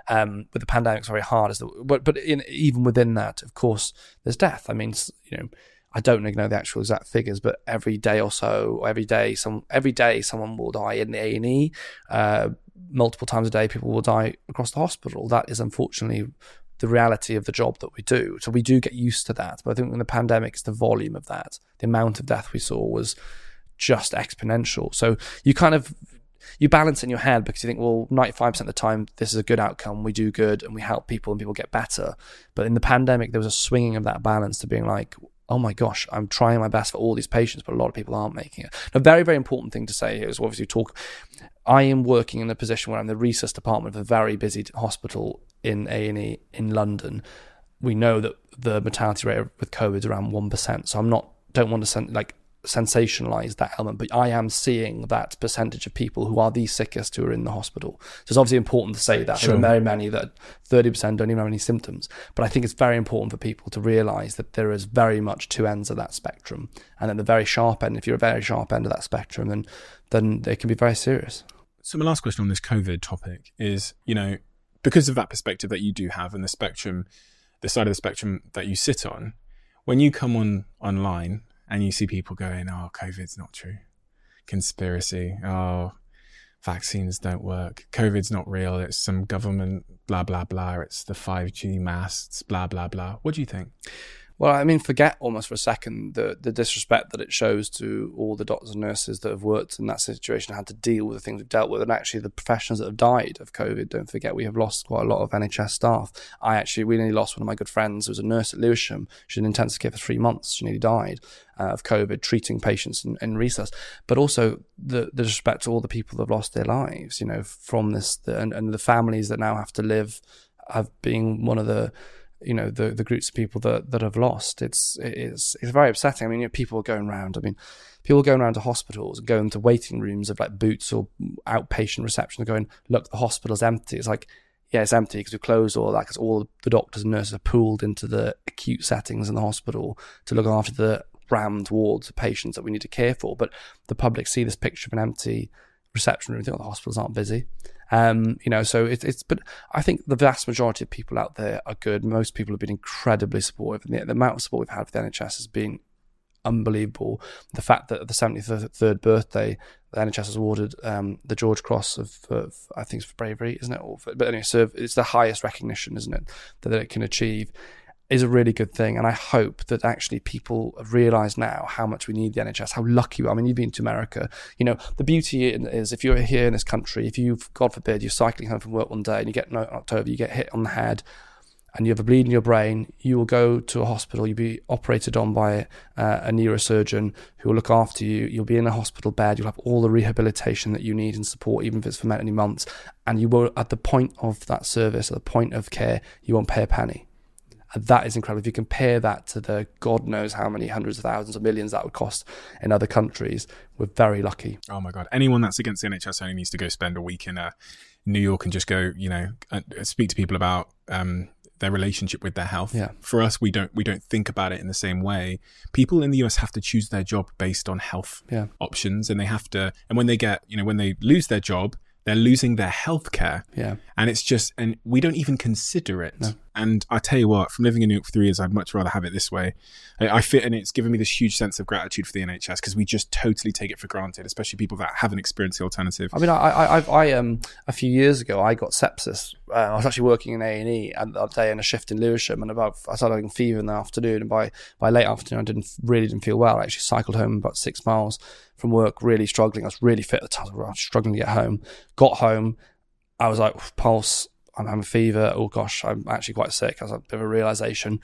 [0.08, 3.54] Um, but the pandemic's very hard, as the, but but in, even within that, of
[3.54, 3.92] course,
[4.22, 4.66] there's death.
[4.68, 5.48] I mean, you know,
[5.96, 9.64] I don't know the actual exact figures, but every day or so, every day, some
[9.70, 11.72] every day someone will die in the A and E.
[12.10, 12.50] Uh,
[12.90, 15.26] multiple times a day, people will die across the hospital.
[15.26, 16.30] That is unfortunately
[16.80, 18.36] the reality of the job that we do.
[18.42, 19.62] So we do get used to that.
[19.64, 21.58] But I think in the pandemic, it's the volume of that.
[21.78, 23.16] The amount of death we saw was
[23.78, 24.94] just exponential.
[24.94, 25.94] So you kind of
[26.58, 29.38] you balance in your head because you think, well, 95% of the time, this is
[29.38, 30.04] a good outcome.
[30.04, 32.16] We do good and we help people and people get better.
[32.54, 35.16] But in the pandemic, there was a swinging of that balance to being like,
[35.48, 37.94] oh my gosh, I'm trying my best for all these patients, but a lot of
[37.94, 38.74] people aren't making it.
[38.94, 40.96] A very, very important thing to say here is obviously talk.
[41.64, 44.64] I am working in a position where I'm the resus department of a very busy
[44.74, 47.22] hospital in A and E in London.
[47.80, 51.28] We know that the mortality rate with COVID is around one percent, so I'm not
[51.52, 52.34] don't want to send like
[52.66, 57.16] sensationalize that element, but I am seeing that percentage of people who are the sickest
[57.16, 58.00] who are in the hospital.
[58.00, 59.38] So it's obviously important to say that.
[59.38, 59.48] Sure.
[59.48, 60.32] There are very many that
[60.68, 62.08] 30% don't even have any symptoms.
[62.34, 65.48] But I think it's very important for people to realize that there is very much
[65.48, 66.68] two ends of that spectrum.
[67.00, 69.48] And at the very sharp end, if you're a very sharp end of that spectrum,
[69.48, 69.64] then,
[70.10, 71.44] then it can be very serious.
[71.82, 74.38] So my last question on this COVID topic is, you know,
[74.82, 77.06] because of that perspective that you do have and the spectrum,
[77.60, 79.34] the side of the spectrum that you sit on,
[79.84, 83.78] when you come on online and you see people going, "Oh, COVID's not true,
[84.46, 85.36] conspiracy.
[85.44, 85.92] Oh,
[86.62, 87.86] vaccines don't work.
[87.92, 88.78] COVID's not real.
[88.78, 90.80] It's some government blah blah blah.
[90.80, 93.68] It's the five G masts blah blah blah." What do you think?
[94.38, 98.12] Well, I mean, forget almost for a second the, the disrespect that it shows to
[98.18, 101.16] all the doctors and nurses that have worked in that situation, had to deal with
[101.16, 103.88] the things we've dealt with, and actually the professionals that have died of COVID.
[103.88, 106.12] Don't forget, we have lost quite a lot of NHS staff.
[106.42, 108.60] I actually, we nearly lost one of my good friends who was a nurse at
[108.60, 109.08] Lewisham.
[109.26, 110.52] She was in intensive care for three months.
[110.52, 111.20] She nearly died
[111.58, 113.72] uh, of COVID, treating patients in, in resus.
[114.06, 117.26] But also the, the disrespect to all the people that have lost their lives, you
[117.26, 120.20] know, from this, the, and, and the families that now have to live,
[120.68, 121.92] have been one of the
[122.46, 124.62] you know the the groups of people that that have lost.
[124.62, 126.26] It's it's it's very upsetting.
[126.26, 127.36] I mean, you know, people are going around.
[127.36, 127.56] I mean,
[128.04, 131.08] people are going around to hospitals and going to waiting rooms of like boots or
[131.46, 132.44] outpatient reception.
[132.44, 133.96] They're going, look, the hospital's empty.
[133.96, 134.28] It's like,
[134.70, 137.40] yeah, it's empty because we closed all that because all the doctors and nurses are
[137.40, 142.16] pooled into the acute settings in the hospital to look after the rammed wards of
[142.16, 143.34] patients that we need to care for.
[143.34, 143.52] But
[143.88, 145.50] the public see this picture of an empty
[145.92, 147.46] reception room, they think, oh, the hospitals aren't busy.
[147.90, 149.22] Um, you know, so it's it's.
[149.22, 149.40] But
[149.72, 152.04] I think the vast majority of people out there are good.
[152.04, 154.92] Most people have been incredibly supportive, and the, the amount of support we've had with
[154.92, 155.80] the NHS has been
[156.46, 157.20] unbelievable.
[157.54, 159.58] The fact that at the 73rd birthday,
[159.92, 162.16] the NHS has awarded um, the George Cross of,
[162.76, 163.80] I think it's for bravery, isn't it?
[164.00, 166.30] For, but anyway, so it's the highest recognition, isn't it,
[166.62, 167.50] that it can achieve
[168.08, 168.96] is a really good thing.
[168.96, 172.72] And I hope that actually people have realise now how much we need the NHS,
[172.72, 173.32] how lucky we are.
[173.32, 174.28] I mean, you've been to America.
[174.58, 178.02] You know, the beauty is if you're here in this country, if you've, God forbid,
[178.02, 180.48] you're cycling home from work one day and you get knocked October, you get hit
[180.52, 181.02] on the head
[181.76, 184.26] and you have a bleed in your brain, you will go to a hospital.
[184.26, 185.66] You'll be operated on by
[185.96, 188.26] uh, a neurosurgeon who will look after you.
[188.26, 189.38] You'll be in a hospital bed.
[189.38, 192.30] You'll have all the rehabilitation that you need and support, even if it's for many
[192.30, 192.64] months.
[193.06, 196.34] And you will, at the point of that service, at the point of care, you
[196.34, 197.05] won't pay a penny.
[197.74, 198.40] And that is incredible.
[198.40, 201.72] If you compare that to the God knows how many hundreds of thousands of millions
[201.72, 202.26] that would cost
[202.62, 203.46] in other countries,
[203.78, 204.58] we're very lucky.
[204.70, 205.08] Oh my God.
[205.12, 207.50] Anyone that's against the NHS only needs to go spend a week in uh,
[208.04, 211.28] New York and just go, you know, uh, speak to people about um,
[211.58, 212.74] their relationship with their health.
[212.74, 212.90] Yeah.
[213.00, 215.40] For us, we don't we don't think about it in the same way.
[215.72, 218.46] People in the US have to choose their job based on health yeah.
[218.60, 219.72] options, and they have to.
[219.88, 221.76] And when they get, you know, when they lose their job,
[222.06, 223.44] they're losing their health care.
[223.56, 223.76] Yeah.
[223.96, 226.14] And it's just, and we don't even consider it.
[226.20, 226.34] No.
[226.54, 228.74] And I tell you what, from living in New York for three years, I'd much
[228.74, 229.54] rather have it this way.
[230.00, 232.56] I, I fit, and it's given me this huge sense of gratitude for the NHS
[232.56, 236.12] because we just totally take it for granted, especially people that haven't experienced the alternative.
[236.14, 239.34] I mean, I, I, I, I um, a few years ago, I got sepsis.
[239.50, 242.00] Uh, I was actually working in A and E that day in a shift in
[242.00, 245.40] Lewisham, and about I started having fever in the afternoon, and by by late afternoon,
[245.40, 246.58] I didn't really didn't feel well.
[246.58, 248.20] I actually cycled home about six miles
[248.56, 249.64] from work, really struggling.
[249.64, 251.62] I was really fit at the time, I was struggling to get home.
[251.96, 252.56] Got home,
[253.18, 255.32] I was like, pulse, I'm having a fever.
[255.34, 256.78] Oh gosh, I'm actually quite sick.
[256.80, 258.00] I was a bit of a realization.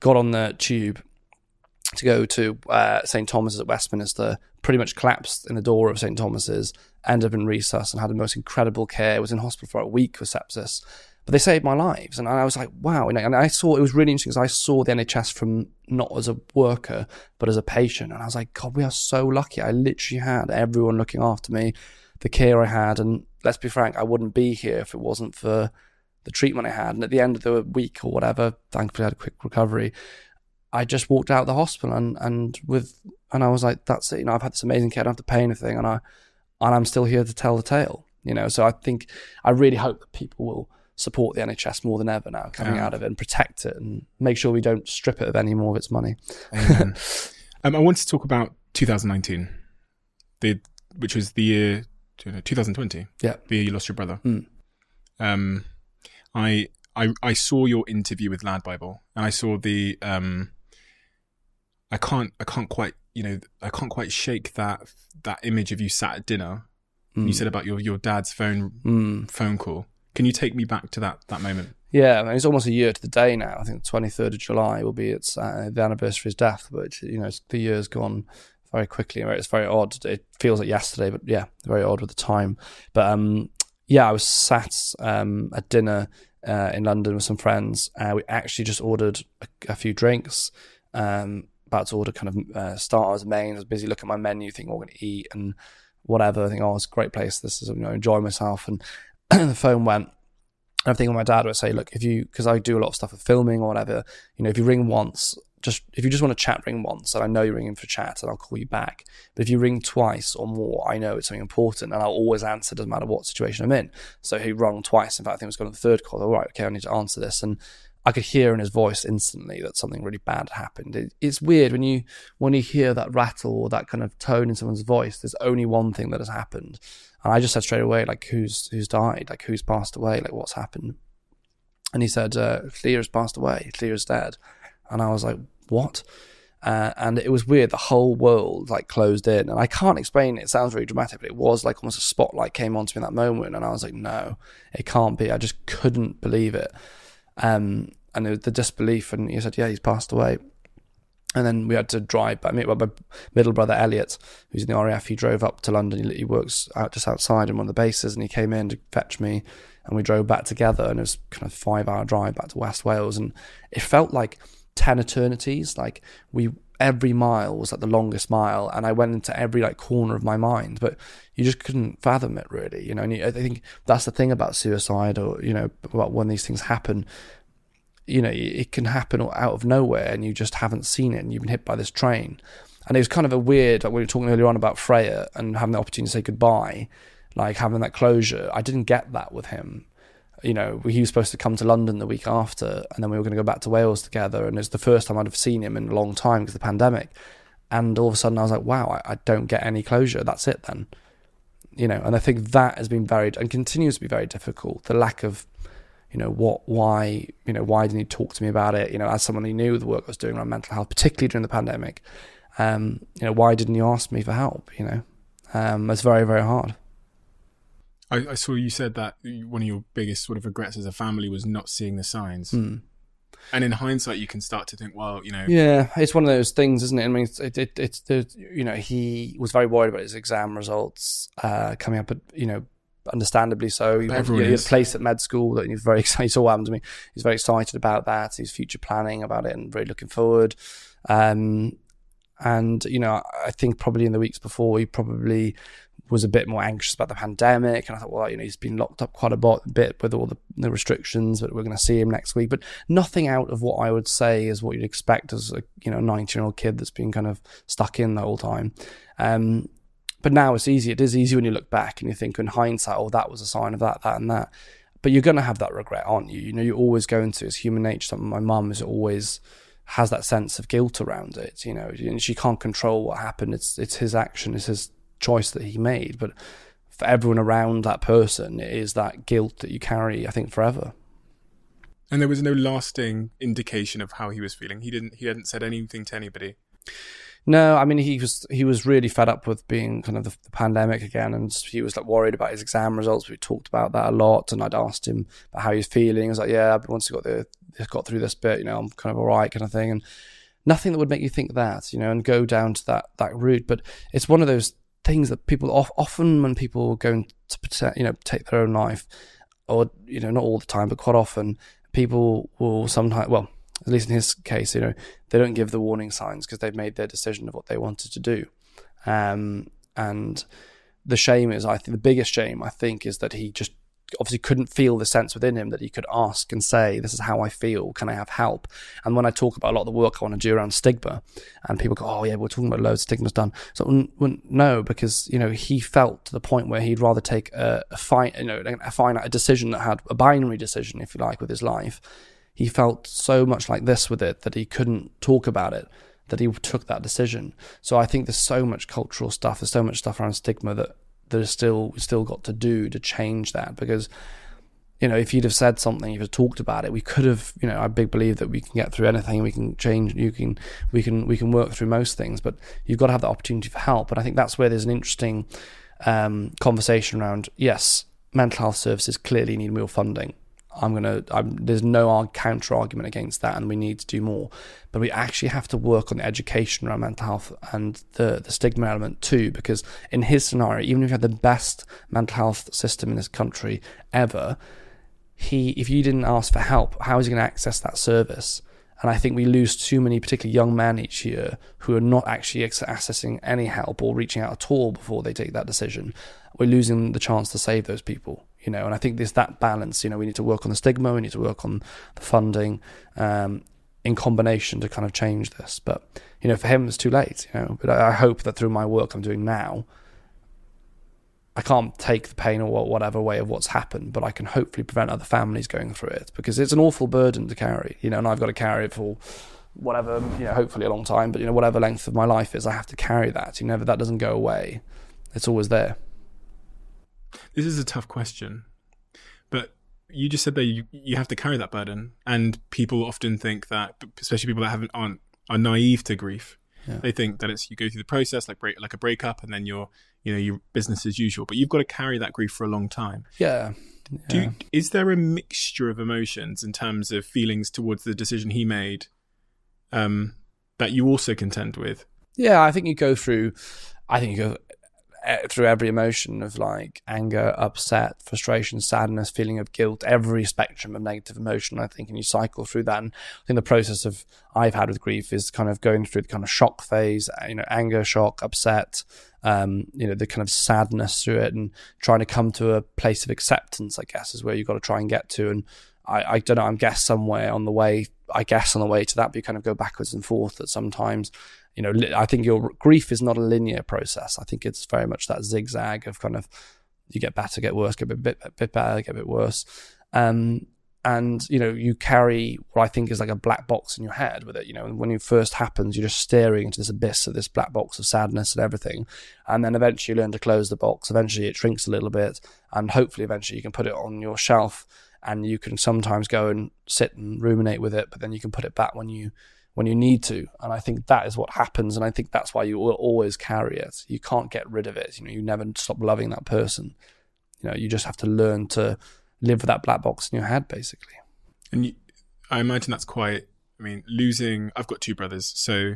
[0.00, 1.02] Got on the tube
[1.96, 4.38] to go to uh, St Thomas's at Westminster.
[4.62, 6.72] Pretty much collapsed in the door of St Thomas's.
[7.06, 9.20] Ended up in resus and had the most incredible care.
[9.20, 10.82] Was in hospital for a week with sepsis.
[11.24, 13.08] But they saved my lives, and I was like, wow.
[13.08, 16.26] And I saw it was really interesting because I saw the NHS from not as
[16.26, 17.06] a worker
[17.38, 19.60] but as a patient, and I was like, God, we are so lucky.
[19.60, 21.74] I literally had everyone looking after me,
[22.20, 25.34] the care I had, and let's be frank, I wouldn't be here if it wasn't
[25.34, 25.70] for
[26.24, 26.94] the treatment I had.
[26.94, 29.92] And at the end of the week or whatever, thankfully I had a quick recovery.
[30.72, 33.00] I just walked out of the hospital and, and with
[33.32, 34.20] and I was like, that's it.
[34.20, 35.02] You know, I've had this amazing care.
[35.02, 36.00] I don't have to pay anything, and I
[36.60, 38.06] and I'm still here to tell the tale.
[38.24, 39.08] You know, so I think
[39.42, 42.86] I really hope that people will support the NHS more than ever now, coming yeah.
[42.86, 45.54] out of it and protect it and make sure we don't strip it of any
[45.54, 46.16] more of its money.
[46.52, 46.94] um,
[47.64, 49.48] I want to talk about 2019,
[50.40, 50.60] the
[50.96, 51.84] which was the year
[52.18, 53.06] 2020.
[53.22, 54.20] Yeah, the year you lost your brother.
[54.24, 54.46] Mm.
[55.18, 55.64] Um,
[56.34, 60.52] I I I saw your interview with Lad Bible, and I saw the um.
[61.90, 64.90] I can't I can't quite you know I can't quite shake that
[65.24, 66.64] that image of you sat at dinner.
[67.16, 67.26] Mm.
[67.26, 69.30] You said about your your dad's phone mm.
[69.30, 69.86] phone call.
[70.14, 71.74] Can you take me back to that that moment?
[71.90, 73.56] Yeah, I mean, it's almost a year to the day now.
[73.58, 76.34] I think the twenty third of July will be its uh, the anniversary of his
[76.34, 78.24] death, but you know the year's gone
[78.72, 79.22] very quickly.
[79.22, 80.04] It's very odd.
[80.04, 82.56] It feels like yesterday, but yeah, very odd with the time.
[82.94, 83.50] But um,
[83.86, 86.08] yeah, I was sat um, at dinner
[86.46, 87.90] uh, in London with some friends.
[87.98, 90.50] Uh, we actually just ordered a, a few drinks.
[90.94, 93.56] Um, about to order kind of uh, starters, mains.
[93.56, 95.54] I was busy looking at my menu, thinking what we're going to eat and
[96.02, 96.44] whatever.
[96.44, 97.40] I think, oh, it's a great place.
[97.40, 98.68] This is, you know, enjoy myself.
[98.68, 98.82] And
[99.48, 100.08] the phone went.
[100.84, 102.96] I'm thinking my dad would say, look, if you, because I do a lot of
[102.96, 104.02] stuff with filming or whatever,
[104.36, 107.14] you know, if you ring once, just if you just want to chat, ring once,
[107.14, 109.04] and I know you're ringing for chat, and I'll call you back.
[109.34, 112.42] But if you ring twice or more, I know it's something important, and I'll always
[112.42, 113.90] answer, doesn't matter what situation I'm in.
[114.20, 115.18] So he rung twice.
[115.20, 116.22] In fact, I think it was going to the third call.
[116.22, 117.58] All right, okay, I need to answer this, and
[118.04, 120.96] I could hear in his voice instantly that something really bad happened.
[120.96, 122.02] It, it's weird when you
[122.38, 125.18] when you hear that rattle or that kind of tone in someone's voice.
[125.18, 126.80] There's only one thing that has happened,
[127.24, 130.32] and I just said straight away, like, who's who's died, like who's passed away, like
[130.32, 130.96] what's happened.
[131.94, 133.70] And he said, uh, Llyr's passed away.
[133.80, 134.38] Llyr's dead.
[134.90, 135.38] And I was like,
[135.68, 136.02] what?
[136.62, 137.70] Uh, and it was weird.
[137.70, 140.48] The whole world like closed in, and I can't explain it.
[140.48, 143.20] Sounds very dramatic, but it was like almost a spotlight came onto me in that
[143.20, 144.38] moment, and I was like, "No,
[144.72, 146.70] it can't be." I just couldn't believe it,
[147.38, 149.12] um, and it the disbelief.
[149.12, 150.38] And he said, "Yeah, he's passed away."
[151.34, 152.40] And then we had to drive.
[152.40, 152.88] But my
[153.34, 154.18] middle brother Elliot,
[154.50, 156.10] who's in the RAF, he drove up to London.
[156.10, 158.78] He, works out just outside in one of the bases, and he came in to
[158.92, 159.42] fetch me,
[159.86, 160.84] and we drove back together.
[160.84, 163.32] And it was kind of five hour drive back to West Wales, and
[163.70, 164.38] it felt like
[164.74, 165.78] 10 eternities.
[165.78, 166.02] Like
[166.32, 166.50] we,
[166.82, 168.68] every mile was like the longest mile.
[168.68, 170.96] And I went into every like corner of my mind, but
[171.36, 174.32] you just couldn't fathom it really, you know, and you, I think that's the thing
[174.32, 177.06] about suicide or, you know, about when these things happen,
[178.06, 181.32] you know, it can happen out of nowhere and you just haven't seen it and
[181.32, 182.40] you've been hit by this train.
[182.88, 185.28] And it was kind of a weird, like we were talking earlier on about Freya
[185.34, 186.88] and having the opportunity to say goodbye
[187.34, 188.50] like having that closure.
[188.52, 189.86] I didn't get that with him.
[190.42, 193.16] You know, he was supposed to come to London the week after, and then we
[193.16, 194.46] were going to go back to Wales together.
[194.46, 196.60] And it's the first time I'd have seen him in a long time because of
[196.60, 197.10] the pandemic.
[197.70, 200.24] And all of a sudden, I was like, wow, I, I don't get any closure.
[200.24, 200.88] That's it then.
[201.74, 204.84] You know, and I think that has been very and continues to be very difficult.
[204.84, 205.46] The lack of
[206.12, 208.92] you know what why you know why didn't he talk to me about it?
[208.92, 211.28] You know as someone who knew the work i was doing around mental health particularly
[211.28, 212.02] during the pandemic
[212.58, 215.02] um, you know why didn't you ask me for help you know?
[215.54, 216.74] Um, it's very very hard.
[218.10, 220.92] I, I, saw you said that one of your biggest sort of regrets as a
[220.92, 222.50] family was not seeing the signs.
[222.50, 222.82] Mm.
[223.54, 225.46] and in hindsight you can start to think well you know.
[225.48, 227.04] Yeah it's one of those things isn't it?
[227.04, 230.14] I mean it's it, it, it's the you know he was very worried about his
[230.14, 232.66] exam results uh, coming up at you know
[233.12, 233.98] understandably so.
[234.00, 236.24] He, he had a place at med school that he's very excited.
[236.24, 236.82] He saw what happened to me.
[237.14, 238.34] He's very excited about that.
[238.36, 240.54] He's future planning about it and very looking forward.
[241.08, 241.76] Um,
[242.40, 245.54] and you know, I think probably in the weeks before, he probably
[246.10, 247.88] was a bit more anxious about the pandemic.
[247.88, 250.26] And I thought, well, you know, he's been locked up quite a bit with all
[250.26, 252.50] the, the restrictions, but we're going to see him next week.
[252.50, 255.90] But nothing out of what I would say is what you'd expect as a you
[255.90, 258.74] know 19 year old kid that's been kind of stuck in the whole time.
[259.18, 259.68] Um,
[260.22, 260.92] but now it's easy.
[260.92, 263.40] It is easy when you look back and you think in hindsight, oh, that was
[263.40, 264.52] a sign of that, that, and that.
[265.02, 266.40] But you're going to have that regret, aren't you?
[266.40, 267.46] You know, you're always going to.
[267.46, 268.06] It's human nature.
[268.06, 269.40] Something my mum is always
[269.84, 271.66] has that sense of guilt around it.
[271.66, 273.52] You know, and she can't control what happened.
[273.52, 274.54] It's it's his action.
[274.54, 276.18] It's his choice that he made.
[276.20, 276.30] But
[276.88, 280.26] for everyone around that person, it is that guilt that you carry.
[280.28, 280.92] I think forever.
[282.12, 284.82] And there was no lasting indication of how he was feeling.
[284.82, 285.16] He didn't.
[285.16, 286.54] He hadn't said anything to anybody.
[287.44, 290.30] No, I mean he was he was really fed up with being kind of the,
[290.44, 293.28] the, pandemic again, and he was like worried about his exam results.
[293.28, 296.26] We talked about that a lot, and I'd asked him about how he's feeling.
[296.26, 297.46] I was like, "Yeah, once he got the
[297.90, 300.04] got through this bit, you know, I'm kind of all right, kind of thing." And
[300.66, 303.34] nothing that would make you think that, you know, and go down to that that
[303.34, 303.66] route.
[303.66, 303.82] But
[304.12, 304.74] it's one of those
[305.04, 309.06] things that people often when people go to you know take their own life,
[309.66, 311.58] or you know, not all the time, but quite often,
[311.92, 313.48] people will sometimes well
[313.86, 314.94] at least in his case, you know,
[315.30, 318.12] they don't give the warning signs because they've made their decision of what they wanted
[318.12, 318.46] to do.
[319.06, 320.44] Um, and
[321.04, 323.72] the shame is, I think, the biggest shame, I think, is that he just
[324.20, 327.20] obviously couldn't feel the sense within him that he could ask and say, This is
[327.20, 327.92] how I feel.
[327.92, 328.68] Can I have help?
[329.04, 330.74] And when I talk about a lot of the work I want to do around
[330.74, 331.22] stigma,
[331.68, 333.52] and people go, Oh, yeah, we're talking about loads of stigmas done.
[333.74, 334.08] So,
[334.44, 337.96] no, because, you know, he felt to the point where he'd rather take a, a
[337.96, 341.40] fine, you know, a finite a decision that had a binary decision, if you like,
[341.40, 342.00] with his life
[342.54, 345.88] he felt so much like this with it that he couldn't talk about it,
[346.28, 347.54] that he took that decision.
[347.80, 350.96] So I think there's so much cultural stuff, there's so much stuff around stigma that
[351.32, 354.08] is still still got to do to change that because
[355.02, 357.52] you know, if you'd have said something, if you'd talked about it, we could have,
[357.60, 360.30] you know, I big believe that we can get through anything, we can change, you
[360.30, 360.56] can,
[360.92, 362.54] we can, we can work through most things, but
[362.86, 364.12] you've got to have the opportunity for help.
[364.12, 365.46] And I think that's where there's an interesting
[366.06, 370.34] um, conversation around, yes, mental health services clearly need more funding.
[370.80, 371.24] I'm gonna.
[371.30, 374.50] I'm, there's no counter argument against that, and we need to do more.
[374.90, 378.52] But we actually have to work on the education around mental health and the the
[378.52, 382.74] stigma element too, because in his scenario, even if you had the best mental health
[382.74, 383.82] system in this country
[384.12, 384.56] ever,
[385.34, 388.62] he if you didn't ask for help, how is he going to access that service?
[389.02, 392.26] And I think we lose too many, particularly young men each year, who are not
[392.28, 396.14] actually accessing any help or reaching out at all before they take that decision.
[396.56, 399.60] We're losing the chance to save those people you know, and I think there's that
[399.60, 400.04] balance.
[400.04, 401.82] You know, we need to work on the stigma, we need to work on
[402.14, 402.80] the funding,
[403.16, 403.62] um,
[404.04, 405.78] in combination to kind of change this.
[405.78, 406.02] But
[406.40, 407.48] you know, for him, it's too late.
[407.54, 409.84] You know, but I, I hope that through my work I'm doing now,
[411.54, 414.84] I can't take the pain or whatever way of what's happened, but I can hopefully
[414.84, 417.98] prevent other families going through it because it's an awful burden to carry.
[418.00, 419.16] You know, and I've got to carry it for
[419.74, 422.54] whatever you know, hopefully a long time, but you know, whatever length of my life
[422.54, 423.60] is, I have to carry that.
[423.60, 424.80] You know, that doesn't go away;
[425.34, 425.96] it's always there.
[427.54, 428.64] This is a tough question,
[429.50, 429.74] but
[430.10, 433.68] you just said that you you have to carry that burden, and people often think
[433.68, 436.58] that, especially people that haven't aren't are naive to grief.
[436.86, 436.98] Yeah.
[436.98, 439.52] They think that it's you go through the process like break like a breakup, and
[439.52, 439.88] then you're
[440.22, 441.46] you know your business as usual.
[441.46, 443.24] But you've got to carry that grief for a long time.
[443.38, 443.72] Yeah.
[444.10, 444.18] yeah.
[444.28, 448.64] Do is there a mixture of emotions in terms of feelings towards the decision he
[448.64, 449.06] made,
[449.92, 450.34] um,
[450.78, 452.04] that you also contend with?
[452.36, 453.52] Yeah, I think you go through.
[454.08, 454.56] I think you go
[455.48, 461.02] through every emotion of like anger, upset, frustration, sadness, feeling of guilt, every spectrum of
[461.02, 463.02] negative emotion, I think, and you cycle through that.
[463.02, 464.24] And I think the process of
[464.54, 467.46] I've had with grief is kind of going through the kind of shock phase, uh,
[467.46, 469.04] you know, anger, shock, upset,
[469.44, 471.70] um, you know, the kind of sadness through it and
[472.00, 474.80] trying to come to a place of acceptance, I guess, is where you've got to
[474.80, 475.50] try and get to.
[475.50, 475.64] And
[476.06, 479.04] I, I don't know, I'm guess somewhere on the way, I guess on the way
[479.04, 481.30] to that, but you kind of go backwards and forth that sometimes
[481.74, 484.38] you know, I think your grief is not a linear process.
[484.38, 486.48] I think it's very much that zigzag of kind of
[487.08, 489.64] you get better, get worse, get a bit, bit, bit better, get a bit worse.
[490.12, 490.66] Um,
[491.04, 494.12] and you know you carry what I think is like a black box in your
[494.12, 494.66] head with it.
[494.66, 497.72] You know, when it first happens, you're just staring into this abyss of this black
[497.72, 499.06] box of sadness and everything,
[499.48, 501.10] and then eventually you learn to close the box.
[501.10, 502.40] Eventually, it shrinks a little bit,
[502.72, 504.86] and hopefully, eventually, you can put it on your shelf,
[505.24, 508.52] and you can sometimes go and sit and ruminate with it, but then you can
[508.52, 509.32] put it back when you
[509.74, 510.46] when you need to.
[510.60, 513.36] And I think that is what happens, and I think that's why you will always
[513.36, 514.04] carry it.
[514.08, 515.18] You can't get rid of it.
[515.18, 516.94] You know, you never stop loving that person.
[517.62, 518.98] You know, you just have to learn to
[519.40, 521.14] live with that black box in your head, basically.
[521.70, 521.94] And you,
[522.50, 523.44] I imagine that's quite.
[523.78, 524.70] I mean, losing.
[524.76, 525.94] I've got two brothers, so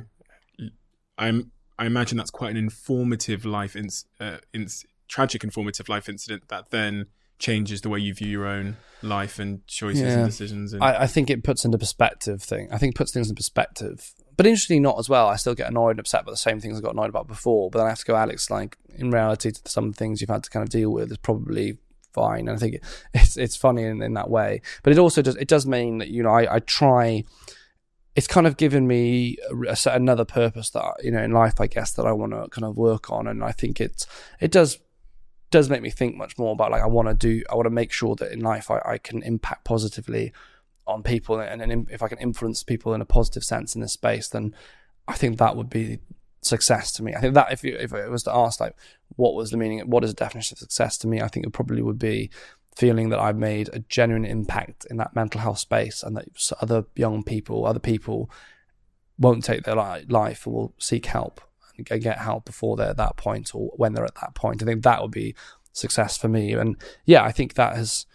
[1.18, 1.52] I'm.
[1.78, 3.88] I imagine that's quite an informative life, in,
[4.18, 4.66] uh, in,
[5.08, 7.06] tragic informative life incident that then
[7.38, 10.18] changes the way you view your own life and choices yeah.
[10.18, 10.72] and decisions.
[10.72, 12.68] And- I, I, think it puts into perspective thing.
[12.72, 14.14] I think it puts things in perspective.
[14.36, 15.28] But interestingly, not as well.
[15.28, 17.70] I still get annoyed and upset about the same things I got annoyed about before.
[17.70, 18.50] But then I have to go, Alex.
[18.50, 21.78] Like in reality, some things you've had to kind of deal with is probably
[22.12, 22.48] fine.
[22.48, 22.76] And I think
[23.14, 24.60] it's it's funny in, in that way.
[24.82, 27.24] But it also does it does mean that you know I, I try.
[28.14, 31.66] It's kind of given me a, a, another purpose that you know in life, I
[31.66, 34.06] guess that I want to kind of work on, and I think it's
[34.40, 34.78] it does
[35.56, 37.70] does make me think much more about like I want to do I want to
[37.70, 40.32] make sure that in life I, I can impact positively
[40.86, 43.94] on people and, and if I can influence people in a positive sense in this
[43.94, 44.54] space then
[45.08, 46.00] I think that would be
[46.42, 47.14] success to me.
[47.14, 48.76] I think that if you, if it was to ask like
[49.16, 51.52] what was the meaning, what is the definition of success to me, I think it
[51.52, 52.30] probably would be
[52.76, 56.26] feeling that I've made a genuine impact in that mental health space, and that
[56.60, 58.30] other young people, other people,
[59.18, 61.40] won't take their life or will seek help
[61.78, 64.62] and get help before they're at that point or when they're at that point.
[64.62, 65.34] I think that would be
[65.72, 68.06] success for me, and yeah, I think that has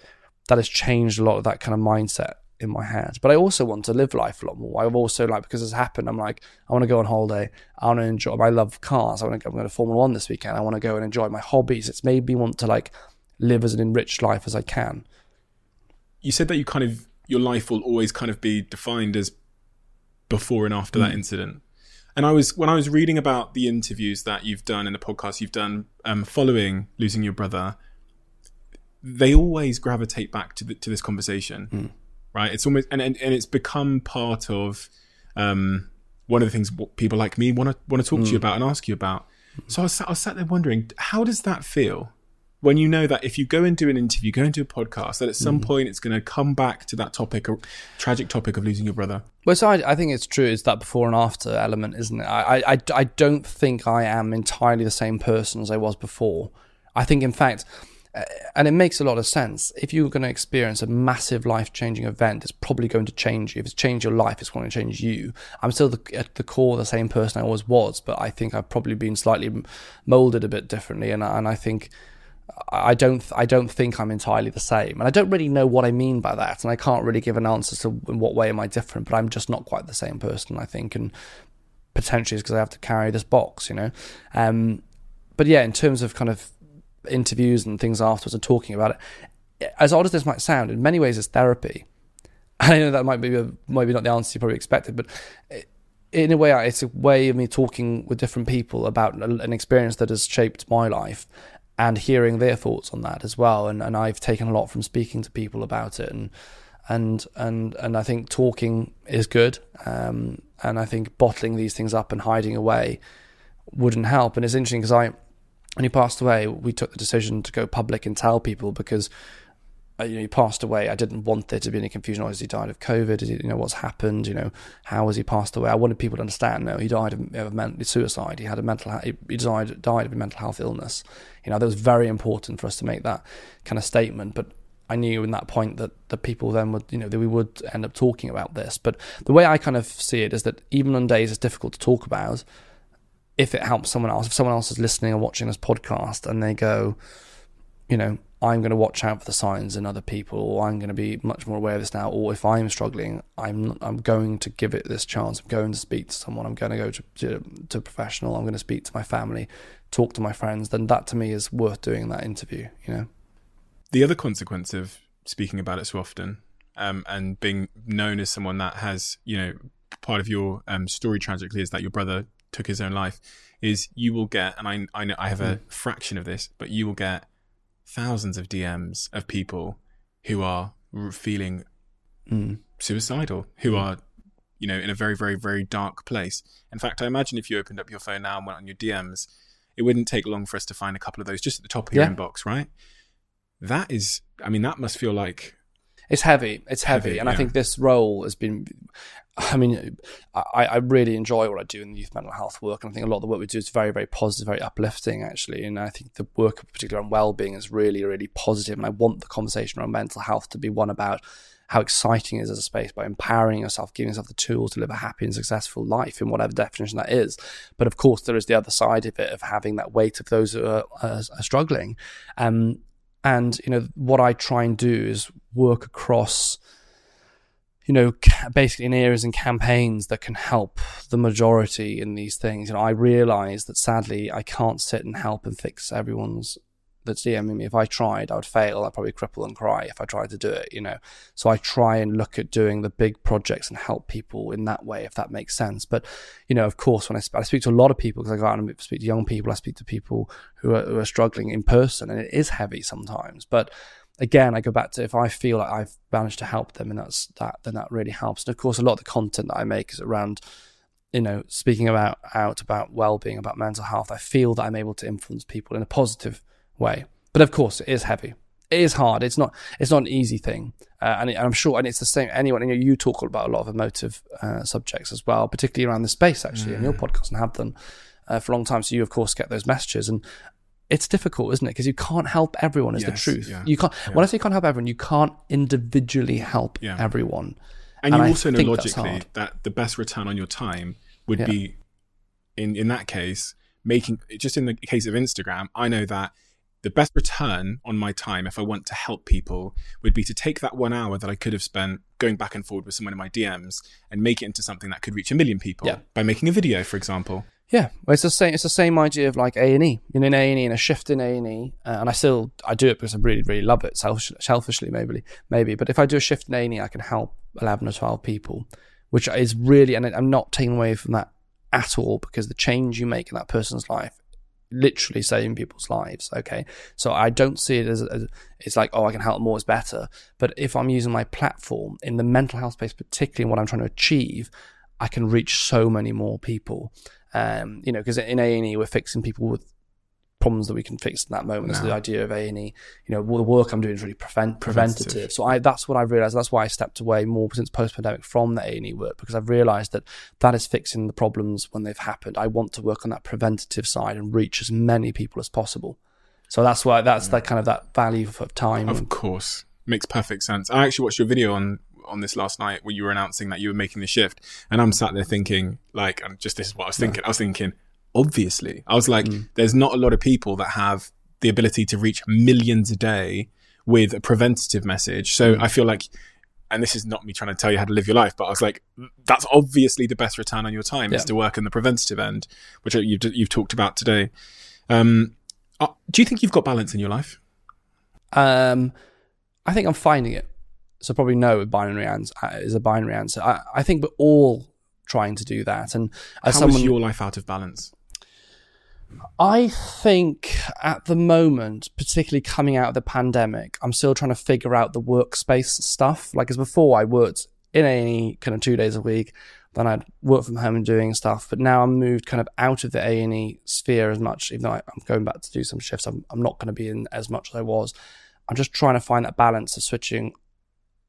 [0.48, 3.18] that has changed a lot of that kind of mindset in my head.
[3.22, 4.84] But I also want to live life a lot more.
[4.84, 6.08] I've also like because it's happened.
[6.08, 7.50] I'm like I want to go on holiday.
[7.80, 8.36] I want to enjoy.
[8.38, 9.22] I love cars.
[9.22, 9.50] I want to go.
[9.50, 10.58] I'm going to Formula One this weekend.
[10.58, 11.90] I want to go and enjoy my hobbies.
[11.90, 12.92] It's made me want to like
[13.40, 15.06] live as an enriched life as I can.
[16.22, 19.32] You said that you kind of your life will always kind of be defined as
[20.30, 21.04] before and after mm.
[21.04, 21.61] that incident.
[22.16, 25.00] And I was when I was reading about the interviews that you've done and the
[25.00, 27.78] podcast you've done um, following losing your brother,
[29.02, 31.68] they always gravitate back to the, to this conversation.
[31.72, 31.92] Mm
[32.34, 32.52] right?
[32.54, 34.90] It's almost and and, and it's become part of
[35.36, 35.90] um,
[36.28, 38.26] one of the things people like me want to want to talk mm.
[38.26, 38.42] to you mm.
[38.42, 39.28] about and ask you about.
[39.68, 42.14] So I was, I was sat there wondering, how does that feel
[42.62, 44.66] when you know that if you go and do an interview, go and do a
[44.66, 45.66] podcast, that at some mm.
[45.66, 47.58] point it's going to come back to that topic, a
[47.98, 49.24] tragic topic of losing your brother?
[49.46, 50.46] Well, so I, I, think it's true.
[50.46, 52.26] It's that before and after element, isn't it?
[52.26, 56.52] I, I, I don't think I am entirely the same person as I was before.
[56.96, 57.66] I think, in fact,
[58.14, 58.24] uh,
[58.56, 59.72] and it makes a lot of sense.
[59.82, 63.56] If you're going to experience a massive life changing event, it's probably going to change
[63.56, 63.62] you.
[63.62, 65.34] If it's changed your life, it's going to change you.
[65.64, 68.54] I'm still the, at the core the same person I always was, but I think
[68.54, 69.64] I've probably been slightly
[70.06, 71.10] molded a bit differently.
[71.10, 71.90] And, and I think
[72.70, 75.86] I don't I don't think I'm entirely the same, and I don't really know what
[75.86, 78.50] I mean by that, and I can't really give an answer to in what way
[78.50, 79.10] am I different.
[79.10, 81.12] But I'm just not quite the same person, I think, and
[81.94, 83.92] potentially it's because I have to carry this box, you know.
[84.34, 84.84] Um,
[85.38, 86.52] but yeah, in terms of kind of
[87.10, 89.72] interviews and things afterwards and talking about it.
[89.80, 91.86] As odd as this might sound, in many ways it's therapy.
[92.60, 95.08] I know that might be a, maybe not the answer you probably expected, but
[96.12, 99.96] in a way, it's a way of me talking with different people about an experience
[99.98, 101.26] that has shaped my life
[101.78, 103.68] and hearing their thoughts on that as well.
[103.68, 106.30] And and I've taken a lot from speaking to people about it, and
[106.90, 109.60] and and and I think talking is good.
[109.86, 113.00] Um, and I think bottling these things up and hiding away
[113.72, 114.36] wouldn't help.
[114.38, 115.12] And it's interesting because I
[115.76, 119.10] when he passed away, we took the decision to go public and tell people because
[120.02, 120.90] Uh, you know, he passed away.
[120.90, 122.26] I didn't want there to be any confusion.
[122.26, 123.22] Has he died of COVID?
[123.22, 124.26] He, you know, what's happened?
[124.26, 124.52] You know,
[124.86, 125.70] how has he passed away?
[125.70, 126.66] I wanted people to understand.
[126.66, 128.40] No, he died of, of mental suicide.
[128.40, 128.98] He had a mental.
[129.00, 131.04] He, he died died of a mental health illness.
[131.46, 133.24] You know, that was very important for us to make that
[133.64, 134.34] kind of statement.
[134.34, 134.48] But
[134.90, 137.62] I knew in that point that the people then would, you know, that we would
[137.74, 138.78] end up talking about this.
[138.78, 141.74] But the way I kind of see it is that even on days it's difficult
[141.74, 142.44] to talk about,
[143.38, 146.42] if it helps someone else, if someone else is listening or watching this podcast and
[146.42, 146.96] they go,
[147.88, 150.80] you know, I'm going to watch out for the signs in other people, or I'm
[150.80, 153.98] going to be much more aware of this now, or if I'm struggling, I'm I'm
[153.98, 155.40] going to give it this chance.
[155.40, 156.46] I'm going to speak to someone.
[156.46, 158.36] I'm going to go to, to, to a professional.
[158.36, 159.48] I'm going to speak to my family,
[159.92, 160.70] talk to my friends.
[160.70, 162.68] Then that to me is worth doing that interview.
[162.86, 163.08] You know.
[163.92, 166.40] The other consequence of speaking about it so often,
[166.78, 169.54] um, and being known as someone that has, you know,
[170.02, 173.22] part of your um, story tragically is that your brother took his own life
[173.62, 175.72] is you will get and I I know I have a mm.
[175.72, 177.26] fraction of this but you will get
[177.94, 179.78] thousands of DMs of people
[180.26, 180.74] who are
[181.12, 181.64] feeling
[182.30, 182.58] mm.
[182.80, 183.80] suicidal who mm.
[183.80, 183.98] are
[184.60, 187.58] you know in a very very very dark place in fact I imagine if you
[187.58, 189.28] opened up your phone now and went on your DMs
[189.78, 191.70] it wouldn't take long for us to find a couple of those just at the
[191.70, 192.12] top of your Yeah.
[192.12, 192.68] inbox, right?
[193.60, 195.56] That is, I mean, that must feel like
[196.12, 196.64] It's heavy.
[196.68, 198.68] It's heavy, Heavy, and I think this role has been.
[199.38, 199.98] I mean,
[200.36, 202.94] I, I really enjoy what I do in the youth mental health work, and I
[202.94, 205.64] think a lot of the work we do is very, very positive, very uplifting, actually.
[205.64, 208.78] And I think the work, particularly on well-being, is really, really positive.
[208.78, 211.22] And I want the conversation around mental health to be one about
[211.68, 214.82] how exciting it is as a space by empowering yourself, giving yourself the tools to
[214.82, 217.38] live a happy and successful life in whatever definition that is.
[217.78, 220.26] But of course, there is the other side of it of having that weight of
[220.26, 221.96] those who are, are, are struggling.
[222.38, 222.80] Um,
[223.24, 226.58] and you know what I try and do is work across
[227.86, 228.14] you know
[228.54, 230.80] basically in areas and campaigns that can help
[231.10, 232.70] the majority in these things.
[232.70, 236.58] You know I realize that sadly I can't sit and help and fix everyone's
[237.04, 237.66] that's DMing me.
[237.66, 238.84] If I tried I would fail.
[238.84, 240.98] I'd probably cripple and cry if I tried to do it you know.
[241.34, 244.86] So I try and look at doing the big projects and help people in that
[244.86, 245.84] way if that makes sense.
[245.84, 246.06] But
[246.48, 248.38] you know of course when I, sp- I speak to a lot of people because
[248.38, 250.30] I go out and speak to young people I speak to people
[250.62, 253.44] who are, who are struggling in person and it is heavy sometimes.
[253.46, 253.72] But
[254.22, 257.00] again I go back to if I feel like I've managed to help them and
[257.00, 258.46] that's that then that really helps.
[258.46, 260.40] And of course a lot of the content that I make is around
[261.12, 264.12] you know speaking about out about well-being about mental health.
[264.12, 266.42] I feel that I'm able to influence people in a positive
[266.78, 267.06] way.
[267.34, 268.36] But of course it is heavy.
[268.70, 269.24] It is hard.
[269.24, 270.74] It's not it's not an easy thing.
[271.02, 273.24] Uh, and, it, and I'm sure and it's the same anyone you know you talk
[273.24, 276.84] about a lot of emotive uh, subjects as well particularly around the space actually in
[276.84, 277.76] your podcast and have done
[278.28, 278.84] uh, for a long time.
[278.84, 280.08] So you of course get those messages.
[280.08, 280.24] And
[280.92, 281.72] it's difficult, isn't it?
[281.72, 282.96] Because you can't help everyone.
[282.96, 283.48] Is the truth.
[283.50, 283.94] yeah, you can't.
[284.14, 286.98] When I say you can't help everyone, you can't individually help Yeah.
[287.00, 287.56] everyone.
[288.04, 290.96] And, And you I also know logically that the best return on your time
[291.28, 291.46] would Yeah.
[291.46, 291.76] be,
[292.58, 293.56] in in that case,
[293.86, 295.68] making just in the case of Instagram.
[295.76, 296.32] I know that
[296.84, 300.34] the best return on my time, if I want to help people, would be to
[300.34, 303.14] take that one hour that I could have spent going back and forward with someone
[303.14, 306.00] in my DMs and make it into something that could reach a million people Yeah.
[306.16, 307.46] by making a video, for example.
[307.72, 308.54] Yeah, well, it's the same.
[308.54, 310.02] It's the same idea of like A and E.
[310.14, 312.10] You know, in A and E, and a shift in A and E, uh, and
[312.10, 313.98] I still I do it because I really really love it.
[313.98, 315.76] Selfish, selfishly, maybe maybe.
[315.76, 317.94] But if I do a shift in A and E, I can help eleven or
[317.94, 318.68] twelve people,
[319.10, 319.96] which is really.
[319.96, 321.32] And I'm not taking away from that
[321.72, 324.20] at all because the change you make in that person's life,
[324.70, 326.30] literally saving people's lives.
[326.36, 326.66] Okay,
[326.98, 328.28] so I don't see it as, as
[328.60, 330.10] it's like oh I can help more is better.
[330.40, 333.66] But if I'm using my platform in the mental health space, particularly in what I'm
[333.66, 334.52] trying to achieve,
[335.00, 336.92] I can reach so many more people.
[337.34, 339.66] Um, you know, because in A and E we're fixing people with
[340.40, 341.68] problems that we can fix in that moment.
[341.68, 341.90] That's No.
[341.90, 342.74] the idea of A and E.
[343.06, 345.06] You know, well, the work I'm doing is really prevent preventative.
[345.06, 345.32] Preventative.
[345.32, 346.36] So I that's what I've realized.
[346.36, 349.18] That's why I stepped away more since post pandemic from the A and E work
[349.18, 350.04] because I've realized that
[350.40, 352.38] that is fixing the problems when they've happened.
[352.38, 356.00] I want to work on that preventative side and reach as many people as possible.
[356.50, 358.90] So that's why that's that kind of that value of time.
[358.90, 360.70] Of course, makes perfect sense.
[360.72, 363.60] I actually watched your video on on this last night where you were announcing that
[363.60, 366.76] you were making the shift, and I'm sat there thinking, like, and just this is
[366.76, 367.24] what I was thinking.
[367.24, 367.74] I was thinking,
[368.14, 371.98] obviously, I was like, there's not a lot of people that have the ability to
[371.98, 373.50] reach millions a day
[373.86, 375.34] with a preventative message.
[375.36, 376.04] So I feel like.
[376.74, 378.46] And this is not me trying to tell you how to live your life, but
[378.46, 378.82] I was like,
[379.26, 382.48] that's obviously the best return on your time is to work in the preventative end,
[382.84, 384.30] which you've, you've talked about today.
[384.90, 385.36] Um,
[385.82, 387.42] uh, do you think you've got balance in your life?
[388.32, 388.94] Um,
[389.66, 390.48] I think I'm finding it.
[391.02, 393.42] So probably no with binary ans- uh, is a binary answer.
[393.42, 394.68] I, I think we're all
[395.08, 395.96] trying to do that.
[395.96, 396.10] And
[396.44, 397.92] as How someone, is your life out of balance?
[399.40, 404.36] I think at the moment, particularly coming out of the pandemic, I'm still trying to
[404.36, 406.34] figure out the workspace stuff.
[406.34, 409.34] Like as before, I worked in A&E kind of two days a week.
[409.74, 411.48] Then I'd work from home and doing stuff.
[411.50, 414.72] But now I'm moved kind of out of the A&E sphere as much, even though
[414.72, 416.06] I, I'm going back to do some shifts.
[416.06, 417.94] I'm, I'm not going to be in as much as I was.
[418.50, 420.34] I'm just trying to find that balance of switching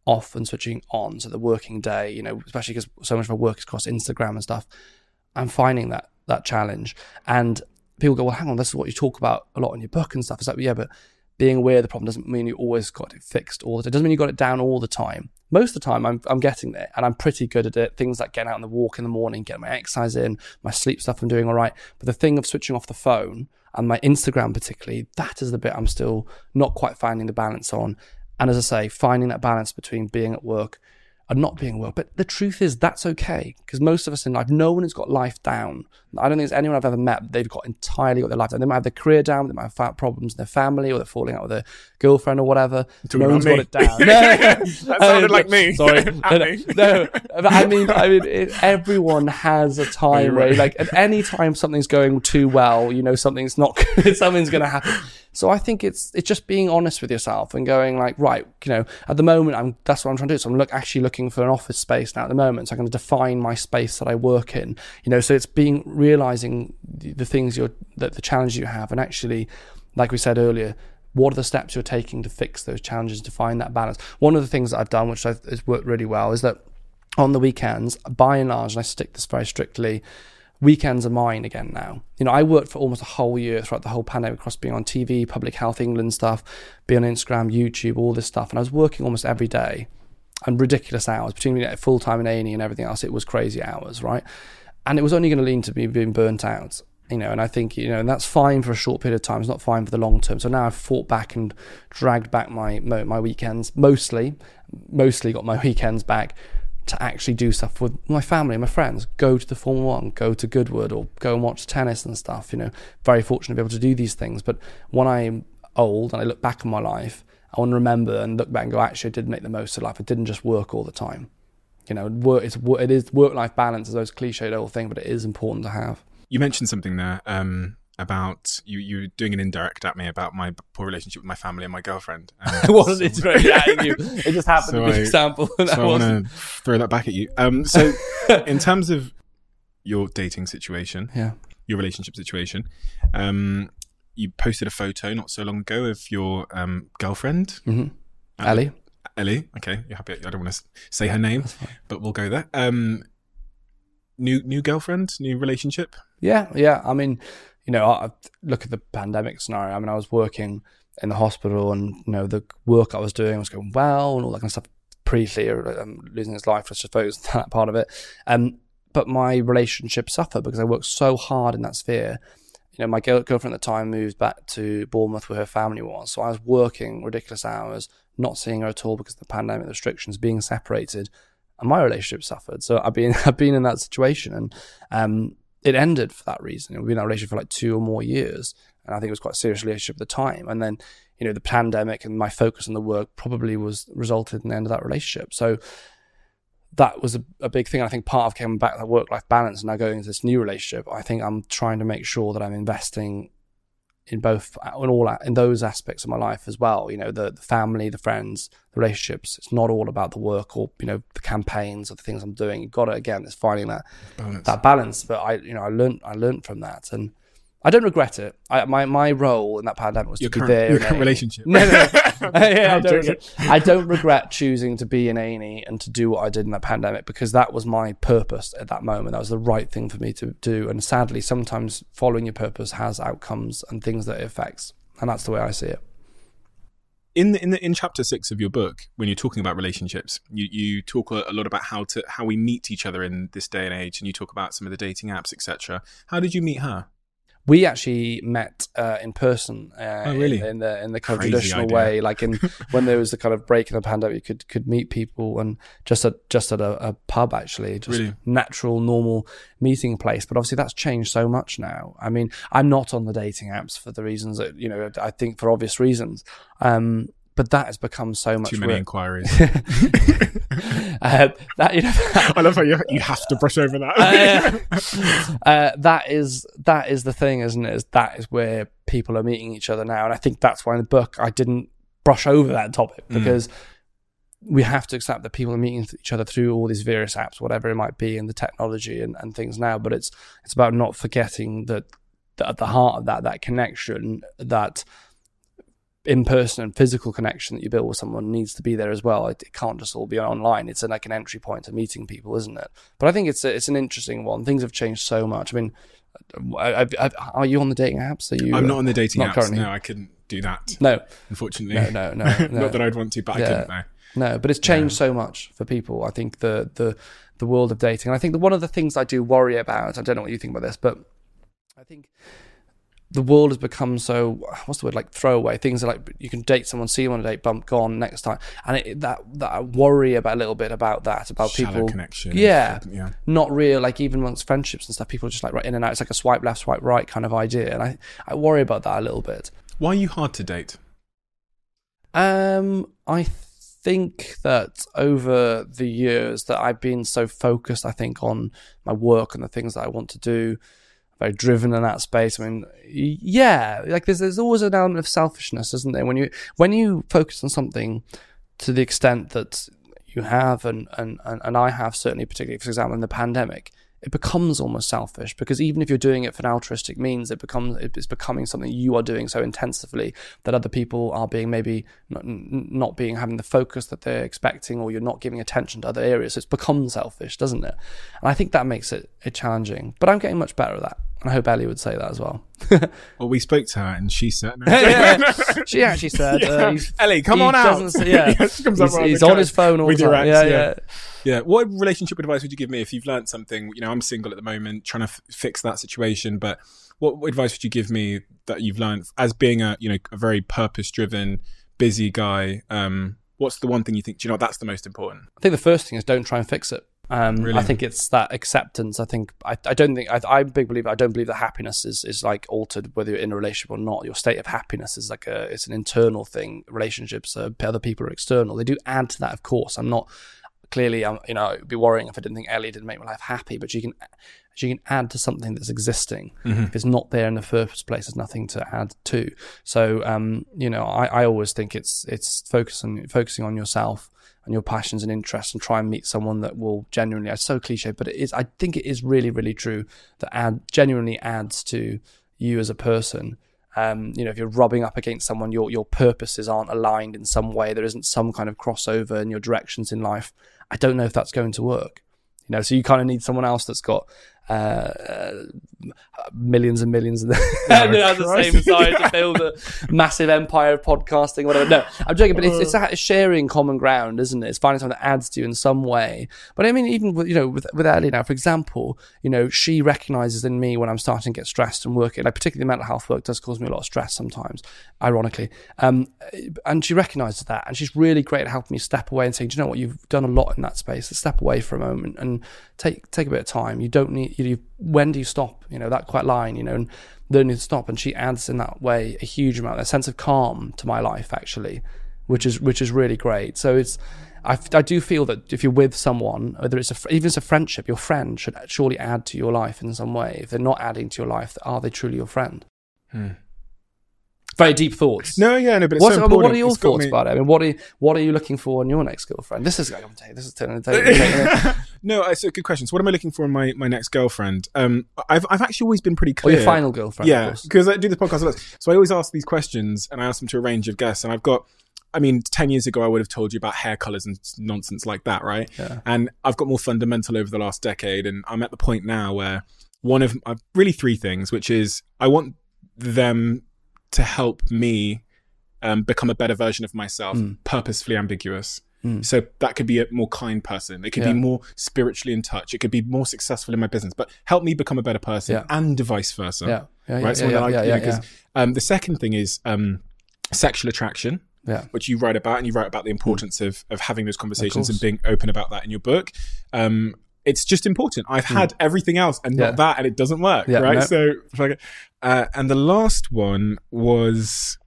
[0.05, 1.21] off and switching on.
[1.21, 3.87] So the working day, you know, especially because so much of my work is across
[3.87, 4.67] Instagram and stuff.
[5.35, 6.95] I'm finding that that challenge.
[7.27, 7.61] And
[8.01, 9.89] people go, well, hang on, this is what you talk about a lot in your
[9.89, 10.39] book and stuff.
[10.39, 10.89] It's like, yeah, but
[11.39, 13.89] being aware of the problem doesn't mean you always got it fixed all the time.
[13.89, 15.31] It doesn't mean you got it down all the time.
[15.51, 17.97] Most of the time, I'm, I'm getting there and I'm pretty good at it.
[17.97, 20.71] Things like getting out on the walk in the morning, getting my exercise in, my
[20.71, 21.73] sleep stuff, I'm doing all right.
[21.99, 25.59] But the thing of switching off the phone and my Instagram, particularly, that is the
[25.59, 27.97] bit I'm still not quite finding the balance on.
[28.43, 30.81] And as I say, finding that balance between being at work
[31.29, 31.95] and not being at work.
[31.95, 34.93] But the truth is, that's okay because most of us in life, no one has
[34.93, 35.85] got life down.
[36.19, 38.59] I don't think there's anyone I've ever met they've got entirely got their life down.
[38.61, 41.07] They might have their career down, they might have problems in their family, or they're
[41.07, 41.65] falling out with their
[42.01, 42.85] girlfriend or whatever.
[43.15, 43.53] No one's me.
[43.57, 43.99] got it down.
[44.01, 44.67] No, That
[45.01, 45.73] sounded Uh, like me.
[45.77, 46.65] Sorry, no, no, me.
[46.77, 47.09] no.
[47.37, 50.59] I mean, I mean, it, everyone has a time where, right.
[50.59, 53.79] like, at any time something's going too well, you know, something's not,
[54.15, 54.93] something's going to happen.
[55.33, 58.71] So I think it's it's just being honest with yourself and going like, right, you
[58.71, 60.39] know, at the moment I'm that's what I'm trying to do.
[60.39, 62.69] So I'm look actually looking for an office space now at the moment.
[62.69, 64.77] So I'm going to define my space that I work in.
[65.05, 68.91] You know, so it's being realizing the, the things you're that the challenges you have
[68.91, 69.49] and actually,
[69.97, 70.77] like we said earlier,
[71.15, 74.01] what are the steps you're taking to fix those challenges to find that balance.
[74.19, 76.59] One of the things that I've done, which has worked really well, is that
[77.19, 80.03] on the weekends, by and large, and I stick this very strictly
[80.63, 82.03] weekends are mine again now.
[82.19, 84.73] You know, I worked for almost a whole year throughout the whole pandemic across being
[84.73, 86.43] on TV, Public Health England stuff,
[86.87, 88.51] being on Instagram, YouTube, all this stuff.
[88.51, 89.89] And I was working almost every day
[90.47, 93.03] and ridiculous hours between full time and A&E and everything else.
[93.03, 94.23] It was crazy hours, right?
[94.87, 96.81] And it was only going to lead to me being burnt out.
[97.11, 99.23] You know, and I think you know, and that's fine for a short period of
[99.23, 99.41] time.
[99.41, 100.39] It's not fine for the long term.
[100.39, 101.53] So now I've fought back and
[101.91, 103.77] dragged back my my weekends.
[103.77, 104.35] Mostly,
[104.91, 106.35] mostly got my weekends back
[106.87, 109.07] to actually do stuff with my family and my friends.
[109.17, 112.53] Go to the Formula One, go to Goodwood, or go and watch tennis and stuff.
[112.53, 112.71] You know,
[113.05, 114.43] very fortunate to be able to do these things.
[114.43, 114.59] But
[114.91, 115.45] when I'm
[115.77, 118.65] old and I look back on my life, I want to remember and look back
[118.65, 119.97] and go, actually, I did make the most of life.
[120.01, 121.31] I didn't just work all the time.
[121.89, 124.99] You know, work, it's, it is work life balance is those cliched old thing, but
[124.99, 126.05] it is important to have.
[126.29, 127.21] You mentioned something there.
[127.27, 131.35] Um, about you you doing an indirect at me about my poor relationship with my
[131.35, 132.33] family and my girlfriend.
[132.41, 133.95] I wasn't so, at you.
[133.99, 135.47] It just happened so to be an example.
[135.67, 137.29] so I want to throw that back at you.
[137.37, 137.93] Um, so
[138.47, 139.13] in terms of
[139.85, 141.33] your dating situation, yeah,
[141.67, 142.69] your relationship situation,
[143.15, 143.71] um,
[144.15, 147.89] you posted a photo not so long ago of your um, girlfriend, mm-hmm.
[148.39, 148.73] Ellie.
[149.17, 150.15] Ellie, okay, you're happy.
[150.15, 151.45] I don't want to say her name,
[151.89, 152.49] but we'll go there.
[152.55, 153.05] Um,
[154.17, 155.95] new new girlfriend, new relationship.
[156.21, 156.81] Yeah, yeah.
[156.85, 157.19] I mean,
[157.67, 158.11] you know, I
[158.43, 159.75] look at the pandemic scenario.
[159.75, 160.63] I mean, I was working
[161.03, 164.25] in the hospital, and you know, the work I was doing was going well, and
[164.25, 164.65] all that kind of stuff.
[165.05, 166.67] Pretty um, losing his life.
[166.67, 166.85] Focus
[167.35, 167.89] on that part of it.
[168.27, 168.59] Um,
[168.93, 172.19] but my relationship suffered because I worked so hard in that sphere.
[172.73, 176.13] You know, my girlfriend at the time moved back to Bournemouth where her family was,
[176.13, 179.69] so I was working ridiculous hours, not seeing her at all because of the pandemic
[179.69, 181.11] restrictions, being separated,
[181.59, 182.63] and my relationship suffered.
[182.63, 184.55] So I've been I've been in that situation, and
[184.91, 186.77] um, it ended for that reason.
[186.77, 188.55] We've been in that relationship for like two or more years.
[188.85, 190.49] And I think it was quite a serious relationship at the time.
[190.49, 190.79] And then,
[191.19, 194.57] you know, the pandemic and my focus on the work probably was resulted in the
[194.57, 195.33] end of that relationship.
[195.33, 195.59] So
[196.75, 197.83] that was a, a big thing.
[197.83, 200.25] I think part of coming back to work life balance and now going into this
[200.25, 203.31] new relationship, I think I'm trying to make sure that I'm investing
[204.07, 206.91] in both uh, in all uh, in those aspects of my life as well.
[206.91, 209.39] You know, the, the family, the friends, the relationships.
[209.39, 212.35] It's not all about the work or you know the campaigns or the things I'm
[212.35, 212.63] doing.
[212.63, 213.85] You've got to again, it's finding that
[214.17, 214.47] balance.
[214.47, 215.05] that balance.
[215.05, 217.13] But I, you know, I learned I learned from that, and
[217.65, 218.35] I don't regret it.
[218.51, 220.71] I, my my role in that pandemic was your to current, be there.
[220.71, 221.47] Your current relationship.
[221.47, 222.01] No, no, no.
[222.35, 226.11] yeah, I, don't regret, I don't regret choosing to be in A&E and to do
[226.11, 229.13] what I did in that pandemic because that was my purpose at that moment.
[229.13, 230.69] That was the right thing for me to do.
[230.69, 235.25] And sadly, sometimes following your purpose has outcomes and things that it affects, and that's
[235.25, 235.81] the way I see it.
[237.15, 240.21] In the, in the, in chapter six of your book, when you're talking about relationships,
[240.33, 243.29] you, you talk a, a lot about how to how we meet each other in
[243.33, 245.83] this day and age, and you talk about some of the dating apps, etc.
[246.07, 246.87] How did you meet her?
[247.47, 249.73] We actually met uh, in person.
[249.77, 250.39] Uh, oh, really?
[250.39, 251.75] In, in, the in the kind of traditional idea.
[251.75, 252.35] way, like in
[252.71, 255.41] when there was the kind of break in the pandemic, you could could meet people
[255.41, 258.15] and just at just at a, a pub actually, just really?
[258.25, 259.27] natural, normal
[259.61, 260.25] meeting place.
[260.25, 261.97] But obviously, that's changed so much now.
[262.01, 264.91] I mean, I'm not on the dating apps for the reasons that you know.
[265.01, 266.25] I think for obvious reasons.
[266.61, 269.31] Um, but that has become so much too many inquiries.
[269.41, 271.93] uh, that you know,
[272.37, 274.67] I love how you, you have to brush over that.
[275.45, 277.75] uh, uh, that is that is the thing, isn't it?
[277.75, 280.75] Is that is where people are meeting each other now, and I think that's why
[280.75, 281.71] in the book I didn't
[282.05, 283.15] brush over that topic mm.
[283.15, 283.49] because.
[283.49, 283.53] Mm.
[284.45, 287.41] We have to accept that people are meeting each other through all these various apps,
[287.41, 289.79] whatever it might be, and the technology and, and things now.
[289.79, 290.11] But it's
[290.43, 291.85] it's about not forgetting that,
[292.39, 294.83] that at the heart of that that connection that
[296.05, 299.05] in person and physical connection that you build with someone needs to be there as
[299.05, 299.29] well.
[299.29, 300.69] It, it can't just all be online.
[300.69, 302.69] It's like an entry point to meeting people, isn't it?
[302.99, 304.45] But I think it's a, it's an interesting one.
[304.45, 305.55] Things have changed so much.
[305.55, 305.73] I mean,
[306.59, 308.33] I, I, I, are you on the dating apps?
[308.33, 308.55] Are you?
[308.55, 309.35] I'm not uh, on the dating apps.
[309.35, 309.59] Currently?
[309.59, 310.77] No, I couldn't do that.
[310.81, 311.75] No, unfortunately.
[311.75, 312.25] No, no, no.
[312.51, 312.61] no.
[312.63, 313.45] not that I'd want to, but yeah.
[313.45, 313.69] I couldn't.
[313.69, 313.83] No.
[314.15, 316.05] No, but it's changed so much for people.
[316.05, 316.97] I think the the
[317.39, 318.11] the world of dating.
[318.11, 319.97] And I think that one of the things I do worry about.
[319.99, 320.99] I don't know what you think about this, but
[321.79, 322.09] I think
[323.13, 325.59] the world has become so what's the word like throwaway.
[325.59, 328.23] Things are like you can date someone see them on a date bump gone next
[328.23, 328.39] time.
[328.65, 331.89] And it, that that I worry about a little bit about that about Shallow people
[331.89, 333.11] connection yeah, yeah.
[333.27, 335.85] Not real like even amongst friendships and stuff people are just like right in and
[335.85, 335.93] out.
[335.93, 337.73] It's like a swipe left swipe right kind of idea.
[337.73, 339.51] And I I worry about that a little bit.
[339.79, 340.79] Why are you hard to date?
[342.15, 348.53] Um I think that over the years that I've been so focused I think on
[348.87, 350.57] my work and the things that I want to do
[351.23, 352.41] very driven in that space.
[352.41, 356.05] I mean, yeah, like there's there's always an element of selfishness, isn't there?
[356.05, 358.03] When you when you focus on something
[358.59, 359.69] to the extent that
[360.09, 363.71] you have, and and and I have certainly, particularly for example in the pandemic,
[364.03, 367.77] it becomes almost selfish because even if you're doing it for altruistic means, it becomes
[367.81, 370.13] it's becoming something you are doing so intensively
[370.43, 374.81] that other people are being maybe not, not being having the focus that they're expecting,
[374.81, 376.35] or you're not giving attention to other areas.
[376.35, 377.77] So it's become selfish, doesn't it?
[378.21, 379.95] And I think that makes it, it challenging.
[380.01, 380.99] But I'm getting much better at that.
[381.23, 382.45] And I hope Ellie would say that as well.
[383.19, 384.67] well, we spoke to her and she said, no.
[384.73, 385.33] yeah,
[385.67, 387.93] she actually said, uh, Ellie, come on out.
[387.93, 390.27] Say, yeah, he's, he's on his phone all the time.
[390.27, 390.49] yeah, yeah.
[390.49, 390.75] yeah.
[391.25, 391.41] Yeah.
[391.41, 393.71] What relationship advice would you give me if you've learned something?
[393.75, 396.39] You know, I'm single at the moment, trying to f- fix that situation.
[396.39, 396.59] But
[396.99, 400.17] what advice would you give me that you've learned as being a you know a
[400.17, 401.41] very purpose driven,
[401.79, 402.63] busy guy?
[402.71, 404.19] Um, what's the one thing you think?
[404.19, 405.25] Do you know that's the most important?
[405.39, 406.85] I think the first thing is don't try and fix it.
[407.11, 407.45] Um.
[407.57, 408.99] I think it's that acceptance.
[408.99, 410.89] I think I, I don't think I, I'm a big believer.
[410.89, 413.79] I don't believe that happiness is, is like altered whether you're in a relationship or
[413.79, 414.05] not.
[414.05, 416.65] Your state of happiness is like a it's an internal thing.
[416.69, 418.57] Relationships, uh, other people are external.
[418.57, 419.77] They do add to that, of course.
[419.79, 420.09] I'm not
[420.71, 423.07] clearly, I'm, you know, it'd be worrying if I didn't think Ellie didn't make my
[423.07, 423.59] life happy.
[423.59, 423.93] But she can,
[424.55, 426.33] she can add to something that's existing.
[426.45, 426.65] Mm-hmm.
[426.65, 429.31] If it's not there in the first place, there's nothing to add to.
[429.65, 434.09] So, um, you know, I, I always think it's it's focusing focusing on yourself
[434.45, 437.31] and your passions and interests, and try and meet someone that will genuinely.
[437.31, 438.33] It's so cliche, but it is.
[438.33, 439.85] I think it is really, really true
[440.19, 442.01] that add genuinely adds to
[442.39, 443.37] you as a person
[443.75, 447.25] um, you know, if you're rubbing up against someone, your your purposes aren't aligned in
[447.25, 447.73] some way.
[447.73, 450.33] There isn't some kind of crossover in your directions in life.
[450.71, 452.03] I don't know if that's going to work.
[452.49, 454.07] You know, so you kind of need someone else that's got
[454.49, 455.35] uh,
[456.33, 457.41] millions and millions of them
[457.71, 459.53] and at the same time to build a
[459.91, 461.69] massive empire of podcasting, whatever.
[461.69, 464.49] No, I'm joking, but it's, it's sharing common ground, isn't it?
[464.49, 466.29] It's finding something that adds to you in some way.
[466.55, 469.49] But I mean, even with, you know, with, with Ellie now, for example, you know,
[469.49, 472.87] she recognizes in me when I'm starting to get stressed and working, like particularly mental
[472.87, 474.63] health work does cause me a lot of stress sometimes,
[475.01, 475.51] ironically.
[475.79, 476.09] Um,
[476.67, 479.49] and she recognizes that and she's really great at helping me step away and saying,
[479.49, 481.11] do you know what, you've done a lot in that space.
[481.11, 482.43] Let's step away for a moment and
[482.83, 483.81] take, take a bit of time.
[483.81, 485.65] You don't need, you, when do you stop?
[485.71, 486.89] You know, that quite line, you know, and
[487.31, 487.89] learning to stop.
[487.89, 490.99] And she adds in that way a huge amount, a sense of calm to my
[490.99, 491.81] life, actually,
[492.27, 493.57] which is, which is really great.
[493.57, 493.99] So it's,
[494.45, 497.41] I, I do feel that if you're with someone, whether it's a, even it's a
[497.41, 500.41] friendship, your friend should surely add to your life in some way.
[500.43, 502.65] If they're not adding to your life, are they truly your friend?
[503.13, 503.29] Hmm.
[504.57, 505.39] Very deep thoughts.
[505.39, 507.09] No, yeah, no, but it's so what are your it's thoughts me...
[507.09, 507.31] about it?
[507.31, 509.65] I mean, what are you, what are you looking for in your next girlfriend?
[509.65, 510.83] This is going to this is turning.
[512.03, 512.87] no, it's a good question.
[512.87, 514.69] So, what am I looking for in my, my next girlfriend?
[514.75, 516.57] Um, I've I've actually always been pretty clear.
[516.57, 518.77] Or your final girlfriend, yeah, because I do the podcast a lot.
[518.79, 521.25] So I always ask these questions, and I ask them to a range of guests,
[521.25, 521.65] and I've got.
[522.15, 525.07] I mean, 10 years ago, I would have told you about hair colors and nonsense
[525.07, 525.71] like that, right?
[525.79, 526.01] Yeah.
[526.05, 528.27] And I've got more fundamental over the last decade.
[528.27, 529.65] And I'm at the point now where
[530.03, 532.57] one of uh, really three things, which is I want
[532.99, 533.63] them
[534.13, 535.23] to help me
[535.83, 537.57] um, become a better version of myself, mm.
[537.65, 538.81] purposefully ambiguous.
[539.05, 539.25] Mm.
[539.25, 541.05] So that could be a more kind person.
[541.05, 541.33] It could yeah.
[541.33, 542.73] be more spiritually in touch.
[542.73, 545.57] It could be more successful in my business, but help me become a better person
[545.57, 545.65] yeah.
[545.69, 546.67] and vice versa.
[546.67, 546.83] Yeah.
[547.09, 547.25] Yeah, right.
[547.25, 548.21] Yeah, so yeah, yeah, yeah,
[548.55, 550.03] um, the second thing is um,
[550.53, 551.41] sexual attraction.
[551.65, 551.85] Yeah.
[551.93, 553.69] which you write about, and you write about the importance mm.
[553.69, 556.33] of of having those conversations and being open about that in your book.
[556.73, 557.15] Um,
[557.45, 558.27] it's just important.
[558.29, 558.57] I've mm.
[558.57, 561.03] had everything else and not that, and it doesn't work, right?
[561.03, 561.35] So,
[562.23, 564.79] uh, and the last one was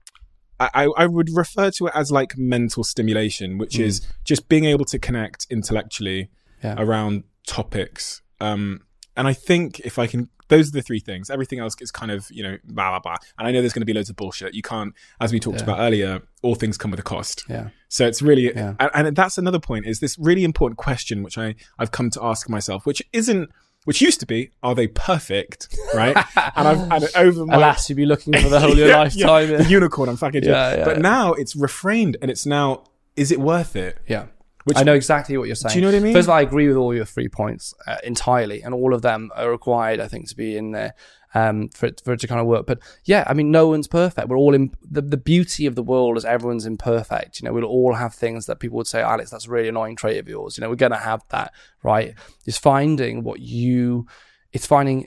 [0.58, 3.84] I, I would refer to it as like mental stimulation, which mm.
[3.84, 6.30] is just being able to connect intellectually
[6.62, 6.74] yeah.
[6.78, 8.22] around topics.
[8.40, 8.85] Um,
[9.16, 11.30] and I think if I can, those are the three things.
[11.30, 13.16] Everything else is kind of, you know, blah, blah, blah.
[13.38, 14.54] And I know there's going to be loads of bullshit.
[14.54, 15.64] You can't, as we talked yeah.
[15.64, 17.44] about earlier, all things come with a cost.
[17.48, 17.70] Yeah.
[17.88, 18.74] So it's really, yeah.
[18.78, 22.22] and, and that's another point is this really important question, which I, I've come to
[22.22, 23.50] ask myself, which isn't,
[23.84, 25.74] which used to be, are they perfect?
[25.94, 26.16] Right?
[26.56, 28.98] and I've and over my alas, you'd be looking for the whole of your yeah,
[28.98, 29.50] lifetime.
[29.50, 30.08] Yeah, the unicorn.
[30.08, 30.42] I'm fucking.
[30.42, 32.82] Yeah, yeah, but now it's refrained, and it's now,
[33.14, 33.98] is it worth it?
[34.08, 34.26] Yeah.
[34.66, 35.74] Which, I know exactly what you're saying.
[35.74, 36.12] Do you know what I mean?
[36.12, 39.02] First of all, I agree with all your three points uh, entirely, and all of
[39.02, 40.94] them are required, I think, to be in there
[41.34, 42.66] um, for it for it to kind of work.
[42.66, 44.26] But yeah, I mean, no one's perfect.
[44.28, 47.40] We're all in the the beauty of the world is everyone's imperfect.
[47.40, 49.94] You know, we'll all have things that people would say, Alex, that's a really annoying
[49.94, 50.58] trait of yours.
[50.58, 51.52] You know, we're gonna have that,
[51.84, 52.14] right?
[52.44, 54.08] It's finding what you,
[54.52, 55.06] it's finding,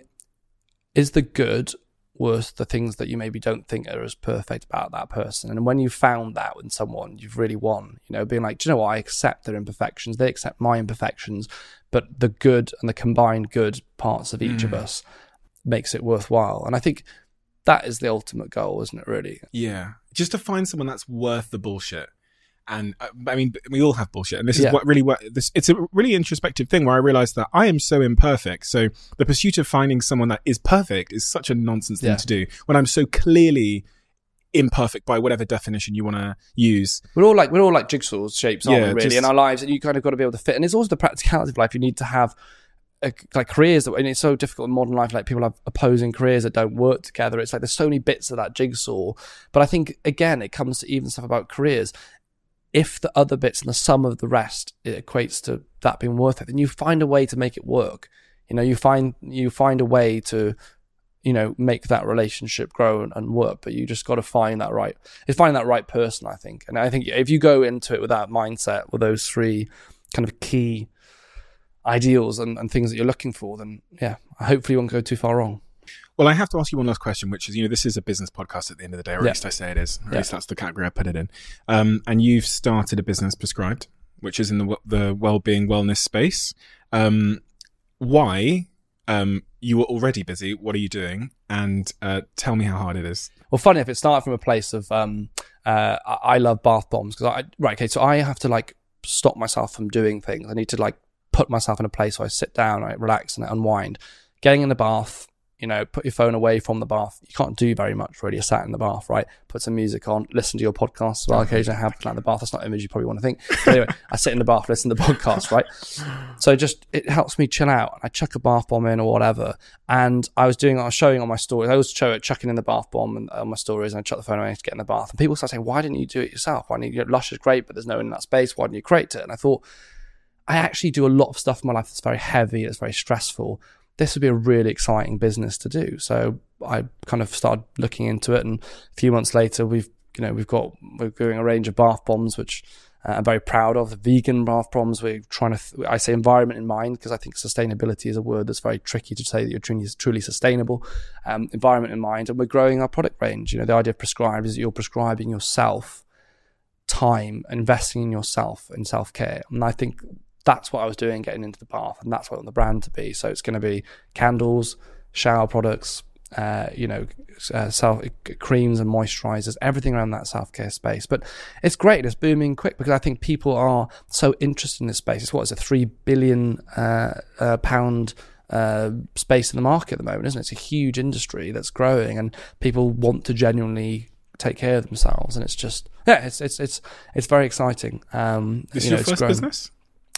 [0.95, 1.73] is the good
[2.19, 5.49] worth the things that you maybe don't think are as perfect about that person.
[5.49, 7.99] And when you found that in someone, you've really won.
[8.07, 8.89] You know, being like, do you know what?
[8.89, 10.17] I accept their imperfections.
[10.17, 11.47] They accept my imperfections,
[11.91, 14.65] but the good and the combined good parts of each mm.
[14.65, 15.01] of us
[15.63, 16.63] makes it worthwhile.
[16.65, 17.03] And I think
[17.63, 19.07] that is the ultimate goal, isn't it?
[19.07, 19.39] Really?
[19.53, 22.09] Yeah, just to find someone that's worth the bullshit
[22.69, 24.67] and uh, I mean, we all have bullshit, and this Yeah.
[24.67, 25.51] is what really what this.
[25.55, 28.67] It's a really introspective thing where I realized that I am so imperfect.
[28.67, 32.15] So the pursuit of finding someone that is perfect is such a nonsense thing Yeah.
[32.17, 33.83] to do when I'm so clearly
[34.53, 37.01] imperfect by whatever definition you want to use.
[37.15, 38.93] We're all like we're all like jigsaw shapes, aren't Yeah, we?
[38.95, 40.55] Really, just- in our lives, and you kind of got to be able to fit.
[40.55, 41.73] And it's also the practicality of life.
[41.73, 42.35] You need to have
[43.01, 45.13] uh like careers, that, and it's so difficult in modern life.
[45.13, 47.39] Like people have opposing careers that don't work together.
[47.39, 49.13] It's like there's so many bits of that jigsaw.
[49.51, 51.93] But I think again, it comes to even stuff about careers.
[52.71, 56.17] If the other bits and the sum of the rest it equates to that being
[56.17, 58.09] worth it, then you find a way to make it work.
[58.47, 60.55] You know, you find you find a way to
[61.23, 64.61] you know make that relationship grow and, and work but you just got to find
[64.61, 64.95] that right
[65.27, 68.01] it's finding that right person i think and i think if you go into it
[68.01, 69.67] with that mindset with those three
[70.13, 70.87] kind of key
[71.85, 75.15] ideals and, and things that you're looking for then yeah hopefully you won't go too
[75.15, 75.61] far wrong
[76.19, 77.95] Well, I have to ask you one last question, which is, you know, this is
[77.95, 79.77] a business podcast at the end of the day, or at least I say it
[79.77, 79.99] is.
[80.05, 80.17] At Yeah.
[80.17, 81.29] least that's the category I put it in.
[81.69, 83.87] Um, and you've started a business prescribed,
[84.19, 86.53] which is in the the well-being wellness space.
[86.91, 87.39] Um,
[87.99, 88.67] why?
[89.07, 90.53] Um, you were already busy.
[90.53, 91.31] What are you doing?
[91.49, 93.31] And uh, tell me how hard it is.
[93.49, 95.29] Well, funny if it started from a place of um,
[95.65, 98.75] uh, I, I love bath bombs because I right okay, so I have to like
[99.05, 100.47] stop myself from doing things.
[100.49, 100.97] I need to like
[101.31, 103.99] put myself in a place where I sit down, I relax, and I unwind.
[104.41, 105.27] Getting in the bath,
[105.59, 107.19] you know, put your phone away from the bath.
[107.21, 108.37] You can't do very much really.
[108.37, 109.27] You're sat in the bath, right?
[109.49, 111.27] Put some music on, listen to your podcast.
[111.27, 112.39] Well, occasionally I have like the bath.
[112.39, 113.39] That's not an image you probably want to think.
[113.49, 115.65] But anyway, I sit in the bath, listen to the podcast, right?
[116.39, 117.99] So just it helps me chill out.
[118.01, 119.55] I chuck a bath bomb in or whatever.
[119.89, 121.69] And I was doing, I was showing on my stories.
[121.69, 123.99] I always show it chucking in the bath bomb and uh, on my stories, and
[123.99, 125.09] I chuck the phone away to get in the bath.
[125.09, 126.69] And people start saying, "Why didn't you do it yourself?
[126.69, 127.03] Why didn't you?
[127.03, 128.55] Lush is great, but there's no one in that space.
[128.55, 129.63] Why didn't you create it?" And I thought,
[130.49, 132.91] I actually do a lot of stuff in my life that's very heavy, it's very
[132.91, 133.61] stressful.
[133.99, 135.99] This would be a really exciting business to do.
[135.99, 140.23] So I kind of started looking into it, and a few months later, we've you
[140.23, 142.63] know we've got we're doing a range of bath bombs, which
[143.05, 143.89] uh, I'm very proud of.
[143.89, 145.03] The vegan bath bombs.
[145.03, 148.21] We're trying to th- I say environment in mind because I think sustainability is a
[148.21, 150.81] word that's very tricky to say that you're truly truly sustainable.
[151.25, 153.51] Um, environment in mind, and we're growing our product range.
[153.51, 156.05] You know, the idea of prescribed is that you're prescribing yourself
[156.89, 159.43] time investing in yourself and self care.
[159.49, 160.01] And I think
[160.45, 162.51] that's what I was doing getting into the bath, and that's what I want the
[162.51, 163.13] brand to be.
[163.13, 163.83] So it's going to be
[164.13, 164.77] candles,
[165.11, 166.03] shower products,
[166.37, 167.07] uh, you know,
[167.53, 168.03] uh, self
[168.39, 171.05] creams and moisturizers, everything around that self care space.
[171.05, 171.23] But
[171.63, 175.23] it's great; it's booming quick because I think people are so interested in this space.
[175.23, 178.13] It's what is a three billion uh, uh, pound
[178.49, 180.41] uh, space in the market at the moment, isn't it?
[180.41, 185.35] It's a huge industry that's growing, and people want to genuinely take care of themselves.
[185.35, 186.81] And it's just, yeah, it's it's it's
[187.15, 188.01] it's very exciting.
[188.13, 189.29] Um, This you is know, your it's first grown.
[189.31, 189.71] business.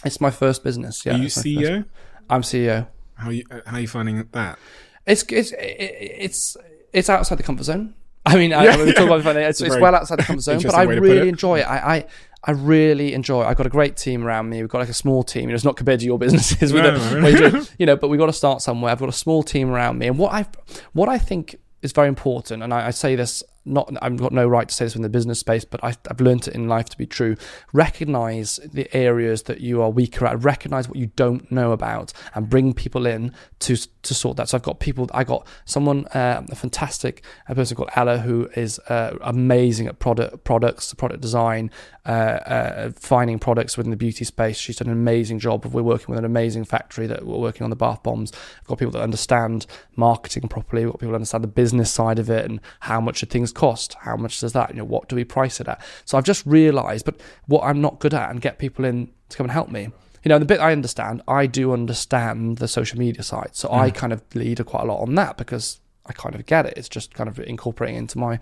[0.04, 1.04] It's my first business.
[1.06, 1.84] Yeah, Are you CEO?
[2.28, 2.86] I'm CEO.
[3.14, 4.58] How are you, uh, how are you finding that?
[5.06, 6.56] It's it's it's
[6.92, 7.94] it's outside the comfort zone.
[8.26, 8.92] I mean, I, Yeah.
[8.92, 11.00] talk about it, it's, it's well outside the comfort zone, but I interesting way to
[11.00, 11.62] put really enjoy it.
[11.64, 12.06] I, I
[12.44, 13.42] I really enjoy.
[13.42, 13.46] it.
[13.46, 14.60] I've got a great team around me.
[14.60, 15.42] We've got like a small team.
[15.42, 17.28] You know, it's not compared to your businesses, No, no, no.
[17.28, 17.96] you, you know.
[17.96, 18.90] But we've got to start somewhere.
[18.92, 20.46] I've got a small team around me, and what I
[20.92, 24.46] what I think is very important, and I, I say this not I've got no
[24.48, 26.88] right to say this in the business space, but I, I've learned it in life
[26.90, 27.36] to be true.
[27.72, 30.42] Recognize the areas that you are weaker at.
[30.42, 34.48] Recognize what you don't know about, and bring people in to to sort that.
[34.48, 35.08] So I've got people.
[35.14, 39.98] I got someone, uh, a fantastic a person called Ella, who is uh, amazing at
[39.98, 41.70] product products, product design,
[42.04, 44.56] uh, uh, finding products within the beauty space.
[44.58, 45.64] She's done an amazing job.
[45.66, 48.32] We're working with an amazing factory that we're working on the bath bombs.
[48.60, 50.84] I've got people that understand marketing properly.
[50.84, 53.94] We've got people that understand the business side of it and how much things cost.
[54.00, 54.70] How much does that?
[54.70, 55.80] You know, what do we price it at?
[56.04, 59.36] So I've just realised, but what I'm not good at, and get people in to
[59.36, 59.88] come and help me.
[60.24, 63.50] You know, the bit I understand, I do understand the social media side.
[63.52, 66.64] So I kind of lead quite a lot on that because I kind of get
[66.66, 66.74] it.
[66.76, 68.38] It's just kind of incorporating into my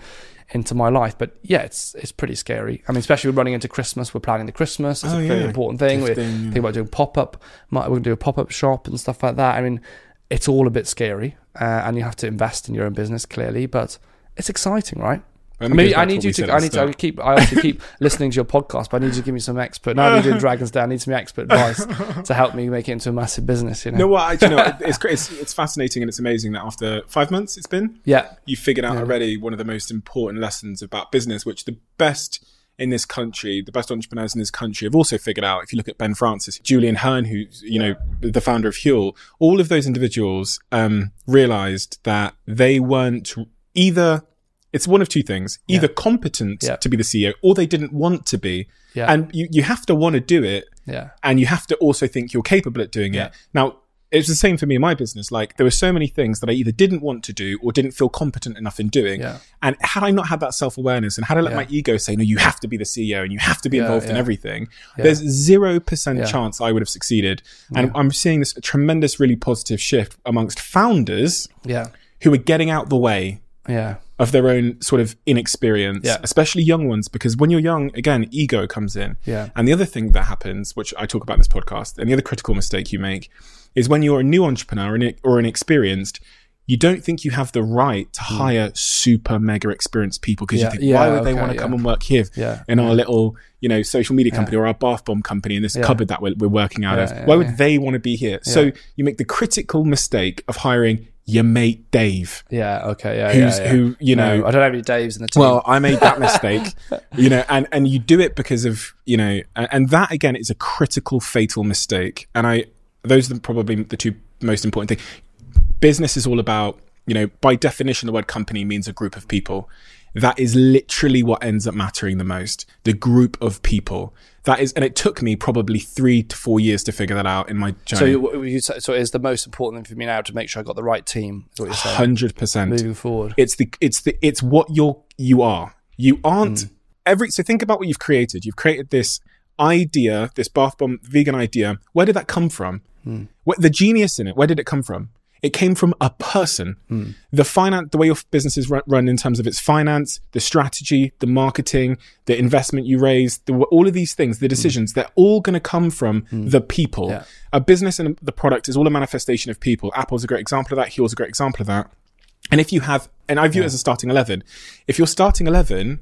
[0.50, 1.16] into my life.
[1.16, 2.82] But yeah, it's it's pretty scary.
[2.86, 4.12] I mean, especially running into Christmas.
[4.12, 5.02] We're planning the Christmas.
[5.04, 5.46] It's Oh, a very yeah.
[5.46, 6.02] important thing.
[6.02, 6.14] We're yeah.
[6.14, 7.42] thinking about doing pop up.
[7.70, 9.56] Might We're going to do a pop up shop and stuff like that.
[9.56, 9.80] I mean,
[10.28, 13.24] it's all a bit scary, uh, and you have to invest in your own business
[13.26, 13.98] clearly, but
[14.36, 15.22] it's exciting, right?
[15.60, 16.50] I And it mean, I need you to.
[16.50, 16.96] I need to start.
[16.96, 17.20] keep.
[17.20, 19.58] I obviously keep listening to your podcast, but I need you to give me some
[19.58, 19.94] expert.
[19.94, 20.84] Now I'm doing Dragons' Den.
[20.84, 21.84] I need some expert advice
[22.24, 23.84] to help me make it into a massive business.
[23.84, 23.98] You know.
[23.98, 25.12] No, well, I, you know, it's, great.
[25.12, 28.32] it's it's fascinating and it's amazing that after five months, it's been Yeah.
[28.46, 29.00] you figured out Yeah.
[29.00, 32.42] already one of the most important lessons about business, which the best
[32.78, 35.62] in this country, the best entrepreneurs in this country have also figured out.
[35.62, 39.14] If you look at Ben Francis, Julian Hearn, who's, you know, the founder of Huel,
[39.38, 43.34] all of those individuals, um, realized that they weren't
[43.84, 44.22] either,
[44.72, 46.76] it's one of two things, either competent Yeah.
[46.76, 48.56] to be the CEO or they didn't want to be.
[48.94, 49.12] Yeah.
[49.12, 51.10] And you, you have to want to do it Yeah.
[51.22, 53.26] and you have to also think you're capable at doing Yeah.
[53.26, 53.32] it.
[53.54, 53.66] Now,
[54.12, 55.30] it's the same for me in my business.
[55.30, 57.92] Like there were so many things that I either didn't want to do or didn't
[57.92, 59.20] feel competent enough in doing.
[59.20, 59.38] Yeah.
[59.62, 61.56] And had I not had that self awareness and had I let Yeah.
[61.62, 63.76] my ego say, no, you have to be the CEO and you have to be
[63.76, 64.18] Yeah, involved in yeah.
[64.24, 64.66] everything,
[64.96, 66.24] there's zero percent Yeah.
[66.34, 67.42] chance I would have succeeded.
[67.76, 71.86] And I'm seeing this tremendous, really positive shift amongst founders Yeah.
[72.22, 73.96] who are getting out the way Yeah.
[74.18, 76.18] of their own sort of inexperience, Yeah.
[76.22, 79.16] especially young ones, because when you're young, again, ego comes in.
[79.24, 79.48] Yeah.
[79.56, 82.12] And the other thing that happens, which I talk about in this podcast, and the
[82.12, 83.30] other critical mistake you make
[83.74, 86.20] is when you're a new entrepreneur or inexperienced,
[86.66, 90.64] you don't think you have the right to hire super mega experienced people because Hmm.
[90.66, 90.72] Yeah.
[90.72, 91.62] you think, Yeah, why would they okay, want to yeah.
[91.62, 92.24] come and work here
[92.68, 95.76] in our little, you know, social media company or our bath bomb company in this
[95.76, 97.10] cupboard that we're, we're working out of?
[97.26, 98.38] why would they want to be here?
[98.42, 102.82] So you make the critical mistake of hiring your mate Dave, Yeah.
[102.92, 103.16] Okay.
[103.18, 103.32] Yeah.
[103.32, 103.70] who's yeah, yeah.
[103.70, 105.40] who you know No, I don't have any Daves in the team.
[105.40, 106.74] well, I made that mistake,
[107.16, 110.36] you know, and, and you do it because of, you know, and, and that again
[110.36, 112.28] is a critical, fatal mistake.
[112.34, 112.64] And I,
[113.02, 115.02] those are probably the two most important things.
[115.80, 119.26] Business is all about, you know, by definition, the word company means a group of
[119.28, 119.68] people.
[120.14, 122.66] That is literally what ends up mattering the most.
[122.84, 124.14] The group of people.
[124.44, 127.50] That is, and it took me probably three to four years to figure that out
[127.50, 128.12] in my journey.
[128.12, 130.62] you, so it is the most important thing for me now to make sure I
[130.62, 131.46] got the right team.
[131.52, 131.96] Is what you're saying?
[131.96, 132.70] Hundred percent.
[132.70, 133.34] Moving forward.
[133.36, 135.74] It's the it's the it's what you're you are.
[135.96, 136.70] You aren't mm.
[137.04, 138.46] every so think about what you've created.
[138.46, 139.20] You've created this
[139.60, 141.78] idea, this bath bomb vegan idea.
[141.92, 142.80] Where did that come from?
[143.06, 143.28] Mm.
[143.44, 144.36] What the genius in it?
[144.36, 145.10] Where did it come from?
[145.42, 146.76] It came from a person.
[146.88, 147.10] Hmm.
[147.32, 151.12] The finance, the way your business is run, in terms of its finance, the strategy,
[151.20, 154.50] the marketing, the investment you raise, the, all of these things, the hmm.
[154.50, 156.48] decisions, they're all going to come from hmm.
[156.48, 157.08] the people.
[157.08, 157.24] Yeah.
[157.52, 159.90] A business and the product is all a manifestation of people.
[159.94, 160.92] Apple's a great example of that.
[160.92, 161.90] Huel's a great example of that.
[162.50, 164.42] And if you have, and I view it as a starting 11,
[164.86, 166.00] if you're starting 11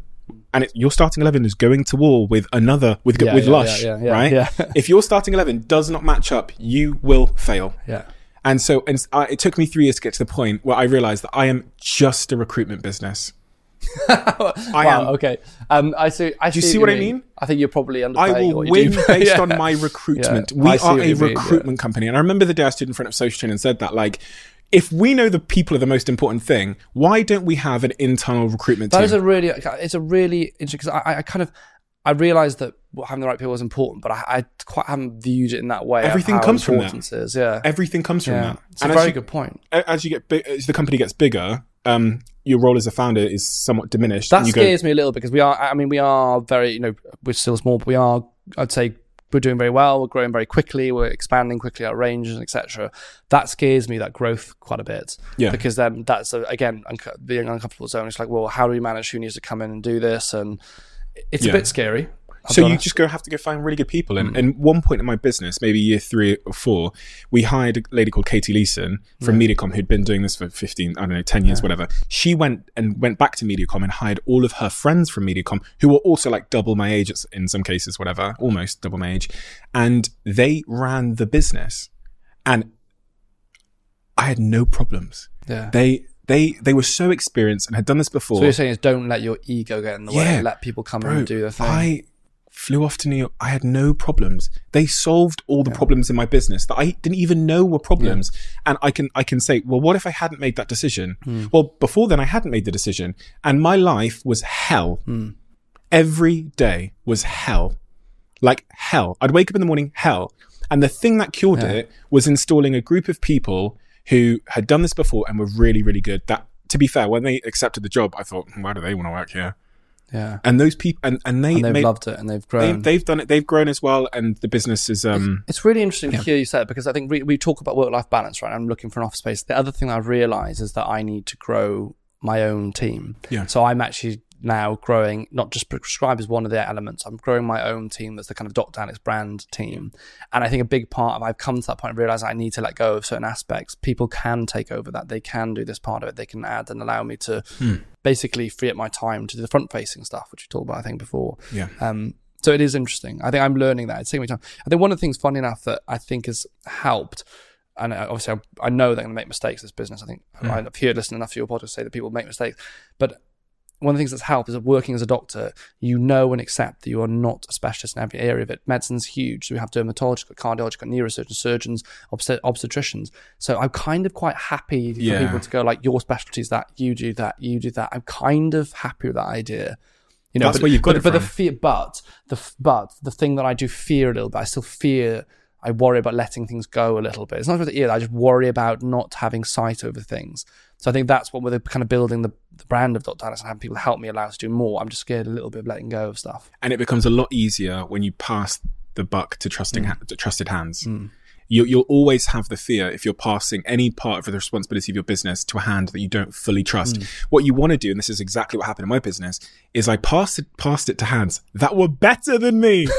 [0.54, 3.50] and it, your starting 11 is going to war with another, with, Yeah, with yeah,
[3.50, 4.32] Lush, yeah, yeah, yeah, right?
[4.32, 4.48] yeah.
[4.74, 7.74] if your starting 11 does not match up, you will fail.
[7.86, 8.04] Yeah.
[8.44, 10.76] And so and I, it took me three years to get to the point where
[10.76, 13.32] I realized that I am just a recruitment business.
[14.08, 15.02] I Wow.
[15.02, 15.06] am.
[15.14, 15.38] Okay.
[15.70, 16.32] Um, I see.
[16.40, 17.22] I you see, see what what I mean?
[17.38, 19.02] I think you're probably I will win do.
[19.06, 19.40] based Yeah.
[19.40, 20.52] on my recruitment.
[20.52, 20.62] Yeah.
[20.62, 21.38] We are a you mean, yeah.
[21.40, 22.06] recruitment company.
[22.08, 23.94] And I remember the day I stood in front of Social Chain and said that,
[23.94, 24.18] like,
[24.72, 27.92] if we know the people are the most important thing, why don't we have an
[27.98, 29.04] internal recruitment That team?
[29.06, 31.50] is a really, it's a really interesting because I, I kind of,
[32.08, 32.72] I realised that
[33.06, 35.84] having the right people is important, but I, I quite haven't viewed it in that
[35.84, 36.04] way.
[36.04, 36.94] Everything comes from that.
[36.94, 37.36] is.
[37.36, 38.40] Yeah, Everything comes from yeah.
[38.40, 38.62] that.
[38.70, 39.60] It's a very you, good point.
[39.70, 43.20] as you get big, as the company gets bigger, um, your role as a founder
[43.20, 44.30] is somewhat diminished.
[44.30, 45.54] That and you go, scares me a little because we are.
[45.54, 46.70] I mean, we are very.
[46.70, 46.94] You know,
[47.24, 48.26] we're still small, but we are.
[48.56, 48.94] I'd say
[49.30, 50.00] we're doing very well.
[50.00, 50.90] We're growing very quickly.
[50.90, 52.90] We're expanding quickly our range and etc.
[53.28, 53.98] That scares me.
[53.98, 55.18] That growth quite a bit.
[55.36, 55.50] Yeah.
[55.50, 58.08] Because then that's a, again unco- being uncomfortable zone.
[58.08, 60.32] It's like, well, how do we manage who needs to come in and do this?
[60.32, 60.58] And
[61.32, 61.52] it's Yeah.
[61.52, 62.08] a bit scary.
[62.44, 64.16] I'll so you just go have to go find really good people.
[64.16, 64.20] Mm.
[64.20, 66.92] And, and one point in my business, maybe year three or four,
[67.30, 70.94] we hired a lady called Katie Leeson from Mediacom who'd been doing this for 15,
[70.96, 71.88] I don't know, 10 years, whatever.
[72.08, 75.60] She went and went back to Mediacom and hired all of her friends from Mediacom
[75.82, 79.28] who were also like double my age in some cases, whatever, almost double my age.
[79.74, 81.90] And they ran the business.
[82.46, 82.72] And
[84.16, 85.28] I had no problems.
[85.46, 85.68] yeah.
[85.70, 88.36] They, they, they were so experienced and had done this before.
[88.36, 90.36] So what you're saying is don't let your ego get in the Yeah.
[90.36, 90.42] way.
[90.42, 91.66] Let people come in Bro, and do their thing.
[91.66, 92.02] I
[92.50, 93.32] flew off to New York.
[93.40, 94.50] I had no problems.
[94.72, 98.30] They solved all the problems in my business that I didn't even know were problems.
[98.66, 101.16] And I can I can say, well, what if I hadn't made that decision?
[101.24, 101.46] Hmm.
[101.52, 103.14] Well, before then I hadn't made the decision,
[103.44, 105.00] and my life was hell.
[105.04, 105.30] Hmm.
[105.90, 107.78] Every day was hell,
[108.42, 109.16] like hell.
[109.20, 110.32] I'd wake up in the morning, hell.
[110.70, 113.78] And the thing that cured it was installing a group of people
[114.08, 116.22] who had done this before and were really, really good.
[116.26, 119.06] That, to be fair, when they accepted the job, I thought, why do they want
[119.06, 119.56] to work here?
[120.12, 120.38] yeah.
[120.42, 122.80] and those people and, and they And they've made, loved it and they've grown.
[122.80, 126.12] they've done it they've grown as well and the business is um It's really interesting
[126.12, 128.40] to hear you say it because I think we, we talk about work life balance,
[128.40, 128.50] right?
[128.50, 129.42] I'm looking for an office space.
[129.42, 133.16] The other thing I've realized is that I need to grow my own team.
[133.28, 133.44] Yeah.
[133.44, 137.44] So I'm actually now growing, not just prescribe as one of the elements, I'm growing
[137.44, 138.80] my own team that's the kind of Dr.
[138.80, 139.92] Alex brand team.
[140.32, 142.32] And I think a big part of I've come to that point and realize I
[142.32, 143.74] need to let go of certain aspects.
[143.74, 145.08] People can take over that.
[145.08, 146.16] They can do this part of it.
[146.16, 147.42] They can add and allow me to
[148.02, 150.78] basically free up my time to do the front facing stuff, which we talked about,
[150.78, 151.36] I think, before.
[151.52, 153.20] yeah Um, so it is interesting.
[153.22, 154.00] I think I'm learning that.
[154.00, 154.40] It's taking me time.
[154.64, 157.24] I think one of the things, funny enough, that I think has helped,
[157.76, 159.62] and uh, obviously I, I know they're going to make mistakes.
[159.62, 162.10] This business, I think I've heard listened enough to your podcast to say that people
[162.10, 162.56] make mistakes.
[162.98, 163.20] But
[163.80, 166.40] one of the things that's helped is that working as a doctor, you know and
[166.40, 168.60] accept that you are not a specialist in every area of it.
[168.66, 169.46] Medicine's huge.
[169.48, 173.10] So we have dermatologists, cardiologists, neurosurgeons, surgeons, obstet- obstetricians.
[173.38, 175.24] So I'm kind of quite happy for Yeah.
[175.24, 177.90] people to go like, your specialty is that, you do that, you do that.
[177.92, 179.78] I'm kind of happy with that idea.
[180.32, 182.92] You know, That's but, where you've got but, it but the fear, but the but
[183.02, 185.24] the thing that I do fear a little bit, I still fear
[185.62, 187.40] I worry about letting things go a little bit.
[187.40, 187.90] It's not just either.
[187.90, 190.44] I just worry about not having sight over things.
[190.78, 193.26] So I think that's what we're kind of building the, the brand of Dr.
[193.26, 194.80] Alex and having people help me allow us to do more.
[194.80, 196.50] I'm just scared a little bit of letting go of stuff.
[196.62, 198.60] And it becomes a lot easier when you pass
[198.94, 199.86] the buck to trusting Mm.
[199.86, 200.86] ha- to trusted hands.
[201.50, 204.96] You, you'll always have the fear if you're passing any part of the responsibility of
[204.96, 206.96] your business to a hand that you don't fully trust.
[207.00, 207.08] Mm.
[207.30, 209.40] What you want to do, and this is exactly what happened in my business,
[209.72, 212.86] is I passed it, passed it to hands that were better than me.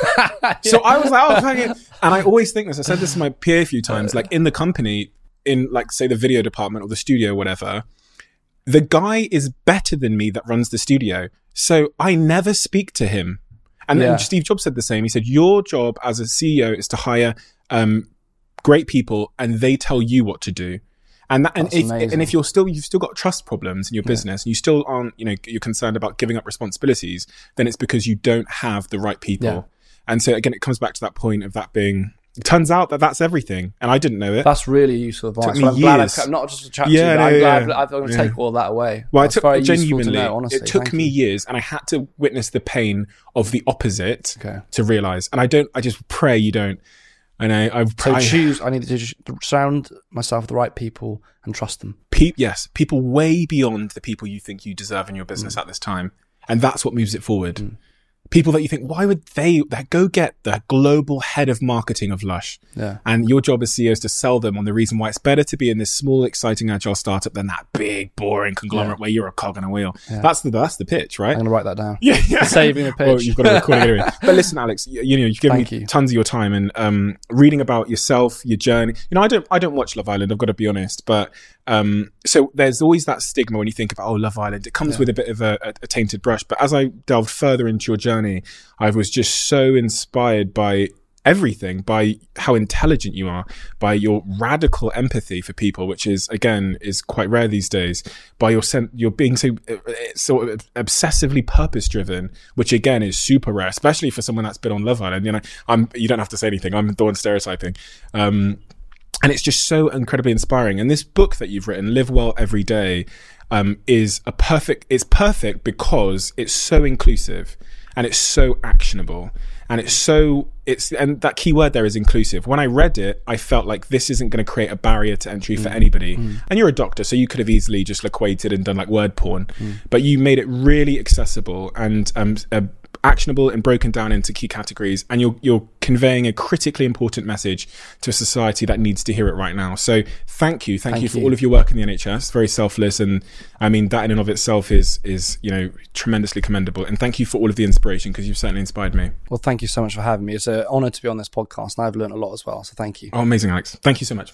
[0.64, 1.78] So I was like, oh, fuck it.
[2.02, 2.80] And I always think this.
[2.80, 5.12] I said this to my peer a few times, like in the company,
[5.50, 7.84] in like, say, the video department or the studio, or whatever,
[8.66, 11.30] the guy is better than me that runs the studio.
[11.54, 13.40] So I never speak to him.
[13.88, 14.18] And then Yeah.
[14.18, 15.04] Steve Jobs said the same.
[15.04, 17.34] He said, Your job as a CEO is to hire
[17.72, 18.08] um,
[18.64, 20.80] great people and they tell you what to do.
[21.32, 22.14] And that, and That's if, amazing.
[22.14, 24.84] and if you're still you've still got trust problems in your business and you still
[24.88, 28.90] aren't you know you're concerned about giving up responsibilities then it's because you don't have
[28.90, 29.62] the right people Yeah.
[30.08, 32.90] and so again it comes back to that point of that being it turns out
[32.90, 35.56] that that's everything and I didn't know it That's really useful advice.
[35.58, 36.20] me Well, I'm glad years.
[36.20, 37.72] I've, not just to chat Yeah, to you, no, I'm yeah, glad.
[37.78, 38.24] I'm going to Yeah.
[38.24, 39.06] take all that away.
[39.12, 40.14] Well, That's it took useful to genuinely.
[40.14, 40.58] know, honestly.
[40.60, 41.26] it took Thank me you.
[41.28, 44.60] years, and I had to witness the pain of the opposite Okay.
[44.72, 45.28] to realize.
[45.32, 45.70] And I don't.
[45.76, 46.80] I just pray you don't.
[47.40, 48.62] And I, I've So I, choose.
[48.62, 51.98] I need to just surround myself with the right people and trust them.
[52.12, 55.62] pe- yes, people way beyond the people you think you deserve in your business Mm.
[55.62, 56.12] at this time,
[56.48, 57.78] and that's what moves it forward.
[58.30, 62.12] People that you think, why would they that go get the global head of marketing
[62.12, 62.60] of Lush?
[62.76, 63.00] Yeah.
[63.06, 65.44] And your job as CEO is to sell them on the reason why it's better
[65.44, 69.28] to be in this small, exciting, agile startup than that big, boring conglomerate where you're
[69.28, 69.96] a cog in a wheel.
[70.10, 71.32] That's the that's the pitch, right?
[71.32, 71.98] I'm going to write that down.
[72.10, 72.44] Yeah, yeah.
[72.44, 73.08] Saving the pitch.
[73.08, 74.10] Well, you've got a recording anyway.
[74.22, 75.86] But listen, Alex, you, you know, you've given Thank me you.
[75.86, 78.94] tons of your time and um, reading about yourself, your journey.
[79.10, 80.32] You know, I don't, I don't watch Love Island.
[80.32, 81.32] I've got to be honest, but
[81.70, 84.66] um, so there's always that stigma when you think about oh, Love Island.
[84.66, 86.44] It comes with a bit of a, a, a tainted brush.
[86.44, 88.19] But as I delved further into your journey,
[88.80, 90.90] I was just so inspired by
[91.26, 93.46] everything by how intelligent you are
[93.78, 98.04] by your radical empathy for people which is again is quite rare these days
[98.40, 99.76] by your sen- you're being so uh,
[100.16, 104.72] sort of obsessively purpose driven which again is super rare especially for someone that's been
[104.72, 107.16] on love island you know i'm you don't have to say anything i'm the one
[107.16, 107.76] stereotyping
[108.14, 108.58] um
[109.22, 110.80] and it's just so incredibly inspiring.
[110.80, 113.06] And this book that you've written, "Live Well Every Day,"
[113.52, 114.86] um, is a perfect.
[114.90, 117.58] It's perfect because it's so inclusive
[118.00, 119.30] and it's so actionable
[119.70, 122.48] and it's so it's and that key word there is inclusive.
[122.48, 125.30] When I read it, I felt like this isn't going to create a barrier to
[125.30, 126.16] entry for anybody.
[126.50, 129.18] And you're a doctor, so you could have easily just equated and done like word
[129.18, 129.48] porn,
[129.90, 132.62] but you made it really accessible and um, uh,
[133.04, 137.68] actionable and broken down into key categories and you're you're conveying a critically important message
[138.02, 141.04] to a society that needs to hear it right now so thank you thank, Thank
[141.04, 141.24] you for you.
[141.24, 143.24] all of your work in the NHS very selfless and
[143.60, 147.20] I mean that in and of itself is is you know tremendously commendable and thank
[147.20, 149.82] you for all of the inspiration because you've certainly inspired me Well, thank you so
[149.82, 150.36] much for having me.
[150.36, 152.64] It's an honor to be on this podcast, and I've learned a lot as well.
[152.64, 153.10] So thank you.
[153.14, 154.34] oh amazing Alex thank you so much